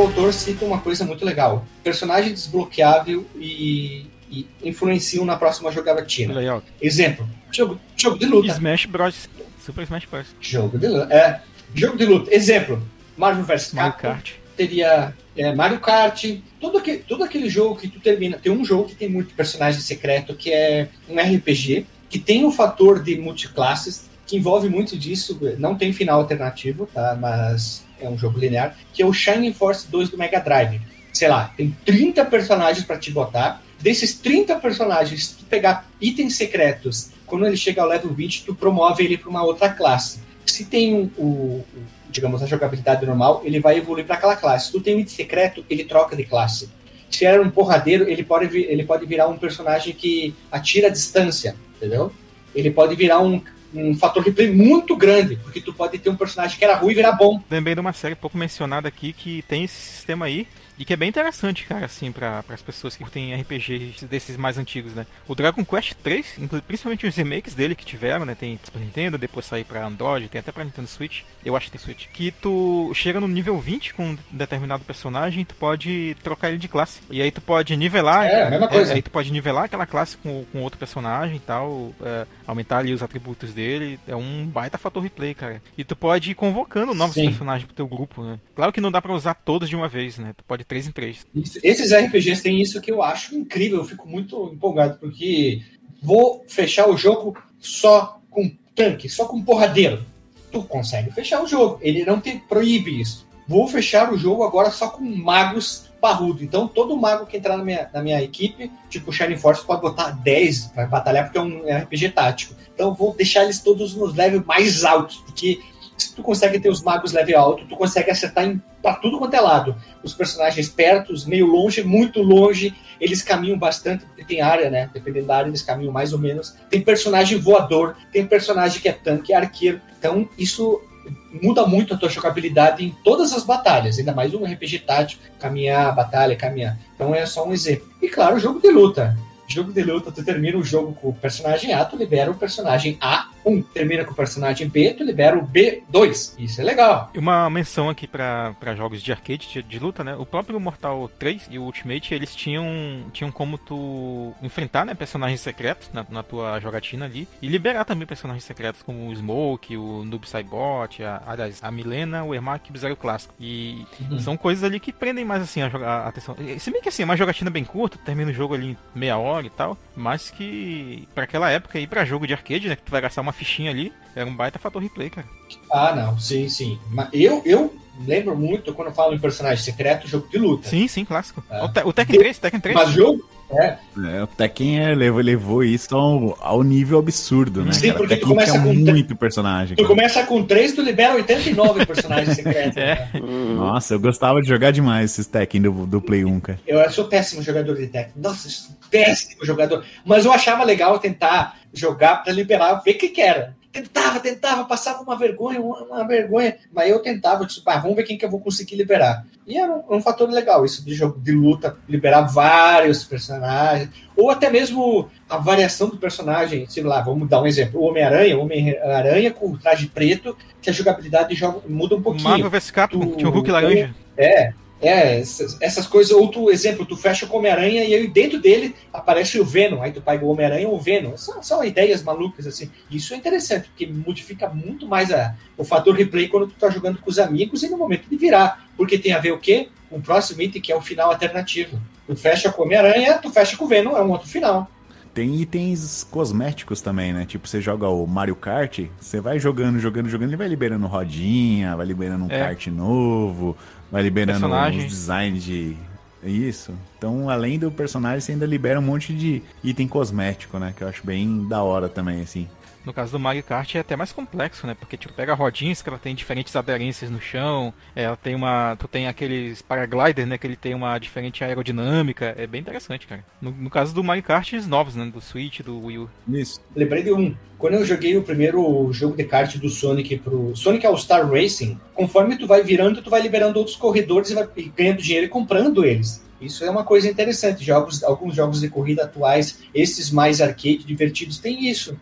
O 0.00 0.06
autor 0.06 0.32
cita 0.32 0.64
uma 0.64 0.80
coisa 0.80 1.04
muito 1.04 1.24
legal: 1.24 1.66
personagem 1.82 2.32
desbloqueável 2.32 3.26
e, 3.36 4.06
e 4.30 4.46
influenciam 4.62 5.24
na 5.24 5.36
próxima 5.36 5.70
jogatina. 5.70 6.34
Legal. 6.34 6.62
Exemplo: 6.80 7.28
jogo, 7.52 7.78
jogo 7.96 8.18
de 8.18 8.26
luta. 8.26 8.52
Smash 8.52 8.86
Bros. 8.86 9.28
Super 9.64 9.82
Smash 9.84 10.06
Bros. 10.06 10.26
Jogo 10.40 10.78
de 10.78 10.88
luta. 10.88 11.14
É, 11.14 11.40
jogo 11.74 11.96
de 11.96 12.06
luta. 12.06 12.34
Exemplo: 12.34 12.82
Marvel 13.16 13.44
vs. 13.44 13.72
Mario 13.72 13.94
Kart. 13.94 14.32
Teria 14.56 15.14
é, 15.36 15.54
Mario 15.54 15.80
Kart, 15.80 16.24
todo, 16.60 16.78
aquele, 16.78 16.98
todo 16.98 17.24
aquele 17.24 17.48
jogo 17.48 17.76
que 17.76 17.88
tu 17.88 18.00
termina. 18.00 18.38
Tem 18.38 18.52
um 18.52 18.64
jogo 18.64 18.88
que 18.88 18.94
tem 18.94 19.08
muito 19.08 19.34
personagem 19.34 19.80
secreto, 19.80 20.34
que 20.34 20.52
é 20.52 20.88
um 21.08 21.18
RPG, 21.18 21.86
que 22.08 22.18
tem 22.18 22.44
um 22.44 22.52
fator 22.52 23.02
de 23.02 23.16
multiclasses, 23.16 24.10
que 24.26 24.36
envolve 24.36 24.68
muito 24.68 24.98
disso. 24.98 25.38
Não 25.58 25.74
tem 25.76 25.92
final 25.92 26.20
alternativo, 26.20 26.86
tá? 26.92 27.16
Mas 27.18 27.84
é 28.00 28.08
um 28.08 28.18
jogo 28.18 28.38
linear, 28.38 28.76
que 28.92 29.02
é 29.02 29.06
o 29.06 29.12
Shining 29.12 29.52
Force 29.52 29.88
2 29.90 30.10
do 30.10 30.18
Mega 30.18 30.40
Drive. 30.40 30.80
Sei 31.12 31.28
lá, 31.28 31.52
tem 31.56 31.76
30 31.84 32.24
personagens 32.26 32.84
para 32.84 32.98
te 32.98 33.10
botar. 33.10 33.62
Desses 33.80 34.14
30 34.14 34.56
personagens, 34.56 35.26
se 35.26 35.34
tu 35.36 35.44
pegar 35.44 35.88
itens 36.00 36.36
secretos, 36.36 37.10
quando 37.26 37.46
ele 37.46 37.56
chega 37.56 37.82
ao 37.82 37.88
level 37.88 38.12
20, 38.12 38.44
tu 38.44 38.54
promove 38.54 39.04
ele 39.04 39.16
para 39.16 39.30
uma 39.30 39.42
outra 39.42 39.70
classe. 39.70 40.20
Se 40.44 40.64
tem 40.64 41.10
o, 41.16 41.64
digamos, 42.10 42.42
a 42.42 42.46
jogabilidade 42.46 43.06
normal, 43.06 43.42
ele 43.44 43.60
vai 43.60 43.78
evoluir 43.78 44.04
para 44.04 44.16
aquela 44.16 44.36
classe. 44.36 44.66
Se 44.66 44.72
tu 44.72 44.80
tem 44.80 44.96
um 44.96 45.00
item 45.00 45.14
secreto, 45.14 45.64
ele 45.70 45.84
troca 45.84 46.14
de 46.14 46.24
classe. 46.24 46.68
Se 47.10 47.24
era 47.24 47.40
um 47.42 47.50
porradeiro, 47.50 48.08
ele 48.08 48.22
pode, 48.22 48.56
ele 48.56 48.84
pode 48.84 49.06
virar 49.06 49.28
um 49.28 49.36
personagem 49.36 49.92
que 49.92 50.34
atira 50.50 50.88
a 50.88 50.90
distância, 50.90 51.56
entendeu? 51.76 52.12
Ele 52.54 52.70
pode 52.70 52.94
virar 52.94 53.20
um 53.20 53.42
um 53.74 53.94
fator 53.94 54.22
replay 54.22 54.50
muito 54.50 54.96
grande, 54.96 55.36
porque 55.36 55.60
tu 55.60 55.72
pode 55.72 55.98
ter 55.98 56.10
um 56.10 56.16
personagem 56.16 56.58
que 56.58 56.64
era 56.64 56.74
ruim 56.74 56.92
e 56.92 56.94
virar 56.94 57.12
bom. 57.12 57.42
Lembrei 57.50 57.74
de 57.74 57.80
uma 57.80 57.92
série 57.92 58.14
pouco 58.14 58.36
mencionada 58.36 58.88
aqui 58.88 59.12
que 59.12 59.42
tem 59.42 59.64
esse 59.64 59.74
sistema 59.74 60.26
aí, 60.26 60.46
e 60.80 60.84
que 60.86 60.94
é 60.94 60.96
bem 60.96 61.10
interessante, 61.10 61.66
cara, 61.66 61.84
assim, 61.84 62.10
para 62.10 62.42
as 62.48 62.62
pessoas 62.62 62.96
que 62.96 63.04
têm 63.10 63.38
RPGs 63.38 64.06
desses 64.06 64.38
mais 64.38 64.56
antigos, 64.56 64.94
né? 64.94 65.06
O 65.28 65.34
Dragon 65.34 65.62
Quest 65.62 65.92
3, 66.02 66.38
principalmente 66.66 67.06
os 67.06 67.14
remakes 67.14 67.54
dele 67.54 67.74
que 67.74 67.84
tiveram, 67.84 68.24
né? 68.24 68.34
Tem 68.34 68.58
Super 68.64 68.80
Nintendo, 68.80 69.18
depois 69.18 69.44
sair 69.44 69.62
para 69.62 69.84
Android, 69.84 70.30
tem 70.30 70.38
até 70.38 70.50
para 70.50 70.64
Nintendo 70.64 70.88
Switch, 70.88 71.20
eu 71.44 71.54
acho 71.54 71.66
que 71.66 71.72
tem 71.72 71.80
Switch. 71.80 72.06
Que 72.08 72.30
tu 72.30 72.90
chega 72.94 73.20
no 73.20 73.28
nível 73.28 73.58
20 73.58 73.92
com 73.92 74.06
um 74.06 74.18
determinado 74.30 74.82
personagem, 74.82 75.44
tu 75.44 75.54
pode 75.54 76.16
trocar 76.22 76.48
ele 76.48 76.56
de 76.56 76.66
classe. 76.66 77.02
E 77.10 77.20
aí 77.20 77.30
tu 77.30 77.42
pode 77.42 77.76
nivelar. 77.76 78.24
É, 78.24 78.46
a 78.46 78.50
mesma 78.50 78.68
coisa. 78.68 78.92
É, 78.92 78.94
aí 78.94 79.02
tu 79.02 79.10
pode 79.10 79.30
nivelar 79.30 79.64
aquela 79.64 79.84
classe 79.84 80.16
com, 80.16 80.46
com 80.50 80.62
outro 80.62 80.78
personagem 80.78 81.36
e 81.36 81.40
tal, 81.40 81.92
é, 82.02 82.26
aumentar 82.46 82.78
ali 82.78 82.94
os 82.94 83.02
atributos 83.02 83.52
dele. 83.52 84.00
É 84.08 84.16
um 84.16 84.46
baita 84.46 84.78
fator 84.78 85.02
replay, 85.02 85.34
cara. 85.34 85.60
E 85.76 85.84
tu 85.84 85.94
pode 85.94 86.30
ir 86.30 86.34
convocando 86.34 86.94
novos 86.94 87.16
Sim. 87.16 87.26
personagens 87.26 87.66
pro 87.66 87.76
teu 87.76 87.86
grupo, 87.86 88.22
né? 88.22 88.38
Claro 88.56 88.72
que 88.72 88.80
não 88.80 88.90
dá 88.90 89.02
para 89.02 89.12
usar 89.12 89.34
todos 89.34 89.68
de 89.68 89.76
uma 89.76 89.86
vez, 89.86 90.16
né? 90.16 90.32
Tu 90.34 90.42
pode 90.44 90.64
3 90.70 90.86
em 90.86 90.92
3. 90.92 91.26
Esses 91.64 91.92
RPGs 91.92 92.42
têm 92.44 92.62
isso 92.62 92.80
que 92.80 92.92
eu 92.92 93.02
acho 93.02 93.34
incrível, 93.34 93.78
eu 93.78 93.84
fico 93.84 94.08
muito 94.08 94.52
empolgado, 94.54 94.98
porque 95.00 95.62
vou 96.00 96.44
fechar 96.46 96.88
o 96.88 96.96
jogo 96.96 97.36
só 97.58 98.20
com 98.30 98.48
tanque, 98.72 99.08
só 99.08 99.24
com 99.24 99.42
porradeiro. 99.42 100.06
Tu 100.52 100.62
consegue 100.62 101.10
fechar 101.10 101.42
o 101.42 101.46
jogo, 101.48 101.80
ele 101.82 102.04
não 102.04 102.20
te 102.20 102.40
proíbe 102.48 103.00
isso. 103.00 103.26
Vou 103.48 103.66
fechar 103.66 104.12
o 104.12 104.16
jogo 104.16 104.44
agora 104.44 104.70
só 104.70 104.88
com 104.88 105.02
magos 105.02 105.90
parrudo. 106.00 106.44
Então, 106.44 106.68
todo 106.68 106.96
mago 106.96 107.26
que 107.26 107.36
entrar 107.36 107.56
na 107.56 107.64
minha, 107.64 107.90
na 107.92 108.00
minha 108.00 108.22
equipe, 108.22 108.70
tipo 108.88 109.12
Shining 109.12 109.38
Force, 109.38 109.66
pode 109.66 109.82
botar 109.82 110.10
10 110.10 110.66
para 110.66 110.86
batalhar, 110.86 111.24
porque 111.24 111.38
é 111.38 111.42
um 111.42 111.64
RPG 111.82 112.10
tático. 112.10 112.54
Então, 112.72 112.94
vou 112.94 113.12
deixar 113.12 113.42
eles 113.42 113.58
todos 113.58 113.96
nos 113.96 114.14
levels 114.14 114.46
mais 114.46 114.84
altos, 114.84 115.16
porque 115.16 115.60
se 116.02 116.14
tu 116.14 116.22
consegue 116.22 116.58
ter 116.58 116.68
os 116.68 116.82
magos 116.82 117.12
level 117.12 117.38
alto, 117.38 117.66
tu 117.66 117.76
consegue 117.76 118.10
acertar 118.10 118.44
em, 118.44 118.60
pra 118.82 118.94
tudo 118.94 119.18
quanto 119.18 119.34
é 119.34 119.40
lado. 119.40 119.76
Os 120.02 120.14
personagens 120.14 120.68
perto, 120.68 121.12
meio 121.26 121.46
longe, 121.46 121.82
muito 121.82 122.22
longe, 122.22 122.74
eles 123.00 123.22
caminham 123.22 123.58
bastante, 123.58 124.04
tem 124.26 124.40
área, 124.40 124.70
né? 124.70 124.90
Dependendo 124.92 125.26
da 125.26 125.38
área, 125.38 125.48
eles 125.48 125.62
caminham 125.62 125.92
mais 125.92 126.12
ou 126.12 126.18
menos. 126.18 126.54
Tem 126.68 126.80
personagem 126.80 127.38
voador, 127.38 127.96
tem 128.12 128.26
personagem 128.26 128.80
que 128.80 128.88
é 128.88 128.92
tanque, 128.92 129.32
arqueiro. 129.32 129.80
Então, 129.98 130.28
isso 130.38 130.80
muda 131.42 131.66
muito 131.66 131.94
a 131.94 131.96
tua 131.96 132.08
jogabilidade 132.08 132.84
em 132.84 132.90
todas 133.04 133.32
as 133.32 133.44
batalhas, 133.44 133.98
ainda 133.98 134.12
mais 134.12 134.34
um 134.34 134.44
RPG 134.44 134.80
tático, 134.80 135.22
caminhar, 135.38 135.94
batalha, 135.94 136.36
caminhar. 136.36 136.78
Então 136.94 137.14
é 137.14 137.24
só 137.26 137.46
um 137.46 137.52
exemplo. 137.52 137.88
E 138.02 138.08
claro, 138.08 138.38
jogo 138.38 138.60
de 138.60 138.70
luta. 138.70 139.16
Jogo 139.48 139.72
de 139.72 139.82
luta, 139.82 140.12
tu 140.12 140.22
termina 140.22 140.56
o 140.56 140.62
jogo 140.62 140.92
com 140.92 141.08
o 141.08 141.12
personagem 141.12 141.72
A, 141.72 141.84
tu 141.84 141.96
libera 141.96 142.30
o 142.30 142.34
personagem 142.34 142.96
A1. 143.44 143.64
Termina 143.72 144.04
com 144.04 144.12
o 144.12 144.16
personagem 144.16 144.68
B, 144.68 144.94
tu 144.94 145.04
libera 145.04 145.38
o 145.38 145.46
B2. 145.46 146.34
Isso 146.38 146.60
é 146.60 146.64
legal. 146.64 147.10
E 147.14 147.18
uma 147.18 147.48
menção 147.50 147.88
aqui 147.88 148.06
para 148.06 148.74
jogos 148.76 149.02
de 149.02 149.12
arcade, 149.12 149.48
de, 149.48 149.62
de, 149.62 149.78
luta, 149.78 150.04
né? 150.04 150.14
O 150.14 150.26
próprio 150.26 150.58
Mortal 150.60 151.10
3 151.18 151.48
e 151.50 151.58
o 151.58 151.62
Ultimate, 151.62 152.14
eles 152.14 152.34
tinham, 152.34 152.64
tinham 153.12 153.30
como 153.30 153.58
tu 153.58 154.32
enfrentar 154.42 154.84
né, 154.84 154.94
personagens 154.94 155.40
secretos 155.40 155.90
na, 155.92 156.04
na 156.08 156.22
tua 156.22 156.58
jogatina 156.60 157.04
ali 157.04 157.26
e 157.40 157.48
liberar 157.48 157.84
também 157.84 158.06
personagens 158.06 158.44
secretos 158.44 158.82
como 158.82 159.08
o 159.08 159.14
Smoke, 159.14 159.76
o 159.76 160.04
Noob 160.04 160.28
Saibot, 160.28 161.02
a, 161.02 161.22
aliás, 161.26 161.60
a 161.62 161.70
Milena, 161.70 162.24
o 162.24 162.34
Ermac 162.34 162.70
e 162.70 162.74
o 162.74 162.78
Zero 162.78 162.96
Clássico. 162.96 163.34
E 163.38 163.86
uhum. 164.10 164.18
são 164.18 164.36
coisas 164.36 164.64
ali 164.64 164.78
que 164.78 164.92
prendem 164.92 165.24
mais 165.24 165.42
assim 165.42 165.62
a, 165.62 165.66
a 165.66 166.08
atenção. 166.08 166.36
Se 166.58 166.70
bem 166.70 166.80
que 166.80 166.88
assim, 166.88 167.02
é 167.02 167.04
uma 167.04 167.16
jogatina 167.16 167.50
bem 167.50 167.64
curta, 167.64 167.98
termina 168.04 168.30
o 168.30 168.34
jogo 168.34 168.54
ali 168.54 168.70
em 168.70 168.76
meia 168.94 169.18
hora 169.18 169.46
e 169.46 169.50
tal, 169.50 169.76
mas 169.96 170.30
que 170.30 171.08
para 171.14 171.24
aquela 171.24 171.50
época 171.50 171.78
aí 171.78 171.86
para 171.86 172.04
jogo 172.04 172.26
de 172.26 172.32
arcade, 172.32 172.68
né, 172.68 172.76
que 172.76 172.82
tu 172.82 172.90
vai 172.90 173.00
gastar 173.00 173.20
uma 173.20 173.29
fichinha 173.32 173.70
ali, 173.70 173.92
era 174.14 174.28
um 174.28 174.34
baita 174.34 174.58
fator 174.58 174.82
replay, 174.82 175.10
cara. 175.10 175.26
Ah, 175.70 175.94
não, 175.94 176.18
sim, 176.18 176.48
sim. 176.48 176.78
Mas 176.90 177.08
eu 177.12 177.42
eu 177.44 177.74
lembro 178.06 178.36
muito 178.36 178.72
quando 178.74 178.88
eu 178.88 178.94
falo 178.94 179.14
em 179.14 179.18
personagem 179.18 179.62
secreto, 179.62 180.08
jogo 180.08 180.28
de 180.28 180.38
luta. 180.38 180.68
Sim, 180.68 180.88
sim, 180.88 181.04
clássico. 181.04 181.42
É. 181.50 181.62
O, 181.62 181.68
te, 181.68 181.80
o 181.84 181.92
Tekken 181.92 182.18
3, 182.18 182.38
Tekken 182.38 182.60
3. 182.60 182.76
Mas 182.76 182.90
jogo 182.90 183.28
é. 183.52 183.76
é. 184.16 184.22
o 184.22 184.26
Tekken 184.26 184.80
é, 184.80 184.94
levou, 184.94 185.20
levou 185.20 185.64
isso 185.64 185.94
ao, 185.96 186.38
ao 186.40 186.62
nível 186.62 186.98
absurdo, 186.98 187.64
né? 187.64 187.72
Sim, 187.72 187.88
cara? 187.88 187.98
porque 187.98 188.16
tu 188.16 188.28
começa 188.28 188.58
com 188.58 188.72
muito 188.72 189.16
personagem. 189.16 189.76
Tu 189.76 189.82
cara. 189.82 189.88
começa 189.88 190.24
com 190.24 190.44
3, 190.44 190.72
tu 190.72 190.82
libera 190.82 191.14
89 191.14 191.86
personagens 191.86 192.36
secretos. 192.36 192.76
É. 192.80 193.10
Né? 193.14 193.20
Nossa, 193.56 193.94
eu 193.94 194.00
gostava 194.00 194.40
de 194.40 194.48
jogar 194.48 194.70
demais 194.70 195.12
esses 195.12 195.26
Tekken 195.26 195.62
do, 195.62 195.86
do 195.86 196.00
Play 196.00 196.24
1, 196.24 196.40
cara. 196.40 196.60
Eu 196.66 196.90
sou 196.90 197.04
péssimo 197.06 197.42
jogador 197.42 197.76
de 197.76 197.88
Tekken. 197.88 198.14
Nossa, 198.16 198.48
péssimo 198.90 199.44
jogador. 199.44 199.84
Mas 200.04 200.24
eu 200.24 200.32
achava 200.32 200.64
legal 200.64 200.98
tentar 200.98 201.59
jogar 201.72 202.22
para 202.22 202.32
liberar, 202.32 202.74
ver 202.84 202.92
o 202.92 202.98
que, 202.98 203.08
que 203.08 203.20
era. 203.20 203.56
Tentava, 203.72 204.18
tentava, 204.18 204.64
passava 204.64 205.00
uma 205.00 205.16
vergonha, 205.16 205.60
uma, 205.60 205.84
uma 205.84 206.06
vergonha, 206.06 206.56
mas 206.72 206.90
eu 206.90 206.98
tentava, 206.98 207.46
disse, 207.46 207.62
ah, 207.64 207.78
vamos 207.78 207.96
ver 207.96 208.02
quem 208.02 208.18
que 208.18 208.24
eu 208.24 208.30
vou 208.30 208.40
conseguir 208.40 208.74
liberar. 208.74 209.24
E 209.46 209.56
era 209.56 209.72
um, 209.72 209.96
um, 209.96 210.00
fator 210.00 210.28
legal, 210.28 210.64
isso 210.64 210.84
de 210.84 210.92
jogo 210.92 211.20
de 211.20 211.30
luta, 211.30 211.76
liberar 211.88 212.22
vários 212.22 213.04
personagens, 213.04 213.88
ou 214.16 214.28
até 214.28 214.50
mesmo 214.50 215.08
a 215.28 215.36
variação 215.36 215.88
do 215.88 215.98
personagem, 215.98 216.66
sei 216.68 216.82
lá, 216.82 217.00
vamos 217.00 217.28
dar 217.28 217.40
um 217.40 217.46
exemplo, 217.46 217.80
o 217.80 217.84
Homem-Aranha, 217.84 218.38
Homem-Aranha 218.38 219.30
com 219.30 219.52
o 219.52 219.58
traje 219.58 219.86
preto, 219.86 220.36
que 220.60 220.68
a 220.68 220.72
jogabilidade 220.72 221.34
joga, 221.36 221.60
muda 221.68 221.94
um 221.94 222.02
pouquinho. 222.02 222.28
Marvel 222.28 222.50
vs. 222.50 222.70
Capcom, 222.72 223.14
tinha 223.14 223.28
o 223.28 223.32
Hulk 223.32 223.50
laranja. 223.52 223.94
É, 224.16 224.52
é, 224.80 225.20
essas, 225.20 225.60
essas 225.60 225.86
coisas, 225.86 226.12
ou 226.12 226.28
tu, 226.28 226.50
exemplo, 226.50 226.86
tu 226.86 226.96
fecha 226.96 227.26
com 227.26 227.36
o 227.36 227.38
Homem-Aranha 227.38 227.84
e 227.84 227.94
aí 227.94 228.08
dentro 228.08 228.40
dele 228.40 228.74
aparece 228.92 229.38
o 229.38 229.44
Venom, 229.44 229.82
aí 229.82 229.92
tu 229.92 230.00
pega 230.00 230.24
o 230.24 230.28
Homem-Aranha 230.28 230.68
ou 230.68 230.76
o 230.76 230.80
Venom. 230.80 231.16
São, 231.16 231.42
são 231.42 231.64
ideias 231.64 232.02
malucas, 232.02 232.46
assim. 232.46 232.70
Isso 232.90 233.12
é 233.12 233.16
interessante, 233.16 233.68
porque 233.68 233.86
modifica 233.86 234.48
muito 234.48 234.88
mais 234.88 235.12
a, 235.12 235.34
o 235.56 235.64
fator 235.64 235.94
replay 235.94 236.28
quando 236.28 236.46
tu 236.46 236.54
tá 236.54 236.70
jogando 236.70 236.98
com 236.98 237.10
os 237.10 237.18
amigos 237.18 237.62
e 237.62 237.68
no 237.68 237.76
momento 237.76 238.08
de 238.08 238.16
virar. 238.16 238.68
Porque 238.76 238.98
tem 238.98 239.12
a 239.12 239.18
ver 239.18 239.32
o 239.32 239.38
quê? 239.38 239.68
Com 239.90 239.98
o 239.98 240.02
próximo 240.02 240.40
item, 240.40 240.62
que 240.62 240.72
é 240.72 240.76
o 240.76 240.80
final 240.80 241.10
alternativo. 241.10 241.78
Tu 242.06 242.16
fecha 242.16 242.50
com 242.50 242.62
o 242.62 242.64
Homem-Aranha, 242.64 243.18
tu 243.18 243.30
fecha 243.30 243.56
com 243.56 243.66
o 243.66 243.68
Venom, 243.68 243.96
é 243.96 244.02
um 244.02 244.10
outro 244.10 244.28
final. 244.28 244.70
Tem 245.12 245.40
itens 245.40 246.06
cosméticos 246.08 246.80
também, 246.80 247.12
né? 247.12 247.26
Tipo, 247.26 247.46
você 247.46 247.60
joga 247.60 247.88
o 247.88 248.06
Mario 248.06 248.36
Kart, 248.36 248.78
você 248.98 249.20
vai 249.20 249.40
jogando, 249.40 249.78
jogando, 249.80 250.08
jogando, 250.08 250.30
ele 250.30 250.36
vai 250.36 250.46
liberando 250.46 250.86
rodinha, 250.86 251.76
vai 251.76 251.84
liberando 251.84 252.26
um 252.26 252.30
é. 252.30 252.38
kart 252.38 252.68
novo, 252.68 253.56
vai 253.90 254.02
liberando 254.02 254.46
os 254.46 254.84
designs 254.84 255.42
de. 255.42 255.76
Isso. 256.22 256.74
Então, 256.98 257.30
além 257.30 257.58
do 257.58 257.70
personagem, 257.70 258.20
você 258.20 258.32
ainda 258.32 258.44
libera 258.44 258.78
um 258.78 258.82
monte 258.82 259.14
de 259.14 259.42
item 259.64 259.88
cosmético, 259.88 260.58
né? 260.58 260.74
Que 260.76 260.84
eu 260.84 260.88
acho 260.88 261.04
bem 261.04 261.46
da 261.48 261.62
hora 261.62 261.88
também, 261.88 262.20
assim. 262.20 262.46
No 262.84 262.92
caso 262.92 263.12
do 263.12 263.18
Mario 263.18 263.42
Kart 263.42 263.74
é 263.74 263.80
até 263.80 263.94
mais 263.94 264.12
complexo, 264.12 264.66
né? 264.66 264.74
Porque 264.78 264.96
tipo, 264.96 265.12
pega 265.12 265.34
rodinhas 265.34 265.82
que 265.82 265.88
ela 265.88 265.98
tem 265.98 266.14
diferentes 266.14 266.56
aderências 266.56 267.10
no 267.10 267.20
chão, 267.20 267.74
ela 267.94 268.16
tem 268.16 268.34
uma. 268.34 268.76
Tu 268.76 268.88
tem 268.88 269.06
aqueles 269.06 269.60
paraglider, 269.62 270.26
né? 270.26 270.38
Que 270.38 270.46
ele 270.46 270.56
tem 270.56 270.74
uma 270.74 270.98
diferente 270.98 271.44
aerodinâmica. 271.44 272.34
É 272.38 272.46
bem 272.46 272.60
interessante, 272.60 273.06
cara. 273.06 273.24
No, 273.40 273.50
no 273.50 273.70
caso 273.70 273.94
do 273.94 274.02
Mario 274.02 274.22
Kart 274.22 274.50
novos, 274.66 274.96
né? 274.96 275.04
Do 275.06 275.20
Switch, 275.20 275.60
do 275.60 275.84
Wii 275.84 275.98
U. 275.98 276.10
Isso. 276.28 276.60
Lembrei 276.74 277.02
de 277.02 277.12
um. 277.12 277.34
Quando 277.58 277.74
eu 277.74 277.84
joguei 277.84 278.16
o 278.16 278.22
primeiro 278.22 278.90
jogo 278.90 279.14
de 279.14 279.24
kart 279.24 279.54
do 279.58 279.68
Sonic 279.68 280.16
pro 280.18 280.56
Sonic 280.56 280.86
All-Star 280.86 281.30
Racing, 281.30 281.78
conforme 281.92 282.38
tu 282.38 282.46
vai 282.46 282.62
virando, 282.62 283.02
tu 283.02 283.10
vai 283.10 283.20
liberando 283.20 283.58
outros 283.58 283.76
corredores 283.76 284.30
e 284.30 284.34
vai 284.34 284.48
ganhando 284.74 285.02
dinheiro 285.02 285.26
e 285.26 285.28
comprando 285.28 285.84
eles. 285.84 286.24
Isso 286.40 286.64
é 286.64 286.70
uma 286.70 286.84
coisa 286.84 287.06
interessante. 287.06 287.62
Jogos, 287.62 288.02
alguns 288.02 288.34
jogos 288.34 288.62
de 288.62 288.70
corrida 288.70 289.04
atuais, 289.04 289.62
esses 289.74 290.10
mais 290.10 290.40
arcade 290.40 290.78
divertidos, 290.78 291.38
tem 291.38 291.68
isso 291.68 291.98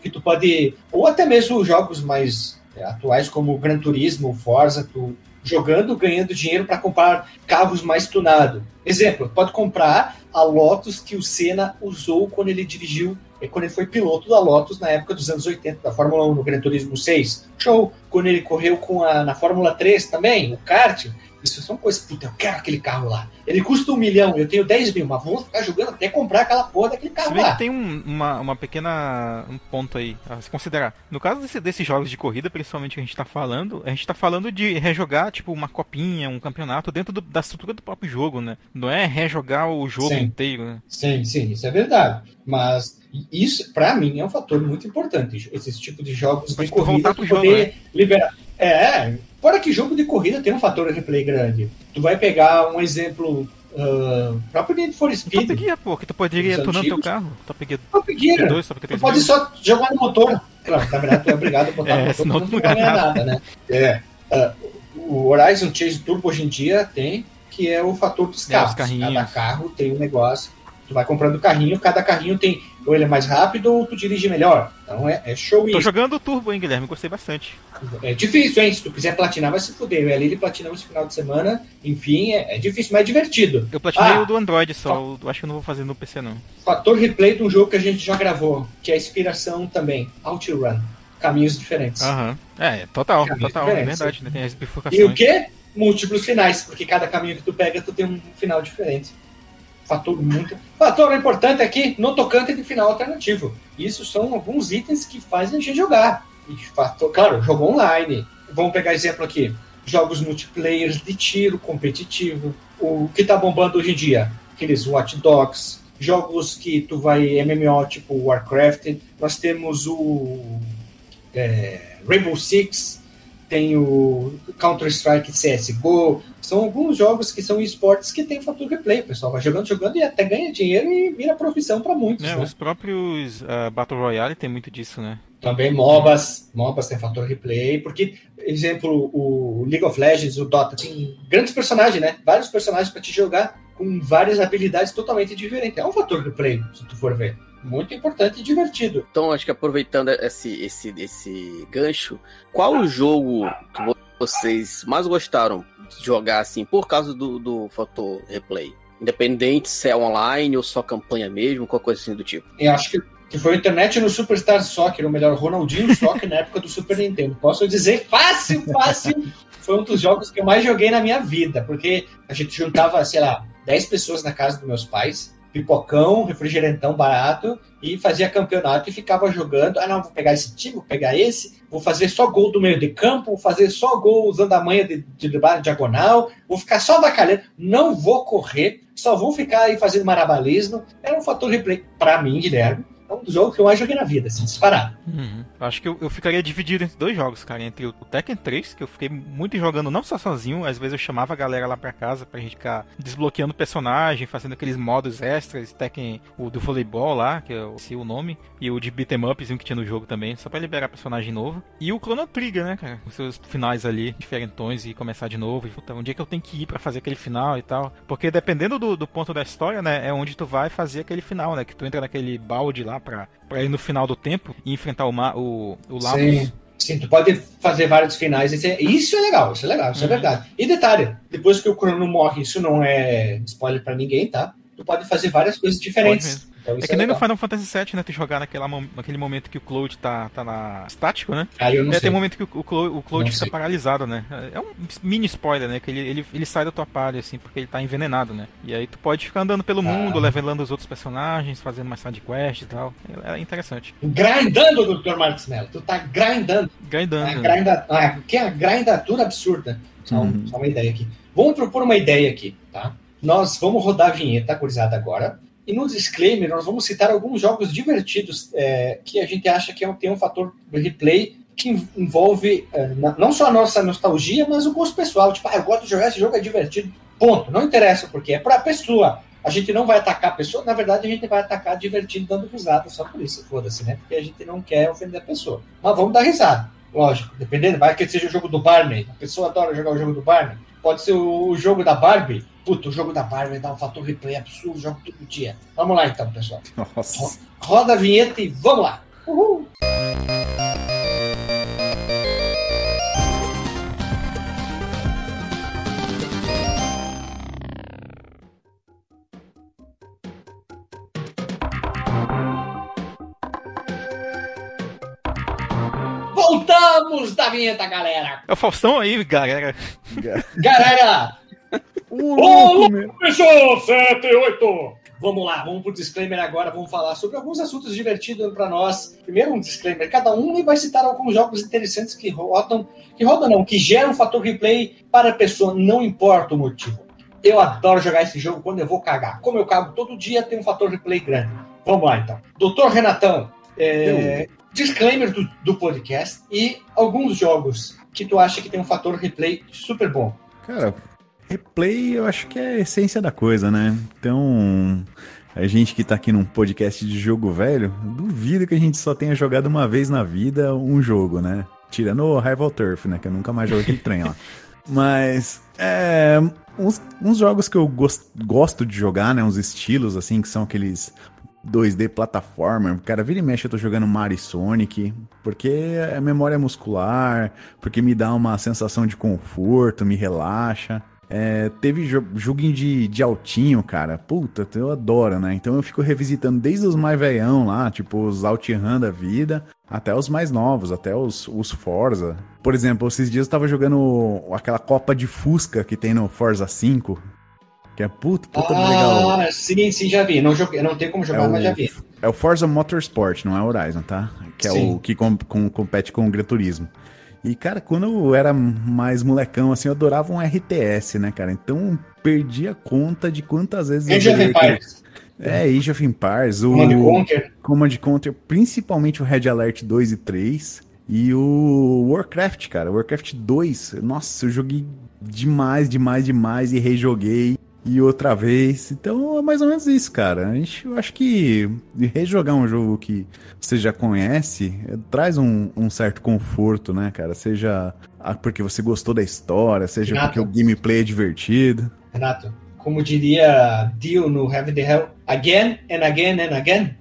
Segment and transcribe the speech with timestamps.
[0.00, 5.16] que tu pode, ou até mesmo jogos mais é, atuais como Gran Turismo, Forza, tu
[5.42, 8.62] jogando, ganhando dinheiro para comprar carros mais tunados.
[8.84, 13.72] Exemplo, pode comprar a Lotus que o Senna usou quando ele dirigiu, é, quando ele
[13.72, 16.96] foi piloto da Lotus na época dos anos 80, da Fórmula 1 no Gran Turismo
[16.96, 17.48] 6.
[17.58, 17.92] Show!
[18.08, 21.06] Quando ele correu com a, na Fórmula 3 também, o kart,
[21.42, 23.28] isso são coisas, puta, eu quero aquele carro lá.
[23.46, 26.64] Ele custa um milhão, eu tenho 10 mil, mas vou ficar jogando até comprar aquela
[26.64, 27.56] porra daquele carro lá.
[27.56, 30.94] tem um, uma, uma pequena um ponto aí a se considerar.
[31.10, 34.06] No caso desse, desses jogos de corrida, principalmente que a gente tá falando, a gente
[34.06, 38.10] tá falando de rejogar, tipo, uma copinha, um campeonato dentro do, da estrutura do próprio
[38.10, 38.56] jogo, né?
[38.74, 40.20] Não é rejogar o jogo sim.
[40.20, 40.82] inteiro, né?
[40.88, 42.30] Sim, sim, isso é verdade.
[42.44, 43.00] Mas
[43.32, 45.48] isso, para mim, é um fator muito importante.
[45.52, 47.72] Esse tipo de jogos de corrida, poder jogo, né?
[47.94, 48.34] liberar.
[48.58, 51.70] É, Fora que jogo de corrida tem um fator de replay grande.
[51.94, 55.46] Tu vai pegar um exemplo Uh, próprio Need for Speed.
[55.46, 57.30] Top Gear, pô, que tu poderia tunar teu carro.
[57.46, 58.48] Top Gear, Top Gear.
[58.48, 60.40] 2, Top Gear tu pode só jogar no motor.
[60.64, 62.74] Claro, na verdade tu é obrigado a botar é, no motor, senão tu não ganha
[62.74, 63.06] nada.
[63.06, 63.42] nada, né?
[63.68, 64.00] É.
[64.28, 68.74] Uh, o Horizon Chase Turbo hoje em dia tem, que é o fator dos carros.
[68.90, 70.50] É, Cada carro tem um negócio
[70.90, 74.28] Tu vai comprando carrinho, cada carrinho tem ou ele é mais rápido ou tu dirige
[74.28, 74.72] melhor.
[74.84, 75.76] Então é, é show isso.
[75.76, 76.86] Tô jogando o Turbo, hein, Guilherme?
[76.86, 77.56] Gostei bastante.
[78.02, 78.72] É difícil, hein?
[78.72, 80.02] Se tu quiser platinar, vai se fuder.
[80.02, 81.62] Eu e a Lili platinamos esse final de semana.
[81.84, 83.68] Enfim, é, é difícil, mas é divertido.
[83.70, 85.16] Eu platinei ah, o do Android só.
[85.26, 86.36] Acho que eu não vou fazer no PC, não.
[86.64, 90.08] Fator replay de um jogo que a gente já gravou, que é a inspiração também.
[90.24, 90.78] OutRun.
[91.20, 92.02] Caminhos diferentes.
[92.02, 92.30] Aham.
[92.30, 92.64] Uhum.
[92.64, 93.68] É, total, Caminhos total.
[93.68, 94.30] É verdade, né?
[94.30, 95.00] Tem as bifurcações.
[95.00, 95.46] E o quê?
[95.76, 99.12] Múltiplos finais, porque cada caminho que tu pega, tu tem um final diferente
[99.90, 100.56] fator muito.
[100.78, 103.52] Fator importante aqui no tocante de final alternativo.
[103.76, 106.24] Isso são alguns itens que fazem a gente jogar.
[106.48, 108.24] E fator, claro, jogo online.
[108.52, 109.52] Vamos pegar exemplo aqui:
[109.84, 112.54] jogos multiplayer de tiro competitivo.
[112.78, 114.30] O que tá bombando hoje em dia?
[114.54, 118.96] Aqueles Watch Dogs, jogos que tu vai MMO tipo Warcraft.
[119.20, 120.60] Nós temos o
[121.34, 122.99] é, Rainbow Six,
[123.50, 126.22] tem o Counter-Strike CSGO.
[126.40, 129.00] São alguns jogos que são esportes que tem fator replay.
[129.00, 132.24] O pessoal vai jogando, jogando e até ganha dinheiro e vira profissão para muitos.
[132.24, 132.42] É, né?
[132.42, 135.18] Os próprios uh, Battle Royale tem muito disso, né?
[135.40, 141.16] Também MOBAs, MOBAs tem fator replay, porque, exemplo, o League of Legends, o Dota, tem
[141.28, 142.16] grandes personagens, né?
[142.24, 145.78] Vários personagens para te jogar com várias habilidades totalmente diferentes.
[145.78, 149.06] É um fator replay, se tu for ver muito importante e divertido.
[149.10, 152.18] Então, acho que aproveitando esse, esse, esse gancho,
[152.52, 153.82] qual o jogo que
[154.18, 158.74] vocês mais gostaram de jogar assim por causa do, do fator replay?
[159.00, 162.46] Independente se é online ou só campanha mesmo, qualquer coisa assim do tipo.
[162.58, 166.36] Eu acho que, que foi a internet no Superstar Soccer, ou melhor, Ronaldinho Soccer na
[166.36, 167.34] época do Super Nintendo.
[167.40, 169.32] Posso dizer fácil, fácil.
[169.60, 173.02] foi um dos jogos que eu mais joguei na minha vida, porque a gente juntava,
[173.04, 178.88] sei lá, 10 pessoas na casa dos meus pais, pipocão, refrigerantão barato e fazia campeonato
[178.88, 179.78] e ficava jogando.
[179.78, 182.78] Ah, não, vou pegar esse time, vou pegar esse, vou fazer só gol do meio
[182.78, 186.80] de campo, vou fazer só gol usando a manha de, de, de diagonal, vou ficar
[186.80, 190.84] só bacalhando, não vou correr, só vou ficar aí fazendo marabalismo.
[191.02, 192.84] Era um fator replay para mim, Guilherme.
[193.10, 194.96] É um dos jogos que eu mais joguei na vida, assim, disparado.
[195.06, 195.44] Uhum.
[195.58, 197.60] Acho que eu, eu, ficaria dividido entre dois jogos, cara.
[197.60, 200.98] Entre o Tekken 3, que eu fiquei muito jogando não só sozinho, às vezes eu
[200.98, 205.72] chamava a galera lá pra casa pra gente ficar desbloqueando personagem, fazendo aqueles modos extras,
[205.72, 209.58] Tekken, o do voleibol lá, que eu sei o nome, e o de beat'em upzinho
[209.58, 211.60] que tinha no jogo também, só pra liberar personagem novo.
[211.80, 213.00] E o Chrono Trigger, né, cara?
[213.02, 215.66] Com seus finais ali, diferentões, e começar de novo.
[215.66, 217.92] E, puta, um dia que eu tenho que ir pra fazer aquele final e tal.
[218.06, 221.56] Porque dependendo do, do ponto da história, né, é onde tu vai fazer aquele final,
[221.56, 221.64] né?
[221.64, 225.06] Que tu entra naquele balde lá pra, pra ir no final do tempo e enfrentar
[225.06, 226.20] o, o, o Lavos.
[226.20, 226.52] Sim.
[226.78, 228.54] Sim, tu pode fazer vários finais.
[228.54, 230.06] Isso é, isso é legal, isso é legal, isso Uhum.
[230.06, 230.50] é verdade.
[230.56, 234.54] E detalhe, depois que o Crono morre, isso não é spoiler pra ninguém, tá?
[234.78, 236.48] Tu pode fazer várias coisas diferentes.
[236.62, 237.14] Então, É que nem no.
[237.14, 238.02] Final Fantasy VII, né?
[238.02, 241.46] Tu jogar naquela, naquele momento que o Cloud tá, tá na estático, né?
[241.58, 242.00] Aí eu não É, sei.
[242.02, 243.50] tem um momento que o, Cloud, o Cloud fica sei.
[243.50, 244.24] paralisado, né?
[244.52, 244.66] É um
[245.02, 245.80] mini spoiler, né?
[245.80, 248.46] Que ele, ele, ele sai da tua palha, assim, porque ele tá envenenado, né?
[248.64, 250.22] E aí tu pode ficar andando pelo mundo, Ah.
[250.22, 252.92] levelando os outros personagens, fazendo mais side quest e tal.
[253.24, 253.94] É, é interessante.
[254.02, 255.16] Grindando, Dr.
[255.16, 255.68] Marcos Mello.
[255.72, 256.70] Tu tá grindando.
[256.88, 257.30] Grindando.
[257.30, 259.80] É, grinda, ah, que é a grindatura absurda.
[260.04, 260.46] Só, um- Uhum.
[260.48, 261.06] só uma ideia aqui.
[261.34, 262.92] Vamos propor uma ideia aqui, tá?
[263.22, 265.38] Nós vamos rodar a vinheta, curizada, agora.
[265.70, 269.84] E no disclaimer, nós vamos citar alguns jogos divertidos é, que a gente acha que
[269.84, 274.66] é tem um fator replay que en- envolve é, não só a nossa nostalgia, mas
[274.66, 275.32] o gosto pessoal.
[275.32, 276.92] Tipo, ah, eu gosto de jogar esse jogo, é divertido.
[277.18, 277.50] Ponto.
[277.52, 279.20] Não interessa porque é pra pessoa.
[279.44, 282.46] A gente não vai atacar a pessoa, na verdade a gente vai atacar divertindo, dando
[282.46, 283.96] risada, só por isso, foda-se, né?
[283.96, 285.62] Porque a gente não quer ofender a pessoa.
[285.82, 286.68] Mas vamos dar risada.
[286.92, 289.06] Lógico, dependendo, vai que seja o jogo do Barney.
[289.08, 290.56] A pessoa adora jogar o jogo do Barney.
[290.82, 292.44] Pode ser o jogo da Barbie.
[292.64, 295.56] Puta, o jogo da Barbie dá um fator replay absurdo, jogo todo dia.
[295.74, 296.62] Vamos lá então, pessoal.
[296.76, 297.38] Nossa.
[297.58, 299.02] Roda a vinheta e vamos lá.
[299.26, 299.68] Uhul.
[316.34, 318.42] Voltamos da vinheta, galera.
[318.46, 319.74] É o Faustão aí, galera.
[320.56, 321.39] Galera,
[322.10, 323.14] Ô, louco, meu.
[323.20, 325.00] Fechou, 7, 8.
[325.20, 329.18] Vamos lá, vamos pro disclaimer agora, vamos falar sobre alguns assuntos divertidos para nós.
[329.22, 333.62] Primeiro um disclaimer, cada um vai citar alguns jogos interessantes que rodam, que rodam não,
[333.62, 336.98] que geram um fator replay para a pessoa, não importa o motivo.
[337.44, 339.40] Eu adoro jogar esse jogo quando eu vou cagar.
[339.40, 341.52] Como eu cago todo dia, tem um fator replay grande.
[341.84, 342.40] Vamos lá então.
[342.58, 348.80] Doutor Renatão, é, disclaimer do, do podcast e alguns jogos que tu acha que tem
[348.80, 350.34] um fator replay super bom.
[350.66, 350.94] Cara,
[351.50, 353.96] replay eu acho que é a essência da coisa, né?
[354.18, 355.04] Então,
[355.54, 359.14] a gente que tá aqui num podcast de jogo velho, duvido que a gente só
[359.14, 361.66] tenha jogado uma vez na vida um jogo, né?
[361.90, 363.18] Tirando o Rival Turf, né?
[363.18, 364.36] Que eu nunca mais joguei aquele trem lá.
[364.88, 366.40] Mas, é.
[366.78, 369.42] Uns, uns jogos que eu gos- gosto de jogar, né?
[369.42, 371.12] Uns estilos, assim, que são aqueles
[371.68, 372.98] 2D plataforma.
[373.04, 378.00] Cara, vira e mexe eu tô jogando Mario e Sonic, porque é memória muscular, porque
[378.00, 381.02] me dá uma sensação de conforto, me relaxa.
[381.32, 384.18] É, teve jo joguinho de, de altinho, cara.
[384.18, 385.54] Puta, eu adoro, né?
[385.54, 390.12] Então eu fico revisitando desde os mais velhão lá, tipo os OutRun da vida, até
[390.12, 392.36] os mais novos, até os, os Forza.
[392.62, 396.66] Por exemplo, esses dias eu tava jogando aquela Copa de Fusca que tem no Forza
[396.66, 397.22] 5.
[397.96, 399.30] Que é puta, puta legal.
[399.40, 400.40] Ah, sim, sim, já vi.
[400.40, 401.90] Não, joguei, não tem como jogar, É o- mas já vi.
[402.22, 404.30] É o Forza Motorsport, não é Horizon, tá?
[404.58, 404.94] Que é Sim.
[404.94, 406.88] o que com- com- compete com o Gran Turismo.
[407.42, 411.50] E, cara, quando eu era mais molecão, assim, eu adorava um RTS, né, cara?
[411.52, 415.02] Então, perdi a conta de quantas vezes Age of Empires,
[415.38, 417.52] É, Age of Empires, o Command Conquer.
[417.62, 420.82] Command Conquer, principalmente o Red Alert 2 e 3.
[421.12, 424.86] E o Warcraft, cara, Warcraft 2, nossa, eu joguei
[425.20, 428.90] demais, demais, demais e rejoguei e outra vez.
[428.90, 430.48] Então é mais ou menos isso, cara.
[430.48, 431.70] A gente, eu acho que
[432.14, 433.26] rejogar um jogo que
[433.60, 437.34] você já conhece é, traz um, um, certo conforto, né, cara?
[437.34, 437.94] Seja
[438.42, 440.34] porque você gostou da história, seja Renato.
[440.34, 441.90] porque o gameplay é divertido.
[442.12, 442.52] Renato,
[442.82, 446.96] como diria Dio no Heaven the Hell, again and again and again.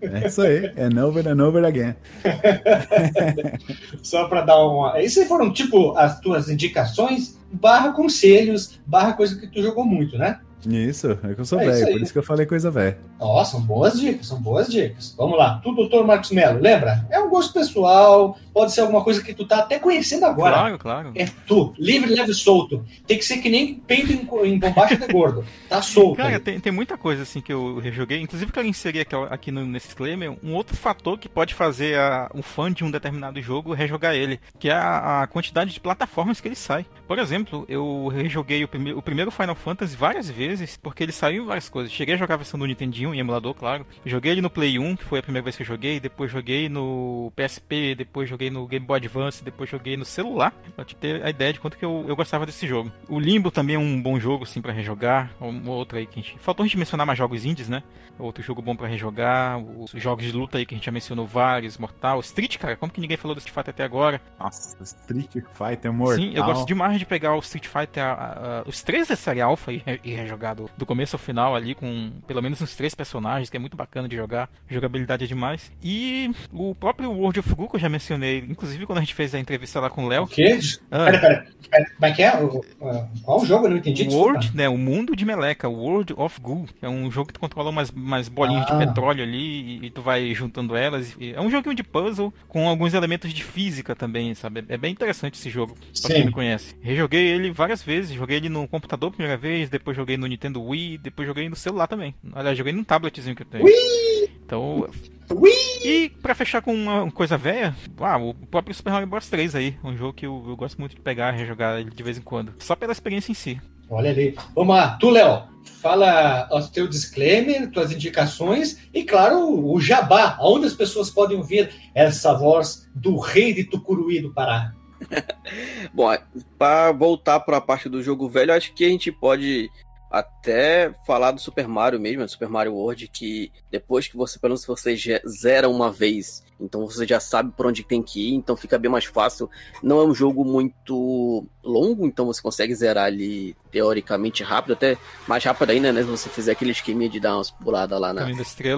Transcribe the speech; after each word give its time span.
É 0.00 0.26
isso 0.26 0.40
aí, 0.40 0.72
and 0.78 0.98
over 0.98 1.28
and 1.28 1.42
over 1.42 1.64
again. 1.64 1.94
Só 4.02 4.28
para 4.28 4.40
dar 4.42 4.56
uma. 4.64 5.00
Esses 5.00 5.28
foram 5.28 5.52
tipo 5.52 5.96
as 5.96 6.20
tuas 6.20 6.48
indicações, 6.48 7.38
barra 7.52 7.92
conselhos, 7.92 8.80
barra 8.86 9.12
coisa 9.12 9.38
que 9.38 9.46
tu 9.46 9.62
jogou 9.62 9.84
muito, 9.84 10.16
né? 10.16 10.40
Isso, 10.66 11.18
é 11.22 11.34
que 11.34 11.40
eu 11.40 11.44
sou 11.44 11.60
é 11.60 11.70
velho, 11.70 11.92
por 11.92 12.02
isso 12.02 12.12
que 12.12 12.18
eu 12.18 12.22
falei 12.22 12.46
coisa 12.46 12.70
velha. 12.70 12.98
Ó, 13.18 13.44
são 13.44 13.60
boas 13.60 13.98
dicas, 13.98 14.26
são 14.26 14.40
boas 14.40 14.68
dicas. 14.68 15.14
Vamos 15.16 15.38
lá, 15.38 15.60
tu, 15.62 15.74
doutor 15.74 16.06
Marcos 16.06 16.30
Melo, 16.30 16.60
lembra? 16.60 17.06
É 17.10 17.18
um 17.18 17.28
gosto 17.28 17.52
pessoal, 17.52 18.38
pode 18.52 18.72
ser 18.72 18.82
alguma 18.82 19.02
coisa 19.02 19.22
que 19.22 19.34
tu 19.34 19.44
tá 19.44 19.58
até 19.58 19.78
conhecendo 19.78 20.24
agora. 20.24 20.54
Claro, 20.54 20.78
claro. 20.78 21.12
É 21.14 21.26
tu, 21.46 21.74
livre, 21.78 22.14
leve, 22.14 22.32
solto. 22.32 22.84
Tem 23.06 23.18
que 23.18 23.24
ser 23.24 23.38
que 23.38 23.48
nem 23.48 23.74
peito 23.74 24.12
em, 24.12 24.46
em 24.46 24.58
bombacha 24.58 24.96
de 24.96 25.12
gordo. 25.12 25.44
Tá 25.68 25.80
solto. 25.82 26.16
Cara, 26.16 26.38
tem, 26.38 26.60
tem, 26.60 26.72
muita 26.72 26.96
coisa 26.96 27.22
assim 27.22 27.40
que 27.40 27.52
eu 27.52 27.78
rejoguei, 27.78 28.20
inclusive 28.20 28.52
que 28.52 28.58
eu 28.58 28.64
inseri 28.64 29.00
aqui, 29.00 29.14
aqui 29.30 29.50
no, 29.50 29.66
nesse 29.66 29.86
disclaimer, 29.88 30.36
um 30.42 30.54
outro 30.54 30.76
fator 30.76 31.18
que 31.18 31.28
pode 31.28 31.54
fazer 31.54 31.98
a, 31.98 32.30
um 32.34 32.42
fã 32.42 32.72
de 32.72 32.84
um 32.84 32.90
determinado 32.90 33.40
jogo 33.42 33.72
rejogar 33.72 34.14
ele, 34.14 34.40
que 34.58 34.68
é 34.68 34.74
a, 34.74 35.22
a 35.22 35.26
quantidade 35.26 35.72
de 35.72 35.80
plataformas 35.80 36.40
que 36.40 36.48
ele 36.48 36.54
sai. 36.54 36.86
Por 37.06 37.18
exemplo, 37.18 37.64
eu 37.68 38.08
rejoguei 38.08 38.64
o, 38.64 38.68
prime 38.68 38.92
o 38.92 39.02
primeiro 39.02 39.30
Final 39.30 39.54
Fantasy 39.54 39.96
várias 39.96 40.30
vezes, 40.30 40.53
porque 40.82 41.02
ele 41.02 41.12
saiu 41.12 41.46
várias 41.46 41.68
coisas. 41.68 41.92
Cheguei 41.92 42.14
a 42.14 42.18
jogar 42.18 42.34
a 42.34 42.38
versão 42.38 42.58
do 42.58 42.66
Nintendinho, 42.66 43.14
em 43.14 43.18
emulador, 43.18 43.54
claro. 43.54 43.86
Joguei 44.04 44.32
ele 44.32 44.40
no 44.40 44.50
Play 44.50 44.78
1, 44.78 44.96
que 44.96 45.04
foi 45.04 45.18
a 45.18 45.22
primeira 45.22 45.44
vez 45.44 45.56
que 45.56 45.62
eu 45.62 45.66
joguei, 45.66 46.00
depois 46.00 46.30
joguei 46.30 46.68
no 46.68 47.32
PSP, 47.36 47.94
depois 47.94 48.28
joguei 48.28 48.50
no 48.50 48.66
Game 48.66 48.84
Boy 48.84 48.98
Advance, 48.98 49.44
depois 49.44 49.68
joguei 49.68 49.96
no 49.96 50.04
celular, 50.04 50.52
pra 50.74 50.84
te 50.84 50.96
ter 50.96 51.24
a 51.24 51.30
ideia 51.30 51.52
de 51.52 51.60
quanto 51.60 51.78
que 51.78 51.84
eu, 51.84 52.04
eu 52.08 52.16
gostava 52.16 52.46
desse 52.46 52.66
jogo. 52.66 52.90
O 53.08 53.18
Limbo 53.18 53.50
também 53.50 53.76
é 53.76 53.78
um 53.78 54.00
bom 54.00 54.18
jogo, 54.18 54.44
assim, 54.44 54.60
para 54.60 54.72
rejogar. 54.72 55.30
Um 55.40 55.68
outro 55.68 55.98
aí 55.98 56.06
que 56.06 56.18
a 56.18 56.22
gente... 56.22 56.38
Faltou 56.38 56.64
a 56.64 56.66
gente 56.66 56.78
mencionar 56.78 57.06
mais 57.06 57.18
jogos 57.18 57.44
indies, 57.44 57.68
né? 57.68 57.82
Outro 58.18 58.42
jogo 58.42 58.62
bom 58.62 58.76
para 58.76 58.86
rejogar. 58.86 59.58
Os 59.58 59.90
jogos 59.90 60.24
de 60.24 60.32
luta 60.32 60.58
aí 60.58 60.66
que 60.66 60.74
a 60.74 60.76
gente 60.76 60.84
já 60.84 60.92
mencionou 60.92 61.26
vários, 61.26 61.76
Mortal. 61.78 62.20
Street, 62.20 62.58
cara, 62.58 62.76
como 62.76 62.92
que 62.92 63.00
ninguém 63.00 63.16
falou 63.16 63.34
do 63.34 63.38
Street 63.38 63.54
Fighter 63.54 63.74
até 63.74 63.84
agora? 63.84 64.20
Nossa, 64.38 64.82
Street 64.82 65.44
Fighter 65.52 65.92
Mortal. 65.92 66.18
Sim, 66.18 66.32
eu 66.34 66.44
gosto 66.44 66.66
demais 66.66 66.98
de 66.98 67.06
pegar 67.06 67.34
o 67.34 67.40
Street 67.40 67.66
Fighter, 67.66 68.04
a, 68.04 68.12
a, 68.12 68.68
os 68.68 68.82
três 68.82 69.08
da 69.08 69.16
série 69.16 69.40
Alpha 69.40 69.72
e, 69.72 69.82
e 70.04 70.14
rejogar 70.14 70.43
do, 70.52 70.68
do 70.76 70.84
começo 70.84 71.16
ao 71.16 71.20
final 71.20 71.54
ali, 71.54 71.74
com 71.74 72.10
pelo 72.26 72.42
menos 72.42 72.60
uns 72.60 72.74
três 72.76 72.94
personagens, 72.94 73.48
que 73.48 73.56
é 73.56 73.60
muito 73.60 73.76
bacana 73.76 74.08
de 74.08 74.16
jogar. 74.16 74.50
Jogabilidade 74.68 75.24
é 75.24 75.26
demais. 75.26 75.72
E 75.82 76.30
o 76.52 76.74
próprio 76.74 77.10
World 77.12 77.40
of 77.40 77.54
Goo, 77.54 77.68
que 77.68 77.76
eu 77.76 77.80
já 77.80 77.88
mencionei, 77.88 78.38
inclusive 78.40 78.84
quando 78.84 78.98
a 78.98 79.00
gente 79.00 79.14
fez 79.14 79.34
a 79.34 79.38
entrevista 79.38 79.80
lá 79.80 79.88
com 79.88 80.04
o 80.04 80.08
Léo. 80.08 80.24
O 80.24 80.26
quê? 80.26 80.58
Ah. 80.90 81.04
Pera, 81.04 81.18
pera, 81.18 81.46
pera. 81.70 81.84
Como 81.94 82.06
é 82.06 82.12
que 82.12 82.22
é? 82.22 82.42
O, 82.42 82.64
qual 83.22 83.40
o 83.40 83.46
jogo? 83.46 83.66
Eu 83.66 83.70
não 83.70 83.76
entendi. 83.76 84.08
World, 84.08 84.54
né? 84.54 84.68
O 84.68 84.76
Mundo 84.76 85.14
de 85.14 85.24
Meleca, 85.24 85.68
World 85.68 86.12
of 86.16 86.40
Goo. 86.40 86.66
É 86.82 86.88
um 86.88 87.10
jogo 87.10 87.28
que 87.28 87.34
tu 87.34 87.40
controla 87.40 87.70
umas, 87.70 87.90
umas 87.90 88.28
bolinhas 88.28 88.66
ah. 88.68 88.74
de 88.74 88.86
petróleo 88.86 89.22
ali 89.22 89.78
e, 89.78 89.86
e, 89.86 89.90
tu 89.90 90.02
vai 90.02 90.34
juntando 90.34 90.76
elas. 90.76 91.16
É 91.20 91.40
um 91.40 91.50
joguinho 91.50 91.74
de 91.74 91.82
puzzle 91.82 92.32
com 92.48 92.68
alguns 92.68 92.94
elementos 92.94 93.32
de 93.32 93.44
física 93.44 93.94
também, 93.94 94.34
sabe? 94.34 94.64
É 94.68 94.76
bem 94.76 94.92
interessante 94.92 95.34
esse 95.34 95.50
jogo, 95.50 95.74
pra 95.74 95.84
Sim. 95.92 96.08
quem 96.08 96.24
não 96.24 96.32
conhece. 96.32 96.74
Rejoguei 96.80 97.26
ele 97.26 97.50
várias 97.50 97.82
vezes. 97.82 98.12
Joguei 98.12 98.38
ele 98.38 98.48
no 98.48 98.66
computador 98.66 99.10
primeira 99.10 99.36
vez, 99.36 99.68
depois 99.68 99.96
joguei 99.96 100.16
no 100.16 100.26
Nintendo 100.34 100.62
Wii, 100.62 100.98
depois 100.98 101.26
joguei 101.26 101.48
no 101.48 101.56
celular 101.56 101.86
também. 101.86 102.14
Aliás, 102.32 102.58
joguei 102.58 102.72
num 102.72 102.84
tabletzinho 102.84 103.34
que 103.34 103.42
eu 103.42 103.46
tenho. 103.46 103.64
Wii! 103.64 104.30
Então. 104.44 104.88
Wii! 105.30 105.54
E 105.84 106.08
pra 106.08 106.34
fechar 106.34 106.60
com 106.60 106.74
uma 106.74 107.10
coisa 107.10 107.38
velha, 107.38 107.74
ah, 108.00 108.18
o 108.18 108.34
próprio 108.34 108.74
Super 108.74 108.92
Mario 108.92 109.08
Bros 109.08 109.28
3 109.28 109.54
aí. 109.54 109.76
Um 109.82 109.96
jogo 109.96 110.12
que 110.12 110.26
eu, 110.26 110.44
eu 110.48 110.56
gosto 110.56 110.78
muito 110.78 110.96
de 110.96 111.00
pegar 111.00 111.32
e 111.32 111.38
rejogar 111.38 111.80
ele 111.80 111.90
de 111.90 112.02
vez 112.02 112.18
em 112.18 112.22
quando. 112.22 112.52
Só 112.58 112.74
pela 112.74 112.92
experiência 112.92 113.30
em 113.30 113.34
si. 113.34 113.60
Olha 113.88 114.10
ali. 114.10 114.34
Vamos 114.54 114.74
lá, 114.74 114.96
tu, 114.96 115.10
Léo, 115.10 115.44
fala 115.80 116.48
o 116.50 116.60
teu 116.68 116.88
disclaimer, 116.88 117.70
tuas 117.70 117.92
indicações 117.92 118.78
e, 118.92 119.04
claro, 119.04 119.64
o 119.64 119.80
jabá, 119.80 120.38
onde 120.40 120.66
as 120.66 120.74
pessoas 120.74 121.10
podem 121.10 121.36
ouvir 121.36 121.70
essa 121.94 122.32
voz 122.34 122.88
do 122.94 123.18
rei 123.18 123.52
de 123.52 123.64
Tucuruí 123.64 124.20
do 124.20 124.32
Pará. 124.32 124.72
Bom, 125.92 126.16
para 126.58 126.92
voltar 126.92 127.40
para 127.40 127.58
a 127.58 127.60
parte 127.60 127.88
do 127.88 128.02
jogo 128.02 128.28
velho, 128.28 128.54
acho 128.54 128.72
que 128.72 128.84
a 128.84 128.88
gente 128.88 129.12
pode 129.12 129.70
até 130.14 130.92
falar 131.04 131.32
do 131.32 131.40
Super 131.40 131.66
Mario 131.66 131.98
mesmo, 131.98 132.24
do 132.24 132.30
Super 132.30 132.48
Mario 132.48 132.74
World, 132.74 133.08
que 133.08 133.50
depois 133.68 134.06
que 134.06 134.16
você, 134.16 134.38
pelo 134.38 134.52
menos 134.52 134.64
você 134.64 134.96
zera 135.26 135.68
uma 135.68 135.90
vez, 135.90 136.44
então 136.60 136.86
você 136.86 137.04
já 137.04 137.18
sabe 137.18 137.52
por 137.56 137.66
onde 137.66 137.82
tem 137.82 138.00
que 138.00 138.30
ir, 138.30 138.34
então 138.34 138.56
fica 138.56 138.78
bem 138.78 138.90
mais 138.90 139.06
fácil. 139.06 139.50
Não 139.82 140.00
é 140.00 140.04
um 140.04 140.14
jogo 140.14 140.44
muito 140.44 141.44
longo, 141.64 142.06
então 142.06 142.26
você 142.26 142.40
consegue 142.40 142.74
zerar 142.76 143.06
ali 143.06 143.56
teoricamente 143.72 144.44
rápido, 144.44 144.74
até 144.74 144.96
mais 145.26 145.42
rápido 145.42 145.70
ainda, 145.70 145.92
né? 145.92 146.02
Se 146.02 146.08
você 146.08 146.28
fizer 146.28 146.52
aquele 146.52 146.70
esqueminha 146.70 147.10
de 147.10 147.18
dar 147.18 147.36
umas 147.36 147.50
puladas 147.50 148.00
lá 148.00 148.12
na, 148.12 148.28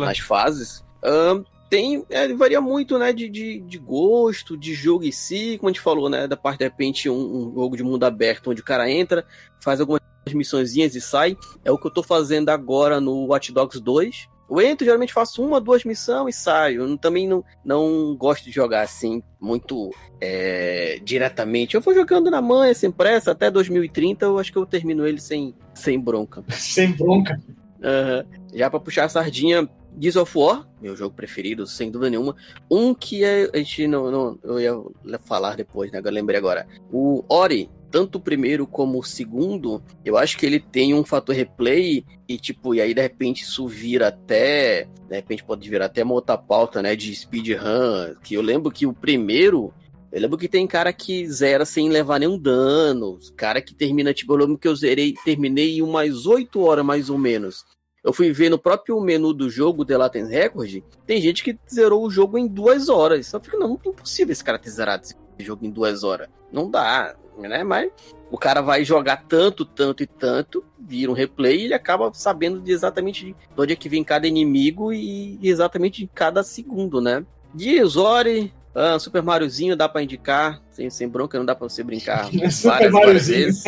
nas 0.06 0.18
fases. 0.18 0.82
Um, 1.04 1.44
tem, 1.68 2.04
é, 2.10 2.32
varia 2.34 2.60
muito, 2.60 2.98
né, 2.98 3.12
de, 3.12 3.28
de, 3.28 3.60
de, 3.60 3.78
gosto, 3.78 4.56
de 4.56 4.74
jogo 4.74 5.04
em 5.04 5.12
si, 5.12 5.56
como 5.58 5.68
a 5.68 5.72
gente 5.72 5.80
falou, 5.80 6.08
né, 6.08 6.26
da 6.26 6.36
parte, 6.36 6.58
de 6.58 6.64
repente, 6.64 7.08
um, 7.08 7.48
um 7.48 7.54
jogo 7.54 7.76
de 7.76 7.82
mundo 7.82 8.04
aberto, 8.04 8.50
onde 8.50 8.60
o 8.60 8.64
cara 8.64 8.90
entra, 8.90 9.24
faz 9.60 9.80
algumas 9.80 10.00
missõezinhas 10.32 10.94
e 10.94 11.00
sai. 11.00 11.36
É 11.64 11.70
o 11.70 11.78
que 11.78 11.86
eu 11.86 11.90
tô 11.90 12.02
fazendo 12.02 12.48
agora 12.50 13.00
no 13.00 13.26
Watch 13.26 13.52
Dogs 13.52 13.80
2. 13.80 14.28
Eu 14.48 14.60
entro, 14.60 14.84
geralmente 14.84 15.12
faço 15.12 15.44
uma, 15.44 15.60
duas 15.60 15.84
missões 15.84 16.36
e 16.36 16.38
saio. 16.38 16.82
Eu 16.82 16.96
também 16.96 17.26
não, 17.26 17.44
não 17.64 18.14
gosto 18.16 18.44
de 18.44 18.52
jogar 18.52 18.82
assim, 18.82 19.20
muito 19.40 19.90
é, 20.20 21.00
diretamente. 21.02 21.74
Eu 21.74 21.80
vou 21.80 21.94
jogando 21.94 22.30
na 22.30 22.40
manha, 22.40 22.72
sem 22.72 22.90
pressa, 22.90 23.32
até 23.32 23.50
2030 23.50 24.24
eu 24.24 24.38
acho 24.38 24.52
que 24.52 24.58
eu 24.58 24.64
termino 24.64 25.06
ele 25.06 25.20
sem, 25.20 25.54
sem 25.74 25.98
bronca. 25.98 26.44
sem 26.50 26.92
bronca. 26.92 27.40
Uhum. 27.76 28.46
Já 28.54 28.70
para 28.70 28.80
puxar 28.80 29.04
a 29.04 29.08
sardinha, 29.08 29.68
Gears 29.98 30.16
of 30.16 30.36
War, 30.36 30.68
meu 30.80 30.94
jogo 30.94 31.14
preferido, 31.14 31.66
sem 31.66 31.90
dúvida 31.90 32.10
nenhuma. 32.10 32.36
Um 32.70 32.94
que 32.94 33.24
é, 33.24 33.50
a 33.52 33.56
gente 33.58 33.86
não, 33.86 34.10
não, 34.10 34.38
eu 34.42 34.60
ia 35.04 35.18
falar 35.18 35.56
depois, 35.56 35.90
né? 35.90 36.00
Eu 36.04 36.10
lembrei 36.10 36.38
agora. 36.38 36.66
O 36.92 37.24
Ori, 37.28 37.70
tanto 37.90 38.18
o 38.18 38.20
primeiro 38.20 38.66
como 38.66 38.98
o 38.98 39.04
segundo, 39.04 39.82
eu 40.04 40.16
acho 40.16 40.36
que 40.36 40.44
ele 40.44 40.60
tem 40.60 40.92
um 40.92 41.04
fator 41.04 41.34
replay 41.34 42.04
e 42.28 42.38
tipo, 42.38 42.74
e 42.74 42.80
aí 42.80 42.92
de 42.92 43.00
repente 43.00 43.42
isso 43.42 43.66
vira 43.66 44.08
até, 44.08 44.88
de 45.08 45.14
repente 45.14 45.44
pode 45.44 45.68
virar 45.68 45.86
até 45.86 46.02
uma 46.02 46.14
outra 46.14 46.36
pauta, 46.36 46.82
né, 46.82 46.94
de 46.94 47.14
speedrun, 47.14 48.14
que 48.22 48.34
eu 48.34 48.42
lembro 48.42 48.70
que 48.70 48.86
o 48.86 48.92
primeiro 48.92 49.72
eu 50.12 50.20
lembro 50.20 50.38
que 50.38 50.48
tem 50.48 50.66
cara 50.66 50.92
que 50.92 51.26
zera 51.26 51.66
sem 51.66 51.90
levar 51.90 52.18
nenhum 52.18 52.38
dano. 52.38 53.18
Cara 53.36 53.60
que 53.60 53.74
termina, 53.74 54.14
tipo, 54.14 54.32
eu 54.32 54.38
lembro 54.38 54.56
que 54.56 54.66
eu 54.66 54.74
zerei, 54.74 55.12
terminei 55.24 55.82
umas 55.82 56.24
8 56.24 56.58
horas 56.60 56.84
mais 56.84 57.10
ou 57.10 57.18
menos. 57.18 57.66
Eu 58.06 58.12
fui 58.12 58.32
ver 58.32 58.48
no 58.48 58.58
próprio 58.58 59.00
menu 59.00 59.34
do 59.34 59.50
jogo, 59.50 59.84
The 59.84 59.98
Latent 59.98 60.28
Record, 60.28 60.82
tem 61.04 61.20
gente 61.20 61.42
que 61.42 61.58
zerou 61.68 62.06
o 62.06 62.10
jogo 62.10 62.38
em 62.38 62.46
duas 62.46 62.88
horas. 62.88 63.26
Só 63.26 63.40
fica, 63.40 63.58
não, 63.58 63.70
não 63.70 63.80
é 63.84 63.88
impossível 63.88 64.32
esse 64.32 64.44
cara 64.44 64.58
ter 64.58 64.70
zerado 64.70 65.02
esse 65.04 65.16
jogo 65.40 65.66
em 65.66 65.70
duas 65.70 66.04
horas. 66.04 66.28
Não 66.52 66.70
dá 66.70 67.16
né? 67.36 67.62
Mas 67.62 67.90
o 68.30 68.38
cara 68.38 68.60
vai 68.60 68.84
jogar 68.84 69.24
tanto, 69.28 69.64
tanto 69.64 70.02
e 70.02 70.06
tanto, 70.06 70.64
vira 70.78 71.10
um 71.10 71.14
replay 71.14 71.60
e 71.60 71.64
ele 71.64 71.74
acaba 71.74 72.10
sabendo 72.14 72.60
de 72.60 72.72
exatamente 72.72 73.26
de 73.26 73.36
onde 73.56 73.72
é 73.72 73.76
que 73.76 73.88
vem 73.88 74.02
cada 74.02 74.26
inimigo 74.26 74.92
e 74.92 75.38
exatamente 75.42 76.02
de 76.02 76.10
cada 76.12 76.42
segundo, 76.42 77.00
né? 77.00 77.24
Gears, 77.54 77.96
Ori, 77.96 78.52
ah, 78.74 78.98
Super 78.98 79.22
Mariozinho 79.22 79.76
dá 79.76 79.88
para 79.88 80.02
indicar, 80.02 80.60
sem, 80.70 80.90
sem 80.90 81.08
bronca, 81.08 81.38
não 81.38 81.46
dá 81.46 81.54
para 81.54 81.68
você 81.68 81.82
brincar 81.82 82.28
várias, 82.62 82.92
várias 82.92 83.28
vezes. 83.28 83.64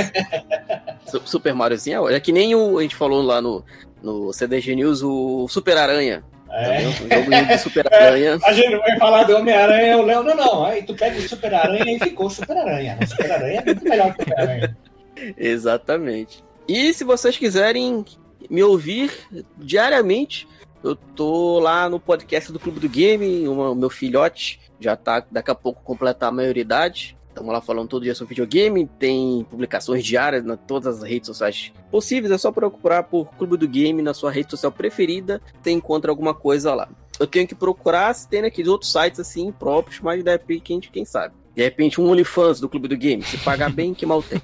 Super 1.25 1.55
Mariozinho 1.55 2.09
é, 2.09 2.15
é 2.15 2.21
que 2.21 2.33
nem 2.33 2.55
o, 2.55 2.79
a 2.79 2.83
gente 2.83 2.97
falou 2.97 3.23
lá 3.23 3.41
no, 3.41 3.65
no 4.03 4.33
CDG 4.33 4.75
News, 4.75 5.03
o 5.03 5.47
Super 5.49 5.77
Aranha. 5.77 6.25
É. 6.51 6.89
Um 6.89 6.93
jogo 6.93 7.47
de 7.47 7.59
Super-Aranha. 7.59 8.39
É, 8.43 8.49
a 8.49 8.53
gente 8.53 8.77
vai 8.77 8.99
falar 8.99 9.25
do 9.25 9.37
Homem-Aranha, 9.37 9.99
o 9.99 10.03
Léo, 10.03 10.23
não, 10.23 10.35
não. 10.35 10.65
Aí 10.65 10.83
tu 10.83 10.95
pega 10.95 11.19
o 11.19 11.29
Super-Aranha 11.29 11.97
e 11.97 11.99
ficou 11.99 12.31
Super-Aranha. 12.31 12.99
O 13.03 13.07
Super-Aranha 13.07 13.61
é 13.61 13.65
muito 13.65 13.85
melhor 13.85 14.15
que 14.15 14.23
o 14.23 14.25
Super-Aranha. 14.25 14.77
Exatamente. 15.37 16.43
E 16.67 16.93
se 16.95 17.05
vocês 17.05 17.37
quiserem 17.37 18.05
me 18.49 18.63
ouvir 18.63 19.11
diariamente, 19.59 20.49
eu 20.83 20.95
tô 20.95 21.59
lá 21.59 21.89
no 21.89 22.01
podcast 22.01 22.53
do 22.53 22.59
Clube 22.59 22.81
do 22.81 22.89
Game, 22.89 23.47
o 23.49 23.75
meu 23.75 23.91
filhote 23.91 24.61
já 24.81 24.97
tá 24.97 25.25
daqui 25.31 25.51
a 25.51 25.55
pouco 25.55 25.83
completar 25.83 26.29
a 26.29 26.33
maioridade. 26.33 27.18
Estamos 27.39 27.55
lá 27.55 27.61
falando 27.61 27.89
todo 27.89 28.03
dia 28.03 28.17
sobre 28.17 28.31
videogame, 28.35 28.85
tem 28.99 29.47
publicações 29.49 30.05
diárias 30.05 30.45
em 30.45 30.57
todas 30.57 30.97
as 30.97 31.09
redes 31.09 31.29
sociais 31.29 31.73
possíveis. 31.89 32.33
É 32.33 32.37
só 32.37 32.51
procurar 32.51 33.05
por 33.05 33.27
Clube 33.37 33.57
do 33.57 33.69
Game 33.69 34.03
na 34.03 34.13
sua 34.13 34.33
rede 34.33 34.51
social 34.51 34.73
preferida, 34.73 35.41
você 35.63 35.71
encontra 35.71 36.11
alguma 36.11 36.35
coisa 36.35 36.75
lá. 36.75 36.89
eu 37.21 37.29
tenho 37.29 37.47
que 37.47 37.55
procurar 37.55 38.13
se 38.13 38.29
tem 38.29 38.43
naqueles 38.43 38.69
outros 38.69 38.91
sites 38.91 39.21
assim 39.21 39.53
próprios, 39.53 40.01
mas 40.01 40.25
de 40.25 40.33
repente, 40.33 40.91
quem 40.91 41.05
sabe. 41.05 41.33
De 41.55 41.63
repente, 41.63 42.01
um 42.01 42.09
OnlyFans 42.11 42.59
do 42.59 42.69
Clube 42.69 42.89
do 42.89 42.97
Game. 42.97 43.23
Se 43.23 43.39
pagar 43.39 43.71
bem, 43.71 43.95
que 43.95 44.05
mal 44.05 44.21
tem. 44.21 44.43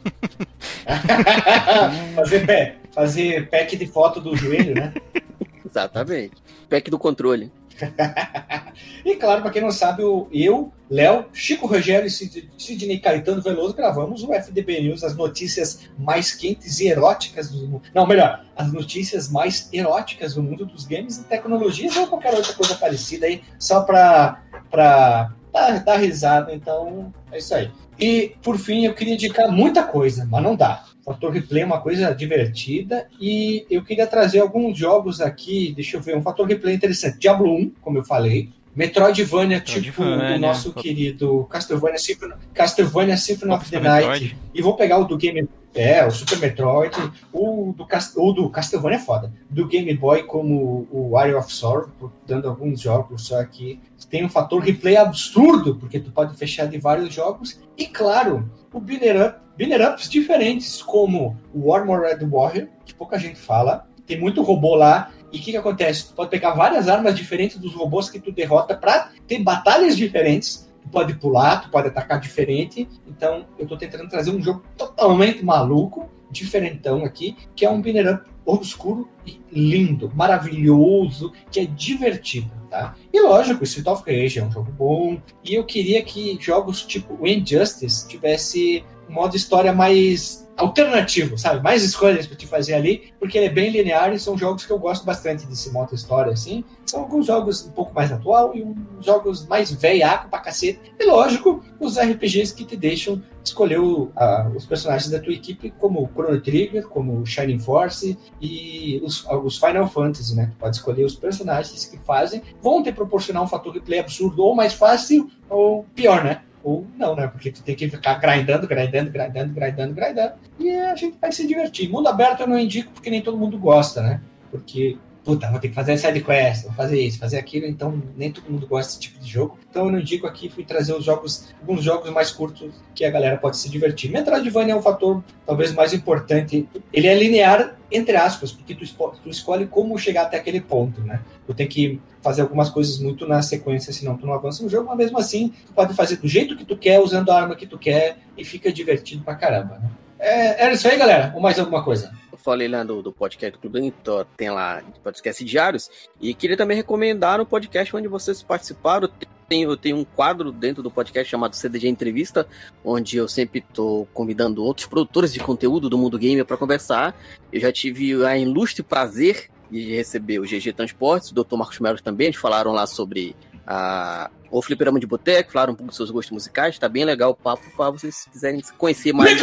fazer, 2.15 2.47
pé, 2.47 2.77
fazer 2.93 3.51
pack 3.51 3.77
de 3.77 3.89
foto 3.89 4.21
do 4.21 4.37
joelho, 4.37 4.73
né? 4.73 4.95
Exatamente. 5.67 6.35
Pack 6.69 6.89
do 6.93 6.99
controle. 6.99 7.51
e 9.05 9.17
claro, 9.17 9.43
para 9.43 9.51
quem 9.51 9.63
não 9.63 9.71
sabe, 9.71 10.03
eu, 10.03 10.73
Léo, 10.89 11.27
Chico 11.33 11.67
Rogério 11.67 12.07
e 12.07 12.11
Sidney 12.11 12.99
Caetano 12.99 13.43
Veloso 13.43 13.75
gravamos 13.75 14.23
o 14.23 14.33
FDB 14.33 14.83
News, 14.83 15.03
as 15.03 15.17
notícias 15.17 15.91
mais 15.99 16.33
quentes 16.33 16.81
e 16.81 16.89
eróticas 16.89 17.51
do 17.51 17.67
mundo. 17.67 17.83
Não, 17.95 18.07
melhor, 18.07 18.45
as 18.57 18.73
notícias 18.73 19.29
mais 19.29 19.69
eróticas 19.73 20.35
do 20.35 20.43
mundo 20.43 20.67
dos 20.67 20.87
games 20.87 21.19
e 21.19 21.25
tecnologias 21.25 21.97
ou 21.97 22.07
qualquer 22.07 22.35
outra 22.35 22.53
coisa 22.55 22.75
parecida 22.77 23.27
aí, 23.27 23.43
só 23.59 23.83
para 23.83 24.41
dar, 25.53 25.85
dar 25.85 25.97
risada. 25.97 26.55
Então, 26.55 27.13
é 27.33 27.39
isso 27.39 27.55
aí. 27.55 27.71
E, 27.99 28.37
por 28.43 28.59
fim, 28.59 28.85
eu 28.85 28.95
queria 28.95 29.15
indicar 29.15 29.51
muita 29.51 29.85
coisa, 29.85 30.27
mas 30.31 30.43
não 30.43 30.57
dá. 30.57 30.85
Fator 31.05 31.31
replay 31.31 31.63
é 31.63 31.67
uma 31.67 31.81
coisa 31.81 32.13
divertida 32.15 33.07
e 33.21 33.67
eu 33.71 33.85
queria 33.85 34.07
trazer 34.07 34.41
alguns 34.41 34.79
jogos 34.79 35.21
aqui. 35.21 35.73
Deixa 35.75 35.97
eu 35.97 36.01
ver, 36.01 36.17
um 36.17 36.23
fator 36.23 36.47
replay 36.47 36.75
interessante. 36.75 37.19
Diablo 37.19 37.55
1, 37.55 37.73
como 37.83 37.99
eu 37.99 38.05
falei. 38.05 38.49
Metroidvania, 38.75 39.61
tipo 39.61 40.03
o 40.03 40.39
nosso 40.39 40.73
querido 40.73 41.45
Castlevania 41.51 41.99
Symphony, 41.99 42.35
Castlevania 42.53 43.17
Symphony 43.17 43.53
of 43.53 43.71
the 43.71 43.81
Night. 43.81 44.07
Metroid. 44.07 44.37
E 44.53 44.63
vou 44.63 44.75
pegar 44.77 44.99
o 44.99 45.05
do 45.05 45.17
Game 45.17 45.49
é, 45.75 46.07
o 46.07 46.11
Super 46.11 46.39
Metroid, 46.39 46.97
o 47.33 47.75
do, 47.77 47.87
o 48.17 48.33
do 48.33 48.49
Castlevania 48.49 48.97
é 48.97 49.01
foda. 49.01 49.33
Do 49.51 49.67
Game 49.67 49.93
Boy, 49.95 50.23
como 50.23 50.87
o 50.91 51.11
Wario 51.11 51.37
of 51.37 51.53
Sorrow, 51.53 51.91
dando 52.25 52.49
alguns 52.49 52.81
jogos 52.81 53.27
só 53.27 53.41
aqui. 53.41 53.81
Tem 54.09 54.25
um 54.25 54.29
fator 54.29 54.63
replay 54.63 54.97
absurdo, 54.97 55.75
porque 55.75 55.99
tu 55.99 56.13
pode 56.13 56.37
fechar 56.37 56.67
de 56.67 56.79
vários 56.79 57.13
jogos. 57.13 57.61
E 57.77 57.87
claro, 57.87 58.49
o 58.73 58.79
Binner 58.79 59.27
Up, 59.27 59.39
Binner 59.57 59.91
Ups 59.91 60.09
diferentes, 60.09 60.81
como 60.81 61.37
o 61.53 61.75
Armored 61.75 62.25
Warrior, 62.25 62.69
que 62.85 62.95
pouca 62.95 63.19
gente 63.19 63.39
fala. 63.39 63.89
Tem 64.07 64.21
muito 64.21 64.43
robô 64.43 64.77
lá. 64.77 65.11
E 65.35 65.39
o 65.39 65.43
que, 65.43 65.51
que 65.51 65.57
acontece? 65.57 66.07
Tu 66.07 66.15
pode 66.15 66.31
pegar 66.31 66.53
várias 66.53 66.89
armas 66.89 67.17
diferentes 67.17 67.59
dos 67.59 67.75
robôs 67.75 68.09
que 68.09 68.21
tu 68.21 68.31
derrota 68.31 68.77
para 68.77 69.11
ter 69.27 69.41
batalhas 69.41 69.97
diferentes 69.97 70.73
tu 70.85 70.89
pode 70.91 71.15
pular, 71.15 71.63
tu 71.63 71.71
pode 71.71 71.89
atacar 71.89 72.21
diferente. 72.21 72.87
Então, 73.09 73.47
eu 73.59 73.65
estou 73.65 73.77
tentando 73.77 74.09
trazer 74.09 74.31
um 74.31 74.41
jogo 74.41 74.63
totalmente 74.77 75.43
maluco, 75.43 76.09
diferentão 76.31 77.05
aqui, 77.05 77.37
que 77.57 77.65
é 77.65 77.71
um 77.71 77.81
binner 77.81 78.15
up 78.15 78.31
obscuro 78.47 79.09
e 79.27 79.41
lindo, 79.51 80.13
maravilhoso, 80.15 81.33
que 81.51 81.61
é 81.61 81.65
divertido, 81.65 82.51
tá? 82.71 82.95
E 83.11 83.19
lógico, 83.19 83.65
Street 83.65 83.87
of 83.87 84.03
Rage 84.07 84.39
é 84.39 84.45
um 84.45 84.53
jogo 84.53 84.71
bom, 84.71 85.19
e 85.43 85.55
eu 85.55 85.65
queria 85.65 86.03
que 86.03 86.37
jogos 86.39 86.83
tipo 86.83 87.17
o 87.19 87.27
Injustice 87.27 88.07
tivesse 88.07 88.85
modo 89.09 89.37
história 89.37 89.73
mais 89.73 90.45
alternativo, 90.57 91.37
sabe? 91.37 91.63
Mais 91.63 91.83
escolhas 91.83 92.27
para 92.27 92.37
te 92.37 92.47
fazer 92.47 92.75
ali, 92.75 93.13
porque 93.19 93.37
ele 93.37 93.47
é 93.47 93.51
bem 93.51 93.71
linear 93.71 94.13
e 94.13 94.19
são 94.19 94.39
jogos 94.39 94.65
que 94.65 94.73
eu 94.73 94.79
gosto 94.79 95.05
bastante 95.05 95.47
desse 95.47 95.71
modo 95.73 95.95
história, 95.95 96.33
assim. 96.33 96.65
São 96.87 97.01
alguns 97.01 97.27
jogos 97.27 97.67
um 97.67 97.73
pouco 97.73 97.93
mais 97.95 98.13
atual 98.13 98.55
e 98.55 98.63
uns 98.63 99.05
jogos 99.05 99.47
mais 99.47 99.73
velhaco 99.73 100.29
pra 100.29 100.39
cacete. 100.39 100.81
E 100.99 101.05
lógico, 101.05 101.63
os 101.81 101.99
RPGs 101.99 102.55
que 102.55 102.65
te 102.65 102.77
deixam 102.77 103.21
escolher 103.43 103.79
o, 103.79 104.11
a, 104.17 104.51
os 104.55 104.65
personagens 104.65 105.11
da 105.11 105.19
tua 105.19 105.33
equipe, 105.33 105.71
como 105.79 106.03
o 106.03 106.09
Chrono 106.09 106.41
Trigger, 106.41 106.87
como 106.87 107.21
o 107.21 107.27
Shining 107.27 107.59
Force 107.59 108.17
e 108.41 109.01
os, 109.05 109.27
os 109.27 109.59
Final 109.59 109.89
Fantasy, 109.89 110.35
né? 110.35 110.51
Tu 110.53 110.57
pode 110.57 110.77
escolher 110.77 111.05
os 111.05 111.15
personagens 111.15 111.85
que 111.85 111.99
fazem, 111.99 112.43
vão 112.63 112.83
te 112.83 112.93
proporcionar 112.93 113.43
um 113.43 113.49
fator 113.49 113.73
de 113.73 113.81
play 113.81 113.99
absurdo 113.99 114.43
ou 114.43 114.55
mais 114.55 114.73
fácil 114.73 115.31
ou 115.49 115.85
pior, 115.95 116.25
né? 116.25 116.43
Ou 116.65 116.87
não, 116.97 117.15
né? 117.15 117.29
Porque 117.29 117.53
tu 117.53 117.63
tem 117.63 117.77
que 117.77 117.91
ficar 117.91 118.15
grindando, 118.15 118.67
grindando, 118.67 119.11
grindando, 119.11 119.53
grindando, 119.53 119.95
grindando. 119.95 120.33
E 120.59 120.71
a 120.71 120.97
gente 120.97 121.19
vai 121.21 121.31
se 121.31 121.47
divertir. 121.47 121.91
Mundo 121.91 122.09
aberto 122.09 122.41
eu 122.41 122.47
não 122.47 122.59
indico 122.59 122.91
porque 122.91 123.11
nem 123.11 123.21
todo 123.21 123.37
mundo 123.37 123.59
gosta, 123.59 124.03
né? 124.03 124.21
Porque 124.51 124.97
puta, 125.25 125.51
vou 125.51 125.59
ter 125.59 125.69
que 125.69 125.75
fazer 125.75 125.97
side 125.97 126.21
quest, 126.21 126.65
vou 126.65 126.73
fazer 126.75 127.01
isso, 127.01 127.19
fazer 127.19 127.39
aquilo, 127.39 127.67
então 127.67 128.01
nem 128.17 128.31
todo 128.31 128.51
mundo 128.51 128.67
gosta 128.67 128.91
desse 128.91 129.01
tipo 129.01 129.19
de 129.19 129.31
jogo. 129.31 129.59
Então 129.69 129.87
eu 129.87 129.93
não 129.93 129.99
indico 129.99 130.27
aqui, 130.27 130.51
fui 130.51 130.65
trazer 130.65 130.93
os 130.93 131.05
jogos, 131.05 131.49
alguns 131.61 131.83
jogos 131.83 132.11
mais 132.11 132.31
curtos 132.31 132.75
que 132.95 133.05
a 133.05 133.11
galera 133.11 133.39
pode 133.39 133.57
se 133.57 133.71
divertir. 133.71 134.11
Metroidvania 134.11 134.75
é 134.75 134.77
um 134.77 134.83
fator 134.83 135.25
talvez 135.47 135.73
mais 135.73 135.95
importante. 135.95 136.69
Ele 136.93 137.09
é 137.09 137.15
linear, 137.15 137.75
entre 137.91 138.17
aspas, 138.17 138.53
porque 138.53 138.75
tu, 138.75 138.85
tu 139.23 139.31
escolhe 139.31 139.67
como 139.67 139.99
chegar 139.99 140.23
até 140.23 140.37
aquele 140.37 140.61
ponto, 140.61 141.01
né? 141.01 141.21
Tu 141.47 141.55
tem 141.55 141.67
que 141.67 142.01
fazer 142.21 142.43
algumas 142.43 142.69
coisas 142.69 142.99
muito 142.99 143.27
na 143.27 143.41
sequência, 143.41 143.93
senão 143.93 144.17
tu 144.17 144.27
não 144.27 144.35
avança 144.35 144.63
no 144.63 144.69
jogo, 144.69 144.89
mas 144.89 144.99
mesmo 144.99 145.19
assim, 145.19 145.53
tu 145.67 145.73
pode 145.73 145.95
fazer 145.95 146.17
do 146.17 146.29
jeito 146.29 146.57
que 146.57 146.65
tu 146.65 146.77
quer, 146.77 147.01
usando 147.01 147.31
a 147.31 147.41
arma 147.41 147.57
que 147.57 147.67
tu 147.67 147.79
quer, 147.79 148.19
e 148.37 148.45
fica 148.45 148.73
divertido 148.73 149.25
pra 149.25 149.35
caramba, 149.35 149.79
né? 149.79 149.91
É, 150.19 150.65
era 150.65 150.73
isso 150.73 150.89
aí, 150.89 150.97
galera. 150.97 151.33
Ou 151.35 151.41
mais 151.41 151.59
alguma 151.59 151.83
coisa? 151.83 152.13
Falei 152.45 152.69
lá 152.69 152.85
do, 152.85 153.03
do 153.03 153.11
podcast 153.11 153.53
do 153.53 153.59
Clube 153.59 153.81
então, 153.81 154.25
tem 154.37 154.51
lá 154.51 154.83
podcast 155.03 155.43
diários, 155.43 155.91
e 156.21 156.35
queria 156.35 156.57
também 156.57 156.77
recomendar 156.77 157.39
no 157.39 157.47
podcast 157.47 157.97
onde 157.97 158.07
vocês 158.07 158.43
participaram. 158.43 159.09
Tem, 159.49 159.63
eu 159.63 159.77
tenho 159.77 159.97
um 159.97 160.05
quadro 160.05 160.53
dentro 160.53 160.83
do 160.83 160.91
podcast 160.91 161.31
chamado 161.31 161.55
CDG 161.55 161.89
Entrevista, 161.89 162.47
onde 162.85 163.17
eu 163.17 163.29
sempre 163.29 163.59
estou 163.59 164.07
convidando 164.13 164.63
outros 164.63 164.87
produtores 164.87 165.33
de 165.33 165.41
conteúdo 165.41 165.89
do 165.89 165.99
mundo 165.99 166.19
gamer 166.19 166.45
para 166.45 166.57
conversar. 166.57 167.15
Eu 167.53 167.61
já 167.61 167.73
tive 167.73 168.25
a 168.25 168.37
ilustre 168.39 168.83
prazer 168.83 169.51
de 169.71 169.95
receber 169.95 170.39
o 170.39 170.45
GG 170.45 170.73
Transportes, 170.73 171.31
o 171.31 171.35
Dr. 171.35 171.57
Marcos 171.57 171.79
Melo 171.79 172.01
também, 172.01 172.29
eles 172.29 172.39
falaram 172.39 172.73
lá 172.73 172.87
sobre 172.87 173.35
a, 173.67 174.31
o 174.51 174.63
Fliperama 174.63 175.01
de 175.01 175.07
Boteco, 175.07 175.53
falaram 175.53 175.73
um 175.73 175.77
pouco 175.77 175.89
dos 175.89 175.97
seus 175.97 176.11
gostos 176.11 176.33
musicais, 176.33 176.79
tá 176.79 176.89
bem 176.89 177.05
legal 177.05 177.31
o 177.31 177.35
papo 177.35 177.65
para 177.77 177.91
vocês 177.91 178.27
quiserem 178.31 178.63
conhecer 178.79 179.13
mais 179.13 179.39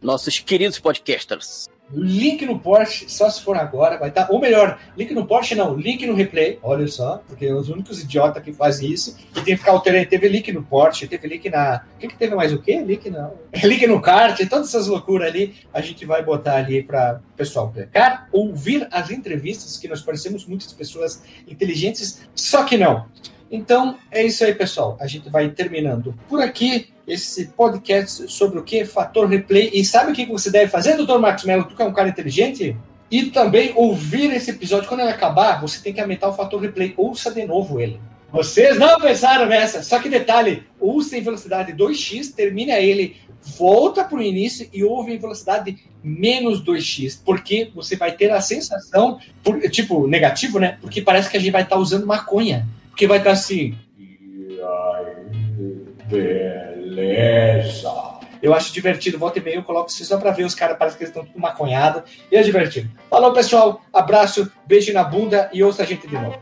nossos 0.00 0.38
queridos 0.38 0.78
podcasters. 0.78 1.68
Link 1.92 2.44
no 2.44 2.58
Porsche, 2.58 3.08
só 3.08 3.30
se 3.30 3.40
for 3.42 3.56
agora, 3.56 3.96
vai 3.96 4.08
estar. 4.08 4.28
Ou 4.30 4.40
melhor, 4.40 4.78
link 4.96 5.14
no 5.14 5.26
Porsche 5.26 5.54
não, 5.54 5.76
link 5.76 6.04
no 6.04 6.14
replay, 6.14 6.58
olha 6.62 6.86
só, 6.88 7.22
porque 7.28 7.50
os 7.52 7.68
únicos 7.68 8.02
idiotas 8.02 8.42
que 8.42 8.52
fazem 8.52 8.90
isso, 8.90 9.16
e 9.30 9.34
tem 9.34 9.44
que 9.44 9.56
ficar 9.56 9.72
alternando. 9.72 10.08
Teve 10.08 10.28
link 10.28 10.50
no 10.52 10.64
Porsche, 10.64 11.06
teve 11.06 11.28
link 11.28 11.48
na. 11.48 11.84
O 11.96 11.98
que, 11.98 12.08
que 12.08 12.16
teve 12.16 12.34
mais 12.34 12.52
o 12.52 12.60
quê? 12.60 12.80
Link 12.80 13.08
não. 13.08 13.34
link 13.62 13.86
no 13.86 14.00
kart, 14.00 14.36
todas 14.48 14.68
essas 14.68 14.88
loucuras 14.88 15.28
ali, 15.28 15.54
a 15.72 15.80
gente 15.80 16.04
vai 16.04 16.24
botar 16.24 16.56
ali 16.56 16.82
para 16.82 17.20
pessoal 17.36 17.70
pegar, 17.70 18.28
ouvir 18.32 18.88
as 18.90 19.10
entrevistas, 19.10 19.78
que 19.78 19.86
nós 19.86 20.02
parecemos 20.02 20.44
muitas 20.44 20.72
pessoas 20.72 21.22
inteligentes, 21.46 22.26
só 22.34 22.64
que 22.64 22.76
não. 22.76 23.06
Então, 23.50 23.96
é 24.10 24.24
isso 24.24 24.44
aí, 24.44 24.54
pessoal. 24.54 24.96
A 25.00 25.06
gente 25.06 25.28
vai 25.30 25.48
terminando 25.50 26.14
por 26.28 26.40
aqui 26.40 26.88
esse 27.06 27.48
podcast 27.48 28.30
sobre 28.30 28.58
o 28.58 28.62
que? 28.62 28.84
Fator 28.84 29.28
replay. 29.28 29.70
E 29.72 29.84
sabe 29.84 30.12
o 30.12 30.14
que 30.14 30.26
você 30.26 30.50
deve 30.50 30.70
fazer, 30.70 30.96
doutor 30.96 31.20
Marcos 31.20 31.44
Mello? 31.44 31.64
Tu 31.64 31.76
que 31.76 31.82
é 31.82 31.84
um 31.84 31.92
cara 31.92 32.08
inteligente? 32.08 32.76
E 33.10 33.26
também 33.26 33.72
ouvir 33.76 34.32
esse 34.32 34.50
episódio. 34.50 34.88
Quando 34.88 35.00
ele 35.00 35.10
acabar, 35.10 35.60
você 35.60 35.80
tem 35.80 35.92
que 35.92 36.00
aumentar 36.00 36.28
o 36.28 36.34
fator 36.34 36.60
replay. 36.60 36.92
Ouça 36.96 37.30
de 37.30 37.44
novo 37.46 37.80
ele. 37.80 38.00
Vocês 38.32 38.76
não 38.76 39.00
pensaram 39.00 39.46
nessa. 39.46 39.82
Só 39.82 40.00
que 40.00 40.08
detalhe, 40.08 40.64
ouça 40.80 41.16
em 41.16 41.22
velocidade 41.22 41.72
2x, 41.72 42.34
termina 42.34 42.74
ele, 42.74 43.16
volta 43.56 44.02
para 44.02 44.18
o 44.18 44.22
início 44.22 44.68
e 44.72 44.82
ouve 44.82 45.14
em 45.14 45.18
velocidade 45.18 45.78
menos 46.02 46.62
2x. 46.64 47.20
Porque 47.24 47.70
você 47.72 47.94
vai 47.94 48.10
ter 48.12 48.32
a 48.32 48.40
sensação, 48.40 49.20
por, 49.44 49.60
tipo, 49.70 50.08
negativo, 50.08 50.58
né? 50.58 50.76
Porque 50.80 51.00
parece 51.00 51.30
que 51.30 51.36
a 51.36 51.40
gente 51.40 51.52
vai 51.52 51.62
estar 51.62 51.76
tá 51.76 51.80
usando 51.80 52.04
maconha. 52.04 52.66
Porque 52.96 53.06
vai 53.06 53.18
estar 53.18 53.28
tá 53.28 53.36
assim. 53.36 53.76
Beleza. 56.08 57.92
Eu 58.42 58.54
acho 58.54 58.72
divertido. 58.72 59.18
Volta 59.18 59.38
e 59.38 59.42
meia 59.42 59.56
eu 59.56 59.62
coloco 59.62 59.90
isso 59.90 60.02
só 60.02 60.16
pra 60.16 60.30
ver 60.30 60.44
os 60.44 60.54
caras, 60.54 60.78
parece 60.78 60.96
que 60.96 61.02
eles 61.02 61.10
estão 61.14 61.26
tudo 61.26 61.38
maconhado. 61.38 62.02
E 62.32 62.36
é 62.36 62.42
divertido. 62.42 62.88
Falou, 63.10 63.34
pessoal. 63.34 63.82
Abraço, 63.92 64.50
beijo 64.66 64.94
na 64.94 65.04
bunda 65.04 65.50
e 65.52 65.62
ouça 65.62 65.82
a 65.82 65.86
gente 65.86 66.08
de 66.08 66.14
novo. 66.14 66.38